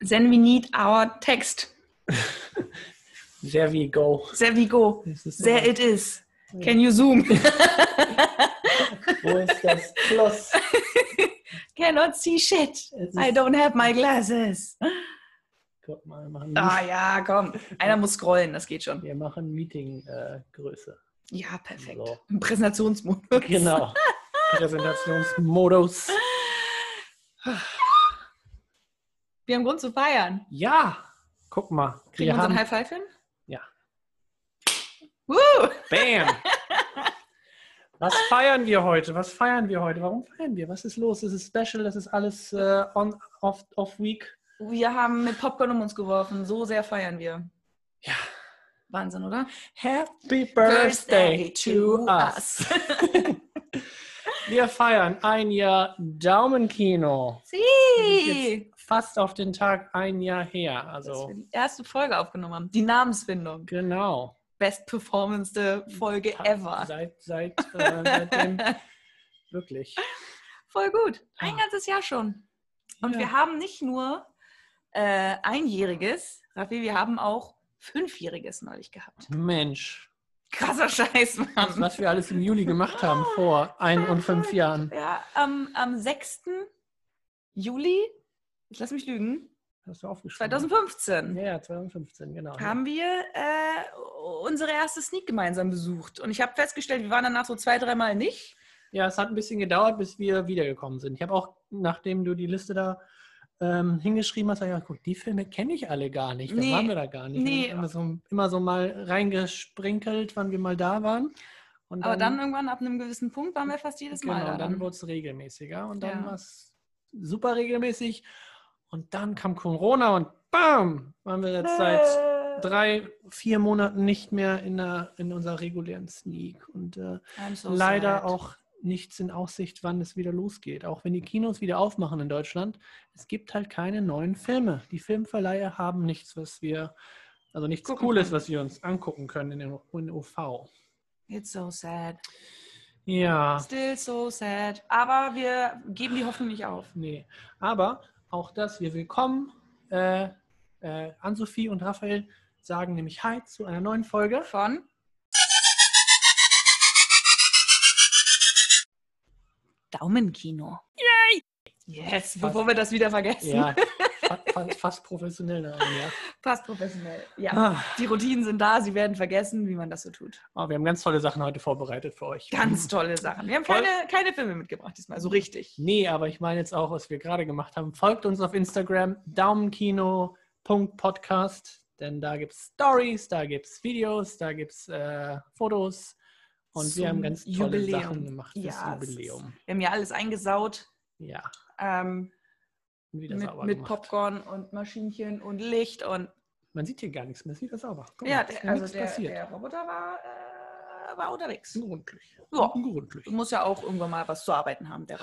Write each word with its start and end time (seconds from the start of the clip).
Then 0.00 0.30
we 0.30 0.38
need 0.38 0.68
our 0.74 1.06
text. 1.20 1.68
There 3.42 3.68
we 3.70 3.86
go. 3.86 4.26
There 4.38 4.52
we 4.52 4.66
go. 4.66 5.04
There 5.38 5.64
it 5.64 5.78
is. 5.78 6.20
Can 6.62 6.80
you 6.80 6.90
zoom? 6.90 7.22
Wo 9.22 9.36
ist 9.38 9.62
das 9.62 9.92
Plus? 10.08 10.50
Cannot 11.76 12.16
see 12.16 12.38
shit. 12.38 12.76
I 13.16 13.30
don't 13.30 13.54
have 13.54 13.76
my 13.76 13.92
glasses. 13.92 14.76
Guck 15.84 16.04
mal, 16.06 16.22
wir 16.24 16.30
machen, 16.30 16.54
Ah 16.56 16.80
ja, 16.84 17.20
komm. 17.24 17.52
Einer 17.78 17.96
muss 17.96 18.14
scrollen, 18.14 18.52
das 18.52 18.66
geht 18.66 18.82
schon. 18.82 19.00
wir 19.02 19.14
machen 19.14 19.52
Meeting-Größe. 19.52 20.98
Ja, 21.30 21.58
perfekt. 21.62 21.98
So. 22.04 22.18
Im 22.30 22.40
Präsentationsmodus. 22.40 23.42
genau. 23.46 23.94
Präsentationsmodus. 24.52 26.08
Wir 29.46 29.54
haben 29.54 29.64
Grund 29.64 29.80
zu 29.80 29.92
feiern. 29.92 30.44
Ja, 30.50 30.98
guck 31.50 31.70
mal. 31.70 32.00
Kriegen 32.12 32.30
wir 32.30 32.34
unseren 32.34 32.52
haben, 32.52 32.58
High 32.58 32.68
Five 32.68 32.88
hin? 32.88 33.02
Ja. 33.46 33.60
Woo! 35.28 35.36
Bam! 35.88 36.28
Was 37.98 38.14
feiern 38.28 38.66
wir 38.66 38.82
heute? 38.82 39.14
Was 39.14 39.32
feiern 39.32 39.68
wir 39.68 39.80
heute? 39.80 40.02
Warum 40.02 40.26
feiern 40.26 40.54
wir? 40.56 40.68
Was 40.68 40.84
ist 40.84 40.96
los? 40.96 41.20
Das 41.20 41.32
ist 41.32 41.46
special, 41.46 41.84
das 41.84 41.96
ist 41.96 42.08
alles 42.08 42.52
äh, 42.52 42.84
on, 42.94 43.18
off, 43.40 43.64
off 43.76 43.98
week. 43.98 44.36
Wir 44.58 44.92
haben 44.92 45.24
mit 45.24 45.40
Popcorn 45.40 45.70
um 45.70 45.80
uns 45.80 45.94
geworfen. 45.94 46.44
So 46.44 46.64
sehr 46.64 46.82
feiern 46.82 47.18
wir. 47.18 47.48
Ja. 48.02 48.14
Wahnsinn, 48.88 49.24
oder? 49.24 49.46
Happy 49.74 50.44
Birthday 50.44 51.52
to 51.52 52.04
us. 52.06 52.66
Wir 54.48 54.68
feiern 54.68 55.18
ein 55.22 55.50
Jahr 55.50 55.96
Daumenkino. 55.98 57.42
Sie! 57.44 58.70
Fast 58.86 59.18
auf 59.18 59.34
den 59.34 59.52
Tag 59.52 59.90
ein 59.94 60.20
Jahr 60.20 60.44
her. 60.44 60.82
Dass 60.84 61.06
Also 61.08 61.28
wir 61.28 61.34
die 61.34 61.48
erste 61.52 61.84
Folge 61.84 62.18
aufgenommen 62.18 62.54
haben. 62.54 62.70
Die 62.70 62.82
Namensfindung. 62.82 63.66
genau. 63.66 64.38
Best 64.58 64.86
performance 64.86 65.84
Folge 65.98 66.34
ever. 66.44 66.84
Seit, 66.86 67.22
seit 67.22 67.58
äh, 67.74 68.02
seitdem 68.04 68.58
wirklich. 69.50 69.94
Voll 70.68 70.90
gut. 70.90 71.22
Ein 71.38 71.54
Ah. 71.54 71.56
ganzes 71.58 71.84
Jahr 71.86 72.00
schon. 72.00 72.46
Und 73.02 73.12
Ja. 73.14 73.18
wir 73.18 73.32
haben 73.32 73.58
nicht 73.58 73.82
nur 73.82 74.24
äh, 74.92 75.36
einjähriges, 75.42 76.40
Raffi, 76.54 76.80
wir 76.80 76.94
haben 76.98 77.18
auch 77.18 77.54
fünfjähriges 77.78 78.62
neulich 78.62 78.90
gehabt. 78.92 79.28
Mensch, 79.28 80.10
Krasser 80.50 80.88
Scheiß, 80.88 81.36
Mann. 81.54 81.74
was 81.76 81.98
wir 81.98 82.08
alles 82.08 82.30
im 82.30 82.40
Juli 82.40 82.64
gemacht 82.64 83.02
haben 83.02 83.26
vor 83.34 83.78
ein 83.78 84.08
und 84.08 84.22
fünf 84.22 84.54
Jahren. 84.54 84.90
Ja, 84.94 85.22
am, 85.34 85.68
am 85.74 85.98
6. 85.98 86.44
Juli, 87.52 88.00
jetzt 88.70 88.80
lass 88.80 88.90
mich 88.92 89.06
lügen, 89.06 89.48
Hast 89.88 90.02
du 90.02 90.08
aufgeschrieben? 90.08 90.50
2015 90.50 91.36
Ja, 91.36 91.42
ja, 91.44 91.62
2015, 91.62 92.34
genau. 92.34 92.58
haben 92.58 92.84
wir 92.84 93.04
äh, 93.04 94.44
unsere 94.44 94.72
erste 94.72 95.00
Sneak 95.00 95.26
gemeinsam 95.26 95.70
besucht. 95.70 96.18
Und 96.18 96.30
ich 96.32 96.40
habe 96.40 96.52
festgestellt, 96.56 97.02
wir 97.04 97.10
waren 97.10 97.22
danach 97.24 97.44
so 97.44 97.54
zwei, 97.54 97.78
dreimal 97.78 98.16
nicht. 98.16 98.56
Ja, 98.90 99.06
es 99.06 99.16
hat 99.18 99.28
ein 99.28 99.34
bisschen 99.36 99.60
gedauert, 99.60 99.98
bis 99.98 100.18
wir 100.18 100.48
wiedergekommen 100.48 100.98
sind. 100.98 101.14
Ich 101.14 101.22
habe 101.22 101.32
auch, 101.32 101.54
nachdem 101.70 102.24
du 102.24 102.34
die 102.34 102.46
Liste 102.46 102.74
da 102.74 102.98
ähm, 103.60 104.00
hingeschrieben 104.00 104.50
hast, 104.50 104.60
hab 104.60 104.66
ich 104.68 104.72
gedacht, 104.74 104.86
guck, 104.88 105.02
die 105.04 105.14
Filme 105.14 105.44
kenne 105.44 105.72
ich 105.74 105.88
alle 105.88 106.10
gar 106.10 106.34
nicht. 106.34 106.52
Da 106.52 106.56
Nee, 106.60 106.72
waren 106.72 106.88
wir 106.88 106.94
da 106.96 107.06
gar 107.06 107.28
nicht. 107.28 107.42
nee. 107.44 107.66
Wir 107.66 107.70
haben 107.72 107.78
Immer 107.78 107.88
so, 107.88 108.18
immer 108.30 108.48
so 108.50 108.58
mal 108.60 109.04
reingesprinkelt, 109.06 110.34
wann 110.36 110.50
wir 110.50 110.58
mal 110.58 110.76
da 110.76 111.02
waren. 111.02 111.32
Und 111.88 112.02
Aber 112.04 112.16
dann 112.16 112.38
irgendwann 112.40 112.68
ab 112.68 112.80
einem 112.80 112.98
gewissen 112.98 113.30
Punkt 113.30 113.54
waren 113.54 113.68
wir 113.68 113.78
fast 113.78 114.00
jedes 114.00 114.24
Mal 114.24 114.34
genau, 114.40 114.46
da. 114.52 114.56
dann 114.58 114.70
Dann. 114.72 114.80
wurde 114.80 114.96
es 114.96 115.06
regelmäßiger 115.06 115.86
und 115.88 116.00
dann 116.02 116.20
Ja. 116.22 116.26
war 116.26 116.34
es 116.34 116.74
super 117.12 117.54
regelmäßig. 117.54 118.24
Und 118.96 119.12
dann 119.12 119.34
kam 119.34 119.54
Corona 119.56 120.16
und 120.16 120.28
bam, 120.50 121.12
waren 121.22 121.42
wir 121.42 121.52
jetzt 121.52 121.76
seit 121.76 122.00
Äh. 122.00 122.60
drei, 122.62 123.08
vier 123.28 123.58
Monaten 123.58 124.06
nicht 124.06 124.32
mehr 124.32 124.62
in, 124.62 124.78
der, 124.78 125.12
in 125.18 125.34
unserer 125.34 125.60
regulären 125.60 126.08
Sneak. 126.08 126.66
Und 126.70 126.96
äh, 126.96 127.18
so 127.52 127.74
leider 127.74 128.20
sad. 128.20 128.24
auch 128.24 128.56
nichts 128.80 129.20
in 129.20 129.30
Aussicht, 129.30 129.84
wann 129.84 130.00
es 130.00 130.16
wieder 130.16 130.32
losgeht. 130.32 130.86
Auch 130.86 131.04
wenn 131.04 131.12
die 131.12 131.20
Kinos 131.20 131.60
wieder 131.60 131.78
aufmachen 131.78 132.20
in 132.20 132.30
Deutschland, 132.30 132.78
es 133.14 133.28
gibt 133.28 133.52
halt 133.52 133.68
keine 133.68 134.00
neuen 134.00 134.34
Filme. 134.34 134.80
Die 134.90 134.98
Filmverleiher 134.98 135.76
haben 135.76 136.06
nichts, 136.06 136.34
was 136.38 136.62
wir, 136.62 136.94
also 137.52 137.66
nichts 137.66 137.86
Gucken 137.86 138.06
Cooles, 138.06 138.32
was 138.32 138.48
wir 138.48 138.62
uns 138.62 138.82
angucken 138.82 139.26
können 139.26 139.52
in 139.52 139.58
den 139.58 139.78
in 139.92 140.10
OV. 140.10 140.70
It's 141.28 141.52
so 141.52 141.70
sad. 141.70 142.16
Ja, 143.04 143.60
Still 143.62 143.96
so 143.98 144.30
sad. 144.30 144.82
Aber 144.88 145.34
wir 145.34 145.82
geben 145.88 146.14
die 146.16 146.24
Hoffnung 146.24 146.48
nicht 146.48 146.64
auf. 146.64 146.86
nee. 146.94 147.26
Aber 147.60 148.00
auch 148.30 148.50
das, 148.52 148.80
wir 148.80 148.94
willkommen. 148.94 149.52
Äh, 149.90 150.28
äh, 150.80 151.12
Ann-Sophie 151.20 151.68
und 151.68 151.82
Raphael 151.82 152.28
sagen 152.60 152.94
nämlich 152.94 153.22
Hi 153.22 153.42
zu 153.44 153.64
einer 153.64 153.80
neuen 153.80 154.04
Folge. 154.04 154.42
Von 154.42 154.82
Daumenkino. 159.90 160.80
Yay! 160.96 161.42
Yes, 161.86 162.38
bevor 162.40 162.66
wir 162.66 162.74
das 162.74 162.90
wieder 162.90 163.10
vergessen. 163.10 163.56
Ja, 163.56 163.74
fa 164.26 164.38
fa 164.52 164.66
fast 164.76 165.04
professionell. 165.04 165.62
Name, 165.62 165.76
ja. 165.78 166.10
Passt 166.42 166.64
professionell. 166.64 167.22
Ja. 167.36 167.52
Ah, 167.54 167.84
Die 167.98 168.06
Routinen 168.06 168.44
sind 168.44 168.58
da, 168.58 168.80
sie 168.80 168.94
werden 168.94 169.14
vergessen, 169.16 169.66
wie 169.68 169.74
man 169.74 169.90
das 169.90 170.02
so 170.02 170.10
tut. 170.10 170.40
oh, 170.54 170.68
wir 170.68 170.74
haben 170.76 170.84
ganz 170.84 171.02
tolle 171.02 171.20
Sachen 171.20 171.42
heute 171.42 171.60
vorbereitet 171.60 172.14
für 172.14 172.26
euch. 172.26 172.50
Ganz 172.50 172.88
tolle 172.88 173.16
Sachen. 173.16 173.46
Wir 173.48 173.56
haben 173.56 173.64
keine, 173.64 173.86
keine 174.10 174.32
Filme 174.32 174.54
mitgebracht 174.54 174.94
diesmal, 174.98 175.20
so 175.20 175.28
richtig. 175.28 175.74
Nee, 175.78 176.08
aber 176.08 176.28
ich 176.28 176.40
meine 176.40 176.58
jetzt 176.60 176.74
auch, 176.74 176.90
was 176.90 177.08
wir 177.10 177.18
gerade 177.18 177.46
gemacht 177.46 177.76
haben. 177.76 177.92
Folgt 177.94 178.26
uns 178.26 178.40
auf 178.40 178.54
Instagram, 178.54 179.16
daumenkino.podcast, 179.26 181.82
denn 182.00 182.20
da 182.20 182.36
gibt 182.36 182.52
es 182.52 182.70
Stories, 182.74 183.28
da 183.28 183.44
gibt 183.46 183.66
es 183.66 183.82
Videos, 183.82 184.36
da 184.36 184.52
gibt 184.52 184.72
es 184.72 184.88
äh, 184.88 185.38
Fotos 185.54 186.16
und 186.72 186.94
wir 186.96 187.08
haben 187.08 187.22
ganz 187.22 187.44
tolle 187.44 187.78
Jubiläum. 187.78 188.02
Sachen 188.02 188.24
gemacht 188.24 188.52
fürs 188.52 188.64
Ja, 188.64 188.96
es 188.96 189.02
ist- 189.02 189.10
Jubiläum. 189.10 189.52
Wir 189.64 189.74
haben 189.74 189.80
ja 189.80 189.90
alles 189.90 190.12
eingesaut 190.12 190.86
Ja, 191.18 191.42
ähm, 191.78 192.32
wieder 193.20 193.36
mit, 193.36 193.48
sauber 193.48 193.64
mit 193.64 193.76
gemacht. 193.76 193.88
Popcorn 193.88 194.40
und 194.42 194.72
Maschinchen 194.72 195.40
und 195.42 195.58
Licht 195.58 196.02
und 196.04 196.28
Man 196.72 196.84
sieht 196.86 197.00
hier 197.00 197.10
gar 197.10 197.24
nichts 197.24 197.44
mehr, 197.44 197.54
ist 197.54 197.62
wieder 197.62 197.78
sauber. 197.78 198.06
Guck 198.16 198.28
ja, 198.28 198.36
mal, 198.36 198.42
ist 198.50 198.62
der, 198.62 198.70
also 198.70 198.92
der, 198.92 199.00
passiert. 199.04 199.32
der 199.32 199.50
Roboter 199.50 199.86
war, 199.86 200.18
äh, 201.14 201.16
war 201.16 201.32
unterwegs. 201.32 201.72
Gründlich. 201.74 202.36
Ja. 202.52 202.68
Gründlich. 202.68 203.24
Du 203.24 203.32
musst 203.32 203.50
ja 203.52 203.64
auch 203.64 203.82
irgendwann 203.82 204.10
mal 204.10 204.26
was 204.28 204.44
zu 204.44 204.52
arbeiten 204.52 204.88
haben, 204.88 205.06
der 205.06 205.18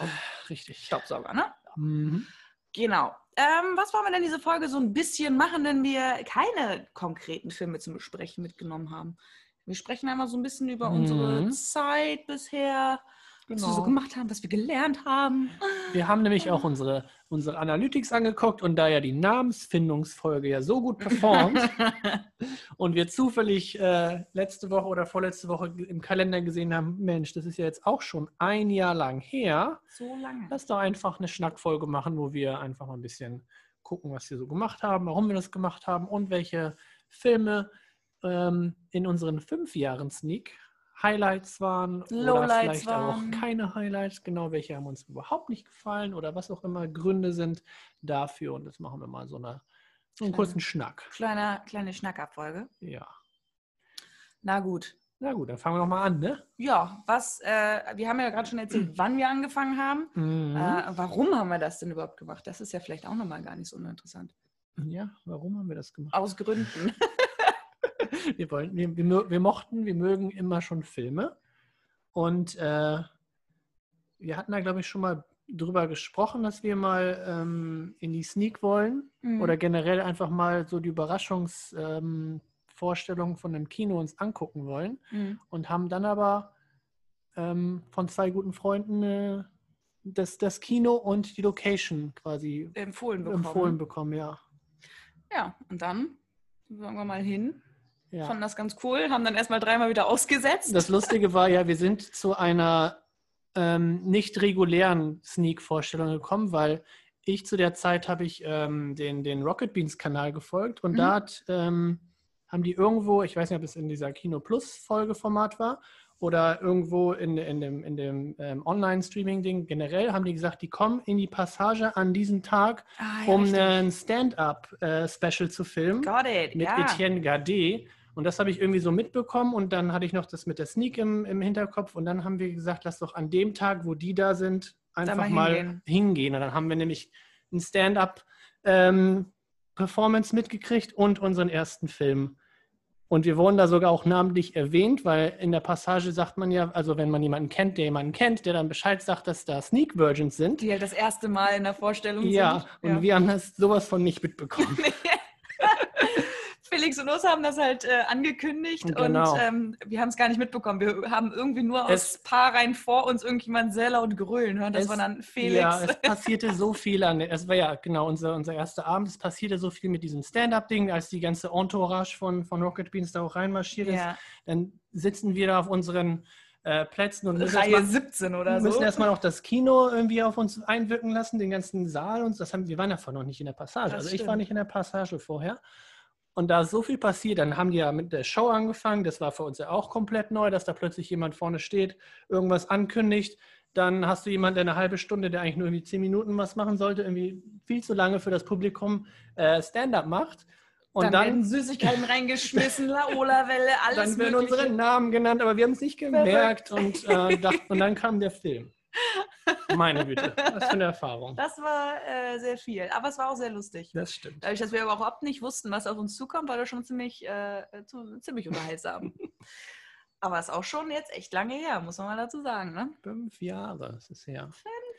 Richtig. 0.49 0.85
Staubsauger, 0.85 1.33
ne? 1.33 1.45
Mhm. 1.75 2.27
Genau. 2.73 3.15
Ähm, 3.35 3.75
was 3.77 3.93
wollen 3.93 4.05
wir 4.05 4.11
denn 4.11 4.23
diese 4.23 4.39
Folge 4.39 4.67
so 4.67 4.77
ein 4.77 4.93
bisschen 4.93 5.37
machen, 5.37 5.63
wenn 5.63 5.83
wir 5.83 6.23
keine 6.25 6.87
konkreten 6.93 7.51
Filme 7.51 7.79
zum 7.79 7.93
Besprechen 7.93 8.41
mitgenommen 8.43 8.89
haben? 8.91 9.17
Wir 9.65 9.75
sprechen 9.75 10.09
einmal 10.09 10.27
so 10.27 10.37
ein 10.37 10.43
bisschen 10.43 10.69
über 10.69 10.89
Mhm. 10.89 10.95
unsere 10.97 11.49
Zeit 11.51 12.25
bisher, 12.27 12.99
was 13.49 13.61
wir 13.61 13.67
so 13.67 13.73
Genau. 13.75 13.83
gemacht 13.83 14.15
haben, 14.15 14.29
was 14.29 14.41
wir 14.43 14.49
gelernt 14.49 15.05
haben. 15.05 15.49
Wir 15.91 16.07
haben 16.07 16.21
nämlich 16.21 16.49
auch 16.51 16.63
unsere, 16.63 17.05
unsere 17.29 17.57
Analytics 17.57 18.11
angeguckt 18.11 18.61
und 18.61 18.75
da 18.75 18.87
ja 18.87 18.99
die 18.99 19.11
Namensfindungsfolge 19.13 20.49
ja 20.49 20.61
so 20.61 20.81
gut 20.81 20.99
performt 20.99 21.59
und 22.77 22.95
wir 22.95 23.07
zufällig 23.07 23.79
äh, 23.79 24.25
letzte 24.33 24.69
Woche 24.69 24.85
oder 24.87 25.05
vorletzte 25.05 25.47
Woche 25.47 25.73
im 25.87 26.01
Kalender 26.01 26.41
gesehen 26.41 26.73
haben, 26.73 26.97
Mensch, 26.99 27.33
das 27.33 27.45
ist 27.45 27.57
ja 27.57 27.65
jetzt 27.65 27.85
auch 27.85 28.01
schon 28.01 28.29
ein 28.37 28.69
Jahr 28.69 28.93
lang 28.93 29.19
her, 29.19 29.79
so 29.89 30.15
lange. 30.15 30.47
lass 30.49 30.65
doch 30.65 30.77
einfach 30.77 31.19
eine 31.19 31.27
Schnackfolge 31.27 31.87
machen, 31.87 32.17
wo 32.17 32.33
wir 32.33 32.59
einfach 32.59 32.87
mal 32.87 32.93
ein 32.95 33.01
bisschen 33.01 33.45
gucken, 33.83 34.11
was 34.11 34.29
wir 34.29 34.37
so 34.37 34.47
gemacht 34.47 34.81
haben, 34.83 35.05
warum 35.07 35.27
wir 35.27 35.35
das 35.35 35.51
gemacht 35.51 35.87
haben 35.87 36.07
und 36.07 36.29
welche 36.29 36.75
Filme 37.09 37.69
ähm, 38.23 38.75
in 38.91 39.05
unseren 39.05 39.39
fünf 39.39 39.75
Jahren 39.75 40.09
Sneak 40.09 40.57
Highlights 41.03 41.59
waren 41.59 42.01
oder 42.03 42.15
Lowlights 42.15 42.53
vielleicht 42.53 42.85
waren. 42.87 43.33
auch 43.33 43.39
keine 43.39 43.75
Highlights, 43.75 44.23
genau 44.23 44.51
welche 44.51 44.75
haben 44.75 44.87
uns 44.87 45.03
überhaupt 45.03 45.49
nicht 45.49 45.65
gefallen 45.65 46.13
oder 46.13 46.33
was 46.33 46.49
auch 46.49 46.63
immer 46.63 46.87
Gründe 46.87 47.33
sind 47.33 47.61
dafür 48.01 48.53
und 48.53 48.65
das 48.65 48.79
machen 48.79 49.01
wir 49.01 49.07
mal 49.07 49.27
so, 49.27 49.35
eine, 49.35 49.61
so 50.13 50.25
einen 50.25 50.33
kurzen 50.33 50.61
Schnack. 50.61 51.09
Kleine, 51.11 51.61
kleine 51.65 51.93
Schnackabfolge. 51.93 52.69
Ja. 52.79 53.05
Na 54.41 54.61
gut. 54.61 54.97
Na 55.19 55.31
gut, 55.31 55.49
dann 55.49 55.57
fangen 55.57 55.75
wir 55.75 55.79
noch 55.79 55.87
mal 55.87 56.03
an, 56.03 56.19
ne? 56.19 56.43
Ja, 56.57 57.01
was, 57.05 57.39
äh, 57.41 57.81
wir 57.95 58.09
haben 58.09 58.19
ja 58.19 58.29
gerade 58.29 58.47
schon 58.49 58.59
erzählt, 58.59 58.91
wann 58.97 59.17
wir 59.17 59.29
angefangen 59.29 59.77
haben. 59.77 60.09
Mhm. 60.15 60.55
Äh, 60.55 60.97
warum 60.97 61.33
haben 61.35 61.49
wir 61.49 61.59
das 61.59 61.79
denn 61.79 61.91
überhaupt 61.91 62.17
gemacht? 62.17 62.45
Das 62.47 62.59
ist 62.59 62.73
ja 62.73 62.79
vielleicht 62.79 63.05
auch 63.07 63.15
nochmal 63.15 63.41
gar 63.41 63.55
nicht 63.55 63.69
so 63.69 63.77
uninteressant. 63.77 64.33
ja, 64.85 65.09
warum 65.25 65.57
haben 65.57 65.67
wir 65.67 65.75
das 65.75 65.93
gemacht? 65.93 66.13
Aus 66.13 66.35
Gründen. 66.35 66.93
wir, 68.37 68.51
wollen, 68.51 68.75
wir, 68.75 68.95
wir, 68.97 69.29
wir 69.29 69.39
mochten, 69.39 69.85
wir 69.85 69.95
mögen 69.95 70.29
immer 70.31 70.61
schon 70.61 70.83
Filme. 70.83 71.37
Und 72.11 72.55
äh, 72.57 72.99
wir 74.19 74.37
hatten 74.37 74.51
da, 74.51 74.59
glaube 74.61 74.79
ich, 74.81 74.87
schon 74.87 75.01
mal 75.01 75.23
drüber 75.49 75.87
gesprochen, 75.87 76.43
dass 76.43 76.61
wir 76.63 76.75
mal 76.75 77.23
ähm, 77.27 77.95
in 77.99 78.11
die 78.13 78.23
Sneak 78.23 78.61
wollen 78.63 79.09
Mhm. 79.21 79.41
oder 79.41 79.55
generell 79.57 80.01
einfach 80.01 80.29
mal 80.29 80.67
so 80.67 80.79
die 80.81 80.89
Überraschungsvorstellung 80.89 83.29
ähm, 83.31 83.37
von 83.37 83.55
einem 83.55 83.69
Kino 83.69 83.99
uns 83.99 84.17
angucken 84.19 84.65
wollen 84.65 84.99
Mhm. 85.11 85.39
und 85.49 85.69
haben 85.69 85.89
dann 85.89 86.05
aber 86.05 86.53
ähm, 87.35 87.83
von 87.89 88.07
zwei 88.07 88.29
guten 88.29 88.53
Freunden 88.53 89.03
äh, 89.03 89.43
das, 90.03 90.37
das 90.37 90.59
Kino 90.59 90.93
und 90.95 91.37
die 91.37 91.41
Location 91.41 92.13
quasi 92.15 92.69
empfohlen 92.73 93.23
bekommen. 93.23 93.45
empfohlen 93.45 93.77
bekommen, 93.77 94.13
ja. 94.13 94.39
Ja, 95.31 95.55
und 95.69 95.81
dann 95.81 96.17
sind 96.67 96.79
wir 96.79 96.85
irgendwann 96.85 97.07
mal 97.07 97.23
hin. 97.23 97.61
Ja. 98.13 98.25
Fanden 98.25 98.41
das 98.43 98.55
ganz 98.55 98.75
cool, 98.83 99.09
haben 99.09 99.25
dann 99.25 99.33
erstmal 99.33 99.59
dreimal 99.59 99.89
wieder 99.89 100.05
ausgesetzt. 100.07 100.73
Das 100.75 100.87
Lustige 100.87 101.33
war 101.33 101.49
ja, 101.49 101.67
wir 101.67 101.75
sind 101.75 102.01
zu 102.01 102.37
einer 102.37 102.99
ähm, 103.55 104.03
nicht 104.03 104.39
regulären 104.39 105.19
Sneak-Vorstellung 105.23 106.11
gekommen, 106.11 106.51
weil 106.51 106.83
ich 107.25 107.45
zu 107.47 107.57
der 107.57 107.73
Zeit 107.73 108.07
habe 108.07 108.23
ich 108.23 108.43
ähm, 108.45 108.95
den, 108.95 109.23
den 109.23 109.41
Rocket 109.41 109.73
Beans-Kanal 109.73 110.31
gefolgt 110.31 110.83
und 110.83 110.91
Mhm. 110.91 110.97
da 110.97 111.13
hat, 111.15 111.43
ähm, 111.47 111.99
haben 112.49 112.61
die 112.61 112.73
irgendwo, 112.73 113.23
ich 113.23 113.35
weiß 113.35 113.49
nicht, 113.49 113.57
ob 113.57 113.63
es 113.63 113.75
in 113.75 113.89
dieser 113.89 114.11
Kino 114.13 114.39
Plus-Folgeformat 114.39 115.57
war 115.59 115.81
oder 116.19 116.61
irgendwo 116.61 117.13
in, 117.13 117.37
in 117.37 117.61
dem, 117.61 117.83
in 117.83 117.97
dem 117.97 118.35
ähm, 118.37 118.61
Online-Streaming-Ding 118.65 119.65
generell, 119.65 120.11
haben 120.13 120.23
die 120.23 120.33
gesagt, 120.33 120.61
die 120.61 120.69
kommen 120.69 121.01
in 121.05 121.17
die 121.17 121.27
Passage 121.27 121.95
an 121.97 122.13
diesem 122.13 122.43
Tag, 122.43 122.85
ah, 122.99 123.25
ja, 123.25 123.33
um 123.33 123.41
richtig. 123.41 123.59
ein 123.59 123.91
Stand-up-Special 123.91 125.49
zu 125.49 125.63
filmen 125.63 126.03
Got 126.03 126.27
it, 126.27 126.55
mit 126.55 126.67
ja. 126.67 126.79
Etienne 126.79 127.21
Gardet. 127.21 127.87
Und 128.15 128.23
das 128.25 128.39
habe 128.39 128.51
ich 128.51 128.59
irgendwie 128.61 128.79
so 128.79 128.91
mitbekommen 128.91 129.53
und 129.53 129.73
dann 129.73 129.91
hatte 129.91 130.05
ich 130.05 130.13
noch 130.13 130.25
das 130.25 130.45
mit 130.45 130.59
der 130.59 130.65
Sneak 130.65 130.97
im, 130.97 131.25
im 131.25 131.41
Hinterkopf 131.41 131.95
und 131.95 132.05
dann 132.05 132.23
haben 132.23 132.39
wir 132.39 132.53
gesagt, 132.53 132.85
lass 132.85 132.99
doch 132.99 133.15
an 133.15 133.29
dem 133.29 133.53
Tag, 133.53 133.85
wo 133.85 133.95
die 133.95 134.13
da 134.13 134.35
sind, 134.35 134.75
einfach 134.93 135.17
mal 135.17 135.29
mal 135.29 135.55
hingehen. 135.55 135.81
hingehen. 135.85 136.35
Und 136.35 136.41
dann 136.41 136.53
haben 136.53 136.69
wir 136.69 136.75
nämlich 136.75 137.11
ein 137.51 137.59
Stand-up-Performance 137.59 140.35
mitgekriegt 140.35 140.93
und 140.93 141.19
unseren 141.19 141.49
ersten 141.49 141.87
Film. 141.87 142.37
Und 143.07 143.25
wir 143.25 143.37
wurden 143.37 143.57
da 143.57 143.67
sogar 143.67 143.91
auch 143.91 144.05
namentlich 144.05 144.55
erwähnt, 144.55 145.05
weil 145.05 145.35
in 145.39 145.51
der 145.51 145.59
Passage 145.59 146.11
sagt 146.11 146.37
man 146.37 146.49
ja, 146.49 146.71
also 146.71 146.97
wenn 146.97 147.11
man 147.11 147.21
jemanden 147.21 147.47
kennt, 147.47 147.77
der 147.77 147.85
jemanden 147.85 148.11
kennt, 148.11 148.47
der 148.47 148.53
dann 148.53 148.67
Bescheid 148.67 149.03
sagt, 149.03 149.27
dass 149.27 149.45
da 149.45 149.61
Sneak 149.61 149.95
Virgins 149.95 150.35
sind. 150.35 150.61
Die 150.61 150.71
halt 150.71 150.81
das 150.81 150.93
erste 150.93 151.27
Mal 151.27 151.49
in 151.49 151.63
der 151.63 151.75
Vorstellung 151.75 152.25
Ja, 152.25 152.65
sind. 152.81 152.95
und 152.95 153.01
wir 153.03 153.13
haben 153.13 153.27
das 153.27 153.55
sowas 153.55 153.87
von 153.87 154.01
nicht 154.01 154.23
mitbekommen. 154.23 154.77
Felix 156.73 156.99
und 156.99 157.07
Urs 157.09 157.23
haben 157.23 157.43
das 157.43 157.57
halt 157.57 157.85
äh, 157.85 157.89
angekündigt 158.09 158.83
Genau. 158.85 159.31
und 159.33 159.39
ähm, 159.39 159.77
wir 159.85 160.01
haben 160.01 160.09
es 160.09 160.15
gar 160.17 160.27
nicht 160.27 160.37
mitbekommen. 160.37 160.79
Wir 160.79 161.09
haben 161.11 161.31
irgendwie 161.31 161.63
nur 161.63 161.85
aus 161.85 161.91
Es- 161.91 162.17
paar 162.23 162.53
Reihen 162.53 162.73
vor 162.73 163.05
uns 163.05 163.23
irgendjemand 163.23 163.73
sehr 163.73 163.89
laut 163.91 164.15
grölen 164.17 164.59
hören. 164.59 164.73
Das 164.73 164.83
Es- 164.83 164.89
war 164.89 164.97
dann 164.97 165.21
Felix. 165.21 165.55
Ja, 165.61 165.81
es 165.83 165.95
passierte 166.01 166.53
so 166.53 166.73
viel 166.73 167.03
an. 167.03 167.21
Es 167.21 167.47
war 167.47 167.55
ja 167.55 167.75
genau 167.75 168.07
unser, 168.07 168.35
unser 168.35 168.53
erster 168.53 168.85
Abend. 168.87 169.07
Es 169.07 169.17
passierte 169.17 169.57
so 169.57 169.69
viel 169.69 169.89
mit 169.89 170.03
diesem 170.03 170.23
Stand-up-Ding, 170.23 170.91
als 170.91 171.09
die 171.09 171.19
ganze 171.19 171.49
Entourage 171.53 172.17
von, 172.17 172.43
von 172.43 172.61
Rocket 172.61 172.91
Beans 172.91 173.11
da 173.11 173.21
auch 173.21 173.35
reinmarschiert 173.35 173.87
ist. 173.89 173.95
Ja, 173.95 174.17
Dann 174.45 174.73
sitzen 174.91 175.35
wir 175.35 175.47
da 175.47 175.59
auf 175.59 175.67
unseren 175.69 176.25
äh, 176.65 176.85
Plätzen 176.85 177.27
und 177.27 177.39
müssen 177.39 177.57
Reihe 177.57 177.71
erstmal, 177.71 177.91
17 178.01 178.35
oder 178.35 178.61
so. 178.61 178.67
müssen 178.67 178.83
erstmal 178.83 179.09
noch 179.09 179.17
das 179.17 179.41
Kino 179.41 179.89
irgendwie 179.89 180.23
auf 180.23 180.37
uns 180.37 180.61
einwirken 180.63 181.11
lassen, 181.11 181.37
den 181.37 181.49
ganzen 181.49 181.89
Saal 181.89 182.23
und 182.23 182.39
das 182.39 182.53
haben 182.53 182.67
wir 182.67 182.77
waren 182.77 182.89
davon 182.89 183.13
noch 183.15 183.23
nicht 183.23 183.41
in 183.41 183.47
der 183.47 183.53
Passage. 183.53 183.89
Das 183.95 184.05
also 184.05 184.15
ich 184.15 184.21
war 184.21 184.27
stimmt. 184.27 184.37
nicht 184.37 184.49
in 184.49 184.55
der 184.55 184.63
Passage 184.63 185.19
vorher. 185.19 185.59
Und 186.35 186.47
da 186.49 186.61
ist 186.61 186.71
so 186.71 186.81
viel 186.81 186.97
passiert, 186.97 187.37
dann 187.37 187.57
haben 187.57 187.71
die 187.71 187.77
ja 187.77 187.91
mit 187.91 188.11
der 188.11 188.23
Show 188.23 188.47
angefangen. 188.47 189.03
Das 189.03 189.21
war 189.21 189.31
für 189.31 189.43
uns 189.43 189.59
ja 189.59 189.69
auch 189.69 189.89
komplett 189.89 190.31
neu, 190.31 190.49
dass 190.49 190.65
da 190.65 190.73
plötzlich 190.73 191.09
jemand 191.09 191.35
vorne 191.35 191.59
steht, 191.59 191.95
irgendwas 192.27 192.69
ankündigt. 192.69 193.37
Dann 193.73 194.07
hast 194.07 194.25
du 194.25 194.29
jemanden, 194.29 194.55
der 194.55 194.61
eine 194.61 194.75
halbe 194.75 194.97
Stunde, 194.97 195.29
der 195.29 195.41
eigentlich 195.41 195.57
nur 195.57 195.67
irgendwie 195.67 195.83
zehn 195.83 196.01
Minuten 196.01 196.37
was 196.37 196.55
machen 196.55 196.77
sollte, 196.77 197.03
irgendwie 197.03 197.43
viel 197.65 197.83
zu 197.83 197.93
lange 197.93 198.19
für 198.19 198.31
das 198.31 198.45
Publikum 198.45 199.05
äh, 199.35 199.61
Stand-up 199.61 200.07
macht. 200.07 200.45
Und 200.91 201.05
dann, 201.05 201.11
dann, 201.11 201.25
werden 201.25 201.43
Süßigkeiten 201.43 202.03
reingeschmissen, 202.03 202.87
Laola-Welle, 202.87 203.71
alles 203.87 203.95
dann 203.95 204.17
werden 204.19 204.33
Mögliche. 204.33 204.53
unsere 204.53 204.69
Namen 204.69 205.11
genannt, 205.11 205.41
aber 205.41 205.57
wir 205.57 205.63
haben 205.63 205.71
es 205.71 205.81
nicht 205.81 205.97
gemerkt. 205.97 206.71
Und, 206.71 207.03
äh, 207.07 207.37
dacht, 207.37 207.61
und 207.69 207.79
dann 207.79 207.95
kam 207.95 208.19
der 208.19 208.29
Film. 208.31 208.71
Meine 209.75 210.05
Güte, 210.05 210.33
was 210.35 210.65
für 210.65 210.71
eine 210.71 210.83
Erfahrung. 210.85 211.35
Das 211.35 211.57
war 211.57 211.95
äh, 212.07 212.39
sehr 212.39 212.57
viel, 212.57 212.89
aber 212.93 213.09
es 213.09 213.17
war 213.17 213.31
auch 213.31 213.35
sehr 213.35 213.49
lustig. 213.49 213.91
Das 213.93 214.13
stimmt. 214.13 214.43
Dadurch, 214.43 214.59
dass 214.59 214.71
wir 214.71 214.83
überhaupt 214.83 215.23
nicht 215.23 215.41
wussten, 215.41 215.71
was 215.71 215.87
auf 215.87 215.97
uns 215.97 216.15
zukommt, 216.15 216.49
war 216.49 216.57
das 216.57 216.69
schon 216.69 216.83
ziemlich, 216.83 217.27
äh, 217.27 217.63
zu, 217.85 218.19
ziemlich 218.19 218.47
unterhaltsam. 218.47 219.13
aber 220.19 220.39
es 220.39 220.47
ist 220.47 220.53
auch 220.53 220.63
schon 220.63 220.91
jetzt 220.91 221.11
echt 221.13 221.33
lange 221.33 221.55
her, 221.55 221.81
muss 221.81 221.97
man 221.97 222.07
mal 222.07 222.17
dazu 222.17 222.41
sagen. 222.41 222.73
Ne? 222.73 222.89
Fünf 223.01 223.41
Jahre, 223.41 223.91
das 223.93 224.09
ist 224.09 224.27
her. 224.27 224.49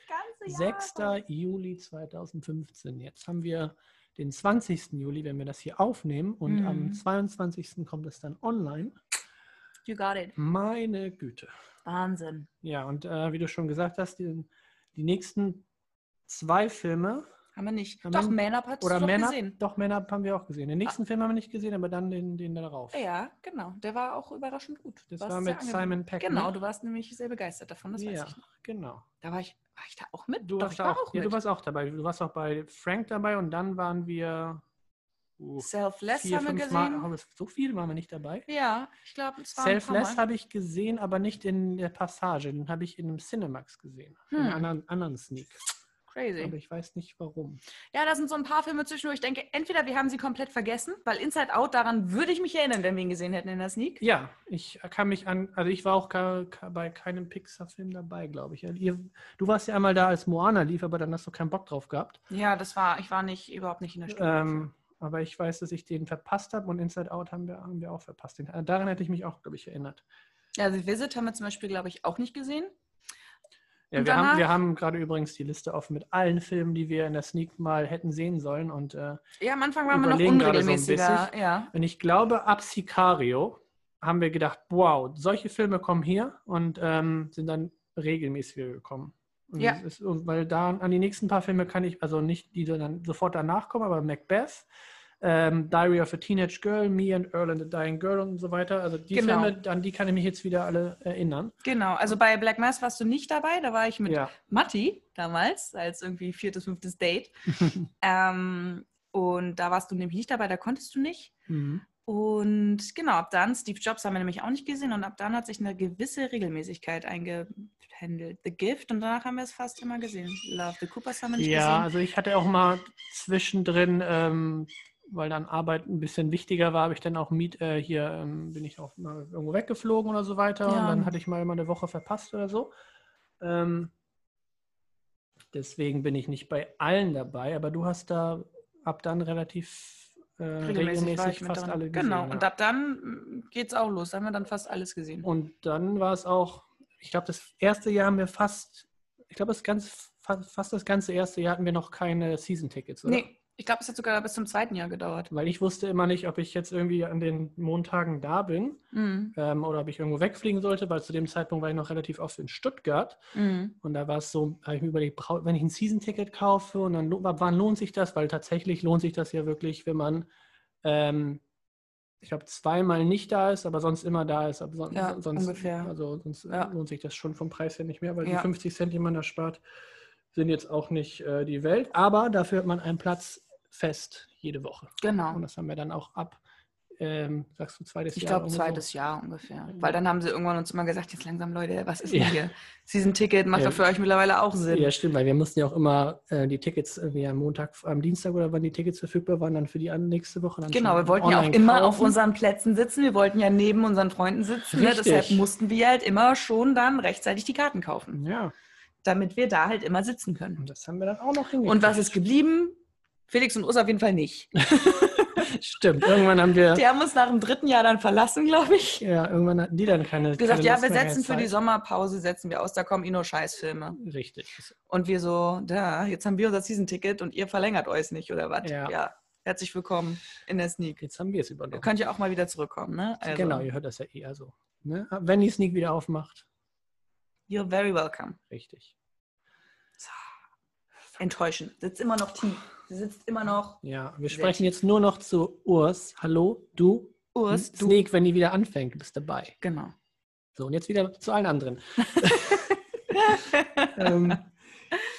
Ganze 0.09 0.57
6. 0.57 0.95
Juli 1.29 1.77
2015. 1.77 3.01
Jetzt 3.01 3.27
haben 3.27 3.43
wir 3.43 3.75
den 4.19 4.31
20. 4.31 4.93
Juli, 4.93 5.25
wenn 5.25 5.39
wir 5.39 5.47
das 5.47 5.59
hier 5.59 5.81
aufnehmen. 5.81 6.35
Und 6.35 6.61
Mhm. 6.61 6.67
am 6.67 6.93
22. 6.93 7.87
kommt 7.87 8.07
es 8.07 8.21
dann 8.21 8.37
online. 8.43 8.93
You 9.87 9.97
got 9.97 10.17
it. 10.17 10.33
Meine 10.37 11.11
Güte. 11.11 11.49
Wahnsinn. 11.85 12.49
Ja, 12.63 12.85
und 12.85 13.05
äh, 13.05 13.33
wie 13.33 13.39
du 13.39 13.49
schon 13.49 13.69
gesagt 13.69 13.99
hast, 13.99 14.19
die, 14.19 14.45
die 14.97 15.03
nächsten 15.05 15.67
zwei 16.27 16.69
Filme 16.69 17.25
Haben 17.57 17.67
wir 17.67 17.73
nicht. 17.73 18.03
Haben 18.05 18.13
Doch, 18.13 18.23
wir- 18.23 18.31
Man 18.31 18.55
Up 18.55 18.67
hast 18.67 18.85
oder 18.85 18.99
doch 19.01 19.07
Männer, 19.07 19.29
gesehen. 19.29 19.59
doch 19.59 19.77
Männer 19.77 20.07
haben 20.11 20.25
wir 20.25 20.35
auch 20.37 20.47
gesehen. 20.47 20.69
Den 20.69 20.79
nächsten 20.79 21.07
Film 21.07 21.23
haben 21.23 21.31
wir 21.31 21.35
nicht 21.35 21.53
gesehen, 21.53 21.75
aber 21.75 21.89
dann 21.89 22.11
den, 22.11 22.37
den 22.37 22.55
darauf. 22.55 22.95
Ja, 22.99 23.31
genau. 23.43 23.75
Der 23.77 23.95
war 23.95 24.17
auch 24.17 24.33
überraschend 24.33 24.79
gut. 24.81 25.05
Das 25.11 25.21
war 25.21 25.41
mit 25.41 25.61
Simon. 25.63 26.05
Peck. 26.05 26.23
Genau, 26.23 26.47
ne? 26.47 26.53
du 26.55 26.61
warst 26.61 26.83
nämlich 26.85 27.17
sehr 27.17 27.29
begeistert 27.29 27.71
davon, 27.71 27.93
das 27.93 28.05
weiß 28.05 28.13
ja, 28.19 28.25
ich 28.27 28.37
noch. 28.37 28.49
genau. 28.63 29.03
Da 29.21 29.31
war 29.31 29.41
ich, 29.41 29.57
war 29.77 29.85
ich 29.89 29.97
da 29.97 30.05
auch 30.13 30.27
mit? 30.27 30.51
Du 30.51 30.59
Doch, 30.59 30.67
warst 30.67 30.73
ich 30.75 30.79
war 30.81 30.93
auch, 30.99 31.15
ja, 31.15 31.21
mit. 31.21 31.27
du 31.29 31.33
warst 31.33 31.47
auch 31.47 31.61
dabei. 31.61 31.91
Du 31.91 32.03
warst 32.03 32.23
auch 32.23 32.33
bei 32.33 32.65
Frank 32.67 33.07
dabei 33.09 33.37
und 33.39 33.51
dann 33.51 33.77
waren 33.77 34.07
wir 34.07 34.61
uh, 35.39 35.61
Selfless 35.61 36.23
vier, 36.23 36.37
haben 36.37 36.45
wir 36.45 36.51
fünf 36.51 36.73
Mal. 36.73 36.87
gesehen. 36.89 37.03
Haben 37.03 37.13
wir- 37.13 37.19
So 37.35 37.47
viel 37.47 37.75
waren 37.75 37.89
wir 37.89 37.95
nicht 37.95 38.13
dabei. 38.13 38.43
Ja, 38.47 38.89
ich 39.05 39.15
glaube, 39.15 39.43
es 39.43 39.57
war 39.57 39.65
Selfless 39.65 40.17
habe 40.17 40.35
ich 40.35 40.49
gesehen, 40.49 40.99
aber 40.99 41.19
nicht 41.19 41.45
in 41.45 41.77
der 41.77 41.89
Passage. 41.89 42.53
Den 42.53 42.69
habe 42.69 42.85
ich 42.85 42.99
in 42.99 43.09
einem 43.09 43.19
Cinemax 43.19 43.79
gesehen. 43.79 44.17
In 44.31 44.39
Hm. 44.39 44.45
einem 44.47 44.55
anderen, 44.55 44.89
anderen 44.89 45.17
Sneak. 45.19 45.49
Crazy. 46.07 46.45
Aber 46.45 46.55
ich 46.55 46.71
weiß 46.71 46.95
nicht 46.95 47.17
warum. 47.19 47.59
Ja, 47.93 48.05
da 48.05 48.15
sind 48.15 48.29
so 48.29 48.37
ein 48.37 48.45
paar 48.45 48.63
Filme 48.63 48.85
zwischendurch. 48.85 49.17
Ich 49.17 49.21
denke, 49.21 49.49
entweder 49.51 49.85
wir 49.85 49.97
haben 49.99 50.09
sie 50.09 50.17
komplett 50.17 50.49
vergessen, 50.49 50.95
weil 51.05 51.17
Inside 51.17 51.53
Out, 51.57 51.75
daran 51.75 52.13
würde 52.13 52.31
ich 52.31 52.41
mich 52.41 52.55
erinnern, 52.57 52.85
wenn 52.85 52.95
wir 52.95 53.03
ihn 53.03 53.09
gesehen 53.11 53.33
hätten 53.33 53.49
in 53.49 53.59
der 53.59 53.69
Sneak. 53.69 54.01
Ja, 54.01 54.31
ich 54.47 54.79
kann 54.91 55.09
mich 55.09 55.27
an, 55.27 55.49
also 55.57 55.69
ich 55.73 55.85
war 55.85 55.95
auch 55.95 56.09
ka, 56.09 56.47
bei 56.71 56.89
keinem 56.89 57.29
Pixar-Film 57.29 57.91
dabei, 57.91 58.29
glaube 58.29 58.55
ich. 58.55 58.63
Ihr, 58.63 58.97
du 59.39 59.49
warst 59.49 59.67
ja 59.67 59.75
einmal 59.75 59.93
da, 59.95 60.07
als 60.07 60.29
Moana 60.29 60.63
lief, 60.63 60.85
aber 60.85 60.99
dann 60.99 61.13
hast 61.13 61.27
du 61.27 61.33
keinen 61.33 61.51
Bock 61.51 61.67
drauf 61.67 61.89
gehabt. 61.89 62.21
Ja, 62.31 62.55
das 62.55 62.77
war, 62.77 63.01
ich 63.01 63.11
war 63.11 63.25
nicht, 63.25 63.53
überhaupt 63.53 63.81
nicht 63.81 63.97
in 63.97 64.03
der 64.03 64.09
Stimmung. 64.11 64.31
Ähm, 64.37 64.75
aber 65.01 65.21
ich 65.23 65.39
weiß, 65.39 65.61
dass 65.61 65.73
ich 65.73 65.85
den 65.85 66.07
verpasst 66.07 66.53
habe 66.55 66.69
und 66.69 66.79
Inside 66.79 67.11
Out 67.13 67.33
haben 67.33 67.47
wir, 67.47 67.61
haben 67.61 67.81
wir 67.81 67.93
auch 67.93 68.03
verpasst. 68.03 68.39
Den, 68.39 68.47
äh, 68.49 68.63
daran 68.63 68.89
hätte 68.89 69.03
ich 69.03 69.09
mich 69.09 69.25
auch, 69.25 69.43
glaube 69.43 69.57
ich, 69.57 69.69
erinnert. 69.69 70.05
ja, 70.57 70.71
The 70.71 70.87
Visit 70.87 71.17
haben 71.17 71.25
wir 71.25 71.35
zum 71.35 71.47
Beispiel, 71.47 71.69
glaube 71.69 71.89
ich, 71.89 72.05
auch 72.05 72.19
nicht 72.19 72.35
gesehen. 72.35 72.65
Ja, 73.91 74.01
Und 74.01 74.07
wir 74.07 74.17
haben, 74.17 74.39
wir 74.39 74.49
haben 74.49 74.75
gerade 74.75 74.99
übrigens 74.99 75.35
die 75.35 75.45
Liste 75.45 75.73
offen 75.73 75.95
mit 75.95 76.07
allen 76.11 76.41
Filmen, 76.41 76.75
die 76.75 76.89
wir 76.89 77.07
in 77.07 77.13
der 77.13 77.23
Sneak 77.23 77.59
mal 77.59 77.87
hätten 77.87 78.11
sehen 78.11 78.41
sollen. 78.41 78.71
Und 78.73 78.95
äh, 78.95 79.17
Ja, 79.41 79.53
am 79.53 79.63
Anfang 79.63 79.87
waren 79.87 80.01
wir 80.01 80.11
noch 80.11 80.19
gerade 80.19 80.63
so 80.63 80.71
unregelmäßiger. 80.73 81.31
ja. 81.37 81.69
Und 81.73 81.83
ich 81.83 81.99
glaube, 82.01 82.45
ab 82.45 82.61
Sicario 82.61 83.61
haben 84.03 84.21
wir 84.21 84.31
gedacht, 84.31 84.59
wow, 84.69 85.13
solche 85.15 85.49
Filme 85.49 85.79
kommen 85.79 86.03
hier 86.03 86.35
und 86.45 86.79
ähm, 86.83 87.29
sind 87.31 87.47
dann 87.47 87.71
regelmäßiger 87.97 88.67
gekommen. 88.67 89.15
Ja. 89.61 89.73
Ist, 89.85 90.01
weil 90.03 90.47
da 90.47 90.71
an 90.71 90.91
die 90.91 90.99
nächsten 90.99 91.29
paar 91.29 91.43
Filme 91.43 91.67
kann 91.67 91.85
ich, 91.85 92.03
also 92.03 92.21
nicht 92.21 92.55
die 92.55 92.65
dann 92.65 93.05
sofort 93.05 93.35
danach 93.35 93.69
kommen, 93.69 93.85
aber 93.85 94.03
Macbeth, 94.03 94.67
ähm, 95.21 95.71
Diary 95.71 96.01
of 96.03 96.13
a 96.13 96.17
Teenage 96.19 96.61
Girl, 96.61 96.89
Me 96.89 97.15
and 97.15 97.33
Earl 97.33 97.51
and 97.51 97.61
the 97.63 97.69
Dying 97.69 97.99
Girl 97.99 98.21
und 98.21 98.39
so 98.39 98.51
weiter. 98.51 98.83
Also 98.83 98.99
die 98.99 99.15
Genau. 99.15 99.43
Filme, 99.43 99.63
an 99.67 99.81
die 99.81 99.91
kann 99.93 100.07
ich 100.09 100.15
mich 100.15 100.25
jetzt 100.25 100.45
wieder 100.45 100.65
alle 100.65 100.99
erinnern. 101.01 101.51
Genau, 101.65 101.95
also 101.95 102.17
bei 102.17 102.37
Black 102.37 102.59
Mass 102.59 102.83
warst 102.83 103.01
du 103.01 103.05
nicht 103.07 103.31
dabei, 103.31 103.61
da 103.63 103.73
war 103.73 103.89
ich 103.89 104.01
mit 104.01 104.13
Ja. 104.13 104.29
Matti 104.49 105.03
damals, 105.15 105.75
als 105.75 106.03
irgendwie 106.03 106.33
viertes, 106.33 106.65
fünftes 106.65 106.99
Date. 106.99 107.31
ähm, 108.03 108.85
und 109.13 109.57
da 109.57 109.71
warst 109.71 109.91
du 109.91 109.95
nämlich 109.95 110.17
nicht 110.17 110.31
dabei, 110.31 110.49
da 110.49 110.57
konntest 110.57 110.95
du 110.95 111.01
nicht. 111.01 111.33
Mhm. 111.47 111.81
Und 112.07 112.95
genau, 112.95 113.13
ab 113.13 113.31
dann, 113.31 113.55
Steve 113.55 113.79
Jobs 113.81 114.05
haben 114.05 114.13
wir 114.13 114.19
nämlich 114.19 114.43
auch 114.43 114.51
nicht 114.51 114.67
gesehen 114.67 114.93
und 114.93 115.05
ab 115.05 115.17
dann 115.17 115.35
hat 115.35 115.47
sich 115.47 115.59
eine 115.61 115.75
gewisse 115.75 116.31
Regelmäßigkeit 116.31 117.07
eingependelt. 117.07 118.41
The 118.45 118.51
Gift 118.51 118.93
und 118.93 119.01
danach 119.01 119.25
haben 119.25 119.37
wir 119.37 119.45
es 119.45 119.53
fast 119.53 119.81
immer 119.81 119.99
gesehen. 119.99 120.39
Love 120.45 120.77
the 120.81 120.87
Coopers 120.87 121.23
haben 121.23 121.33
wir 121.33 121.39
nicht 121.39 121.51
Ja, 121.51 121.67
gesehen. 121.69 121.83
also 121.83 121.99
ich 121.99 122.17
hatte 122.19 122.37
auch 122.37 122.45
mal 122.45 122.79
zwischendrin, 123.09 124.03
ähm, 124.07 124.67
weil 125.11 125.31
dann 125.31 125.47
Arbeit 125.47 125.87
ein 125.87 126.01
bisschen 126.01 126.31
wichtiger 126.31 126.75
war, 126.75 126.85
habe 126.85 126.95
ich 126.95 127.01
dann 127.01 127.17
auch 127.17 127.31
Miet, 127.31 127.61
äh, 127.63 127.83
hier 127.83 128.11
ähm, 128.11 128.53
bin 128.53 128.65
ich 128.65 128.79
auch 128.79 128.97
mal 128.99 129.27
irgendwo 129.33 129.55
weggeflogen 129.55 130.11
oder 130.11 130.25
so 130.25 130.37
weiter. 130.37 130.67
Und 130.67 130.73
Ja. 130.75 130.87
dann 130.87 131.07
hatte 131.07 131.17
ich 131.17 131.27
mal 131.27 131.41
immer 131.41 131.53
eine 131.55 131.69
Woche 131.69 131.89
verpasst 131.89 132.35
oder 132.35 132.49
so. 132.51 132.73
Ähm, 133.41 133.91
deswegen 135.55 136.03
bin 136.03 136.15
ich 136.15 136.29
nicht 136.29 136.51
bei 136.51 136.69
allen 136.79 137.15
dabei, 137.15 137.57
aber 137.57 137.71
du 137.71 137.87
hast 137.87 138.11
da 138.11 138.45
ab 138.85 139.03
dann 139.03 139.23
relativ 139.23 140.04
äh, 140.39 140.45
regelmäßig, 140.45 141.41
mit 141.41 141.49
fast 141.49 141.69
alle 141.69 141.91
gesehen. 141.91 142.09
Genau, 142.09 142.25
ja. 142.27 142.31
und 142.31 142.43
ab 142.45 142.57
dann 142.57 143.45
geht 143.51 143.69
es 143.69 143.75
auch 143.75 143.89
los. 143.91 144.11
Da 144.11 144.17
haben 144.19 144.25
wir 144.25 144.33
dann 144.33 144.47
fast 144.47 144.69
alles 144.69 144.95
gesehen. 144.95 145.23
Und 145.23 145.53
dann 145.65 146.01
war 146.01 146.13
es 146.13 146.27
auch, 146.27 146.65
ich 146.99 147.11
glaube, 147.11 147.27
das 147.27 147.55
erste 147.59 147.91
Jahr 147.91 148.07
haben 148.07 148.19
wir 148.19 148.27
fast, 148.27 148.89
ich 149.29 149.37
glaube, 149.37 149.51
das 149.51 149.63
ganz, 149.63 150.13
fa- 150.21 150.43
fast 150.43 150.73
das 150.73 150.85
ganze 150.85 151.13
erste 151.13 151.41
Jahr 151.41 151.53
hatten 151.53 151.65
wir 151.65 151.73
noch 151.73 151.91
keine 151.91 152.37
Season-Tickets, 152.39 153.05
oder? 153.05 153.15
Nee, 153.17 153.41
Ich 153.57 153.67
glaube, 153.67 153.81
es 153.83 153.89
hat 153.89 153.97
sogar 153.97 154.21
bis 154.21 154.33
zum 154.35 154.47
zweiten 154.47 154.75
Jahr 154.75 154.89
gedauert. 154.89 155.29
Weil 155.31 155.47
ich 155.47 155.61
wusste 155.61 155.87
immer 155.87 156.07
nicht, 156.07 156.27
ob 156.27 156.39
ich 156.39 156.55
jetzt 156.55 156.73
irgendwie 156.73 157.05
an 157.05 157.21
den 157.21 157.53
Montagen 157.57 158.21
da 158.21 158.43
bin 158.43 158.77
Mhm. 158.91 159.33
ähm, 159.37 159.65
oder 159.65 159.81
ob 159.81 159.89
ich 159.89 159.99
irgendwo 160.01 160.19
wegfliegen 160.21 160.61
sollte, 160.61 160.91
weil 160.91 161.03
zu 161.03 161.13
dem 161.13 161.27
Zeitpunkt 161.27 161.63
war 161.63 161.69
ich 161.71 161.77
noch 161.77 161.91
relativ 161.91 162.19
oft 162.19 162.39
in 162.39 162.49
Stuttgart. 162.49 163.17
Mhm. 163.35 163.77
Und 163.83 163.95
da 163.95 164.09
war 164.09 164.19
es 164.19 164.33
so, 164.33 164.59
habe 164.63 164.77
ich 164.77 164.83
mir 164.83 164.89
überlegt, 164.89 165.21
wenn 165.45 165.55
ich 165.55 165.63
ein 165.63 165.69
Season-Ticket 165.69 166.33
kaufe 166.33 166.81
und 166.81 166.95
dann 166.95 167.11
wann 167.13 167.55
lohnt 167.55 167.79
sich 167.79 167.93
das? 167.93 168.17
Weil 168.17 168.27
tatsächlich 168.29 168.83
lohnt 168.83 169.03
sich 169.03 169.13
das 169.13 169.31
ja 169.33 169.47
wirklich, 169.47 169.87
wenn 169.87 169.97
man, 169.97 170.25
ähm, 170.83 171.41
ich 172.21 172.31
glaube, 172.31 172.47
zweimal 172.47 173.05
nicht 173.05 173.31
da 173.31 173.51
ist, 173.53 173.67
aber 173.67 173.81
sonst 173.81 174.03
immer 174.03 174.25
da 174.25 174.49
ist. 174.49 174.63
Aber 174.63 174.75
son 174.75 174.95
Ja, 174.95 175.21
sonst, 175.21 175.47
ungefähr. 175.47 175.87
Also 175.87 176.19
sonst 176.19 176.45
Ja. 176.45 176.65
lohnt 176.73 176.89
sich 176.89 177.01
das 177.01 177.15
schon 177.15 177.35
vom 177.35 177.51
Preis 177.51 177.79
her 177.79 177.85
nicht 177.87 178.03
mehr, 178.03 178.17
weil 178.17 178.27
Ja. 178.27 178.37
die 178.37 178.43
50 178.43 178.75
Cent, 178.75 178.93
die 178.93 178.99
man 178.99 179.15
da 179.15 179.23
spart, 179.23 179.61
sind 180.33 180.49
jetzt 180.49 180.69
auch 180.69 180.91
nicht 180.91 181.21
äh, 181.21 181.45
die 181.45 181.63
Welt. 181.63 181.91
Aber 181.95 182.31
dafür 182.31 182.59
hat 182.59 182.67
man 182.67 182.81
einen 182.81 182.99
Platz 182.99 183.44
fest 183.75 184.29
jede 184.41 184.63
Woche. 184.63 184.89
Genau. 185.03 185.35
Und 185.35 185.43
das 185.43 185.57
haben 185.57 185.69
wir 185.69 185.77
dann 185.77 185.91
auch 185.91 186.15
ab, 186.15 186.39
ähm, 187.01 187.45
sagst 187.59 187.81
du, 187.81 187.85
zweites 187.85 188.17
Ich 188.17 188.23
Jahr? 188.23 188.35
glaube, 188.35 188.45
irgendwie 188.45 188.57
zweites 188.57 188.91
so. 188.93 188.99
Jahr 188.99 189.21
ungefähr. 189.21 189.57
Ja. 189.57 189.69
Weil 189.81 189.93
dann 189.93 190.07
haben 190.07 190.21
sie 190.23 190.29
irgendwann 190.29 190.59
uns 190.59 190.71
immer 190.71 190.85
gesagt, 190.85 191.13
jetzt 191.13 191.25
langsam, 191.25 191.53
Leute, 191.53 191.83
was 191.87 192.01
ist 192.01 192.13
Ja. 192.13 192.23
denn 192.23 192.33
hier? 192.33 192.51
Season-Ticket 192.85 193.49
macht 193.49 193.63
Ja. 193.63 193.71
doch 193.71 193.75
für 193.75 193.83
euch 193.83 193.99
mittlerweile 193.99 194.41
auch 194.41 194.55
Sinn. 194.55 194.79
Ja, 194.81 194.93
stimmt, 194.93 195.15
weil 195.15 195.27
wir 195.27 195.35
mussten 195.35 195.59
ja 195.59 195.67
auch 195.67 195.73
immer 195.75 196.21
äh, 196.29 196.47
die 196.47 196.61
Tickets 196.61 196.97
irgendwie 196.99 197.27
am 197.27 197.39
Montag, 197.39 197.75
am 197.83 198.01
Dienstag 198.01 198.33
oder 198.35 198.53
wann 198.53 198.63
die 198.63 198.71
Tickets 198.71 199.01
verfügbar 199.01 199.41
waren, 199.41 199.55
dann 199.55 199.67
für 199.67 199.81
die 199.81 199.91
nächste 199.99 200.41
Woche. 200.43 200.61
Dann 200.61 200.71
Genau, 200.71 200.95
wir 200.95 201.09
wollten 201.09 201.31
ja 201.31 201.41
auch 201.41 201.49
immer 201.53 201.83
auf 201.83 201.97
kaufen. 201.97 202.05
unseren 202.07 202.33
Plätzen 202.33 202.77
sitzen. 202.77 203.03
Wir 203.03 203.15
wollten 203.15 203.41
ja 203.41 203.51
neben 203.51 203.85
unseren 203.85 204.11
Freunden 204.13 204.45
sitzen. 204.45 204.81
Ne? 204.81 204.93
Deshalb 204.97 205.33
mussten 205.33 205.71
wir 205.71 205.89
halt 205.89 206.05
immer 206.05 206.37
schon 206.37 206.77
dann 206.77 207.01
rechtzeitig 207.01 207.43
die 207.45 207.55
Karten 207.55 207.81
kaufen, 207.81 208.25
Ja, 208.25 208.53
damit 209.03 209.37
wir 209.37 209.49
da 209.49 209.67
halt 209.67 209.83
immer 209.83 210.05
sitzen 210.05 210.35
können. 210.35 210.59
und 210.59 210.71
das 210.71 210.87
haben 210.87 210.99
wir 210.99 211.07
dann 211.07 211.19
auch 211.19 211.35
noch 211.35 211.51
hingekriegt. 211.51 211.73
Und 211.75 211.83
was 211.83 211.99
ist 211.99 212.13
geblieben? 212.13 212.69
Felix 213.27 213.57
und 213.57 213.65
Urs 213.65 213.77
auf 213.77 213.87
jeden 213.87 214.01
Fall 214.01 214.13
nicht. 214.13 214.49
Stimmt, 215.61 216.03
irgendwann 216.07 216.41
haben 216.41 216.55
wir, 216.55 216.75
Die 216.75 216.87
haben 216.87 217.01
uns 217.01 217.15
nach 217.15 217.29
dem 217.29 217.41
dritten 217.41 217.67
Jahr 217.69 217.83
dann 217.83 218.01
verlassen, 218.01 218.45
glaube 218.47 218.77
ich. 218.77 219.01
ja, 219.01 219.29
irgendwann 219.31 219.61
hatten 219.61 219.77
die 219.77 219.87
dann 219.87 220.03
keine. 220.03 220.37
Gesagt, 220.37 220.63
keine 220.63 220.67
ja, 220.67 220.83
wir 220.83 220.91
setzen 220.91 221.23
für 221.25 221.37
die 221.37 221.45
Zeit. 221.45 221.51
Sommerpause, 221.51 222.21
setzen 222.21 222.51
wir 222.51 222.63
aus, 222.63 222.73
da 222.73 222.85
kommen 222.85 223.05
eh 223.05 223.11
nur 223.11 223.25
Scheißfilme. 223.25 223.97
Richtig. 224.13 224.49
Und 224.89 225.07
wir 225.07 225.21
so, 225.21 225.61
da, 225.65 226.07
jetzt 226.07 226.27
haben 226.27 226.39
wir 226.39 226.49
unser 226.49 226.61
Season-Ticket 226.61 227.23
und 227.23 227.35
ihr 227.35 227.49
verlängert 227.49 227.89
euch 227.89 228.11
nicht, 228.11 228.31
oder 228.33 228.51
was? 228.51 228.71
Ja. 228.71 229.15
Herzlich 229.43 229.75
willkommen 229.75 230.19
in 230.47 230.57
der 230.59 230.69
Sneak. 230.71 231.03
Jetzt 231.03 231.19
haben 231.21 231.33
wir 231.33 231.43
es 231.43 231.51
Ihr 231.51 231.57
übernommen. 231.57 231.83
könnt 231.83 232.01
ja 232.01 232.11
auch 232.11 232.19
mal 232.19 232.31
wieder 232.31 232.47
zurückkommen, 232.47 232.97
ne? 232.97 233.19
Also, 233.21 233.37
Genau, 233.37 233.61
ihr 233.61 233.73
hört 233.75 233.85
das 233.85 233.99
ja 233.99 234.07
eher 234.07 234.35
so. 234.35 234.55
Ne? 234.83 235.07
Wenn 235.21 235.41
die 235.41 235.51
Sneak 235.51 235.75
wieder 235.75 235.93
aufmacht, 235.93 236.47
You're 237.49 237.69
very 237.69 237.95
welcome. 237.95 238.39
richtig. 238.51 238.97
Enttäuschend. 241.19 241.73
Sitzt 241.81 242.01
immer 242.01 242.17
noch 242.17 242.33
tief. 242.33 242.57
Sie 242.89 242.97
sitzt 242.97 243.27
immer 243.27 243.45
noch. 243.45 243.79
Ja, 243.83 244.15
wir 244.19 244.29
sprechen 244.29 244.65
jetzt 244.65 244.85
nur 244.85 245.01
noch 245.01 245.19
zu 245.19 245.61
Urs. 245.65 246.15
Hallo, 246.19 246.69
du. 246.75 247.15
Urs, 247.35 247.73
du. 247.73 247.87
Sneak, 247.87 248.13
wenn 248.13 248.25
die 248.25 248.35
wieder 248.35 248.53
anfängt, 248.53 248.99
bist 248.99 249.17
dabei. 249.17 249.57
Genau. 249.61 249.89
So, 250.53 250.67
und 250.67 250.73
jetzt 250.73 250.89
wieder 250.89 251.13
zu 251.15 251.33
allen 251.33 251.47
anderen. 251.47 251.81
ähm, 253.97 254.37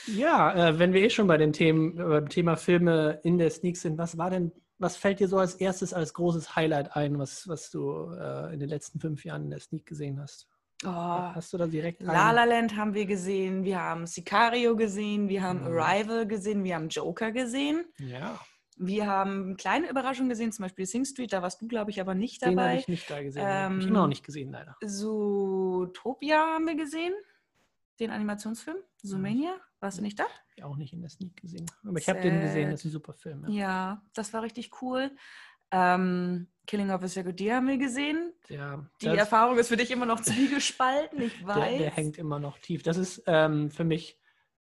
ja, 0.08 0.70
äh, 0.70 0.80
wenn 0.80 0.94
wir 0.94 1.02
eh 1.02 1.10
schon 1.10 1.28
bei 1.28 1.38
den 1.38 1.54
Themen, 1.54 1.98
äh, 2.00 2.04
beim 2.04 2.30
Thema 2.30 2.56
Filme 2.56 3.20
in 3.24 3.38
der 3.38 3.50
Sneak 3.50 3.78
sind, 3.78 3.98
was 3.98 4.18
war 4.18 4.30
denn, 4.30 4.52
was 4.78 4.98
fällt 4.98 5.20
dir 5.20 5.28
so 5.28 5.38
als 5.38 5.56
erstes 5.56 5.94
als 5.94 6.14
großes 6.14 6.56
Highlight 6.56 6.96
ein, 6.96 7.18
was, 7.18 7.48
was 7.48 7.72
du 7.72 8.12
äh, 8.12 8.54
in 8.54 8.60
den 8.60 8.70
letzten 8.70 9.00
fünf 9.00 9.26
Jahren 9.26 9.46
in 9.46 9.50
der 9.50 9.60
Sneak 9.60 9.86
gesehen 9.86 10.20
hast? 10.20 10.48
Oh, 10.84 10.88
Hast 10.90 11.54
du 11.54 11.58
da 11.58 11.68
direkt 11.68 12.02
einen? 12.02 12.12
La 12.12 12.32
La 12.32 12.44
Land 12.44 12.76
haben 12.76 12.94
wir 12.94 13.06
gesehen, 13.06 13.64
wir 13.64 13.80
haben 13.80 14.06
Sicario 14.06 14.76
gesehen, 14.76 15.30
wir 15.30 15.42
haben 15.42 15.62
Mhm. 15.62 15.68
Arrival 15.78 16.28
gesehen, 16.28 16.64
wir 16.64 16.76
haben 16.76 16.90
Joker 16.90 17.32
gesehen. 17.32 17.86
Ja, 17.98 18.40
Wir 18.78 19.08
haben 19.08 19.56
kleine 19.56 19.90
Überraschungen 19.90 20.28
gesehen, 20.30 20.52
zum 20.52 20.64
Beispiel 20.64 20.86
Sing 20.86 21.06
Street, 21.06 21.32
da 21.32 21.42
warst 21.42 21.62
du, 21.62 21.68
glaube 21.70 21.92
ich, 21.92 22.02
aber 22.02 22.14
nicht 22.14 22.42
den 22.42 22.48
habe 22.50 22.56
dabei. 22.58 22.80
ich 22.80 22.88
nicht 22.90 23.10
da 23.10 23.24
gesehen. 23.24 23.42
habe 23.46 23.78
ich 23.78 23.84
Ähm, 23.86 23.90
immer 23.90 24.00
noch 24.02 24.08
nicht 24.08 24.26
gesehen, 24.26 24.52
leider. 24.52 24.76
Zootopia 24.86 26.38
haben 26.56 26.66
wir 26.68 26.76
gesehen, 26.76 27.14
den 28.02 28.12
Animationsfilm. 28.12 28.78
Zoomania, 29.02 29.56
warst 29.80 30.00
du 30.00 30.02
nicht 30.02 30.20
da? 30.20 30.24
Hab 30.26 30.32
Ich 30.58 30.64
auch 30.64 30.76
nicht 30.76 30.92
in 30.94 31.00
der 31.02 31.10
Sneak 31.10 31.38
gesehen. 31.38 31.66
Aber 31.88 31.98
ich 31.98 32.10
habe 32.10 32.20
den 32.20 32.42
gesehen, 32.42 32.70
das 32.72 32.82
ist 32.82 32.86
ein 32.88 32.92
super 32.92 33.14
Film. 33.14 33.46
Ja. 33.48 33.50
Ja, 33.54 34.02
das 34.14 34.34
war 34.34 34.42
richtig 34.42 34.82
cool. 34.82 35.12
Ähm, 35.72 36.48
Killing 36.68 36.90
of 36.92 37.04
a 37.04 37.08
Sacred 37.08 37.40
Deer 37.40 37.56
haben 37.58 37.68
wir 37.68 37.78
gesehen. 37.78 38.34
Der, 38.50 38.90
Die 39.02 39.08
Erfahrung 39.08 39.58
ist 39.58 39.68
für 39.68 39.78
dich 39.78 39.92
immer 39.92 40.06
noch 40.06 40.20
zwiegespalten, 40.22 41.22
ich 41.22 41.46
weiß. 41.46 41.70
der, 41.70 41.78
der 41.78 41.92
hängt 41.92 42.18
immer 42.18 42.40
noch 42.40 42.58
tief. 42.60 42.82
Das 42.84 42.98
ist 42.98 43.24
ähm, 43.28 43.70
für 43.70 43.84
mich 43.84 44.18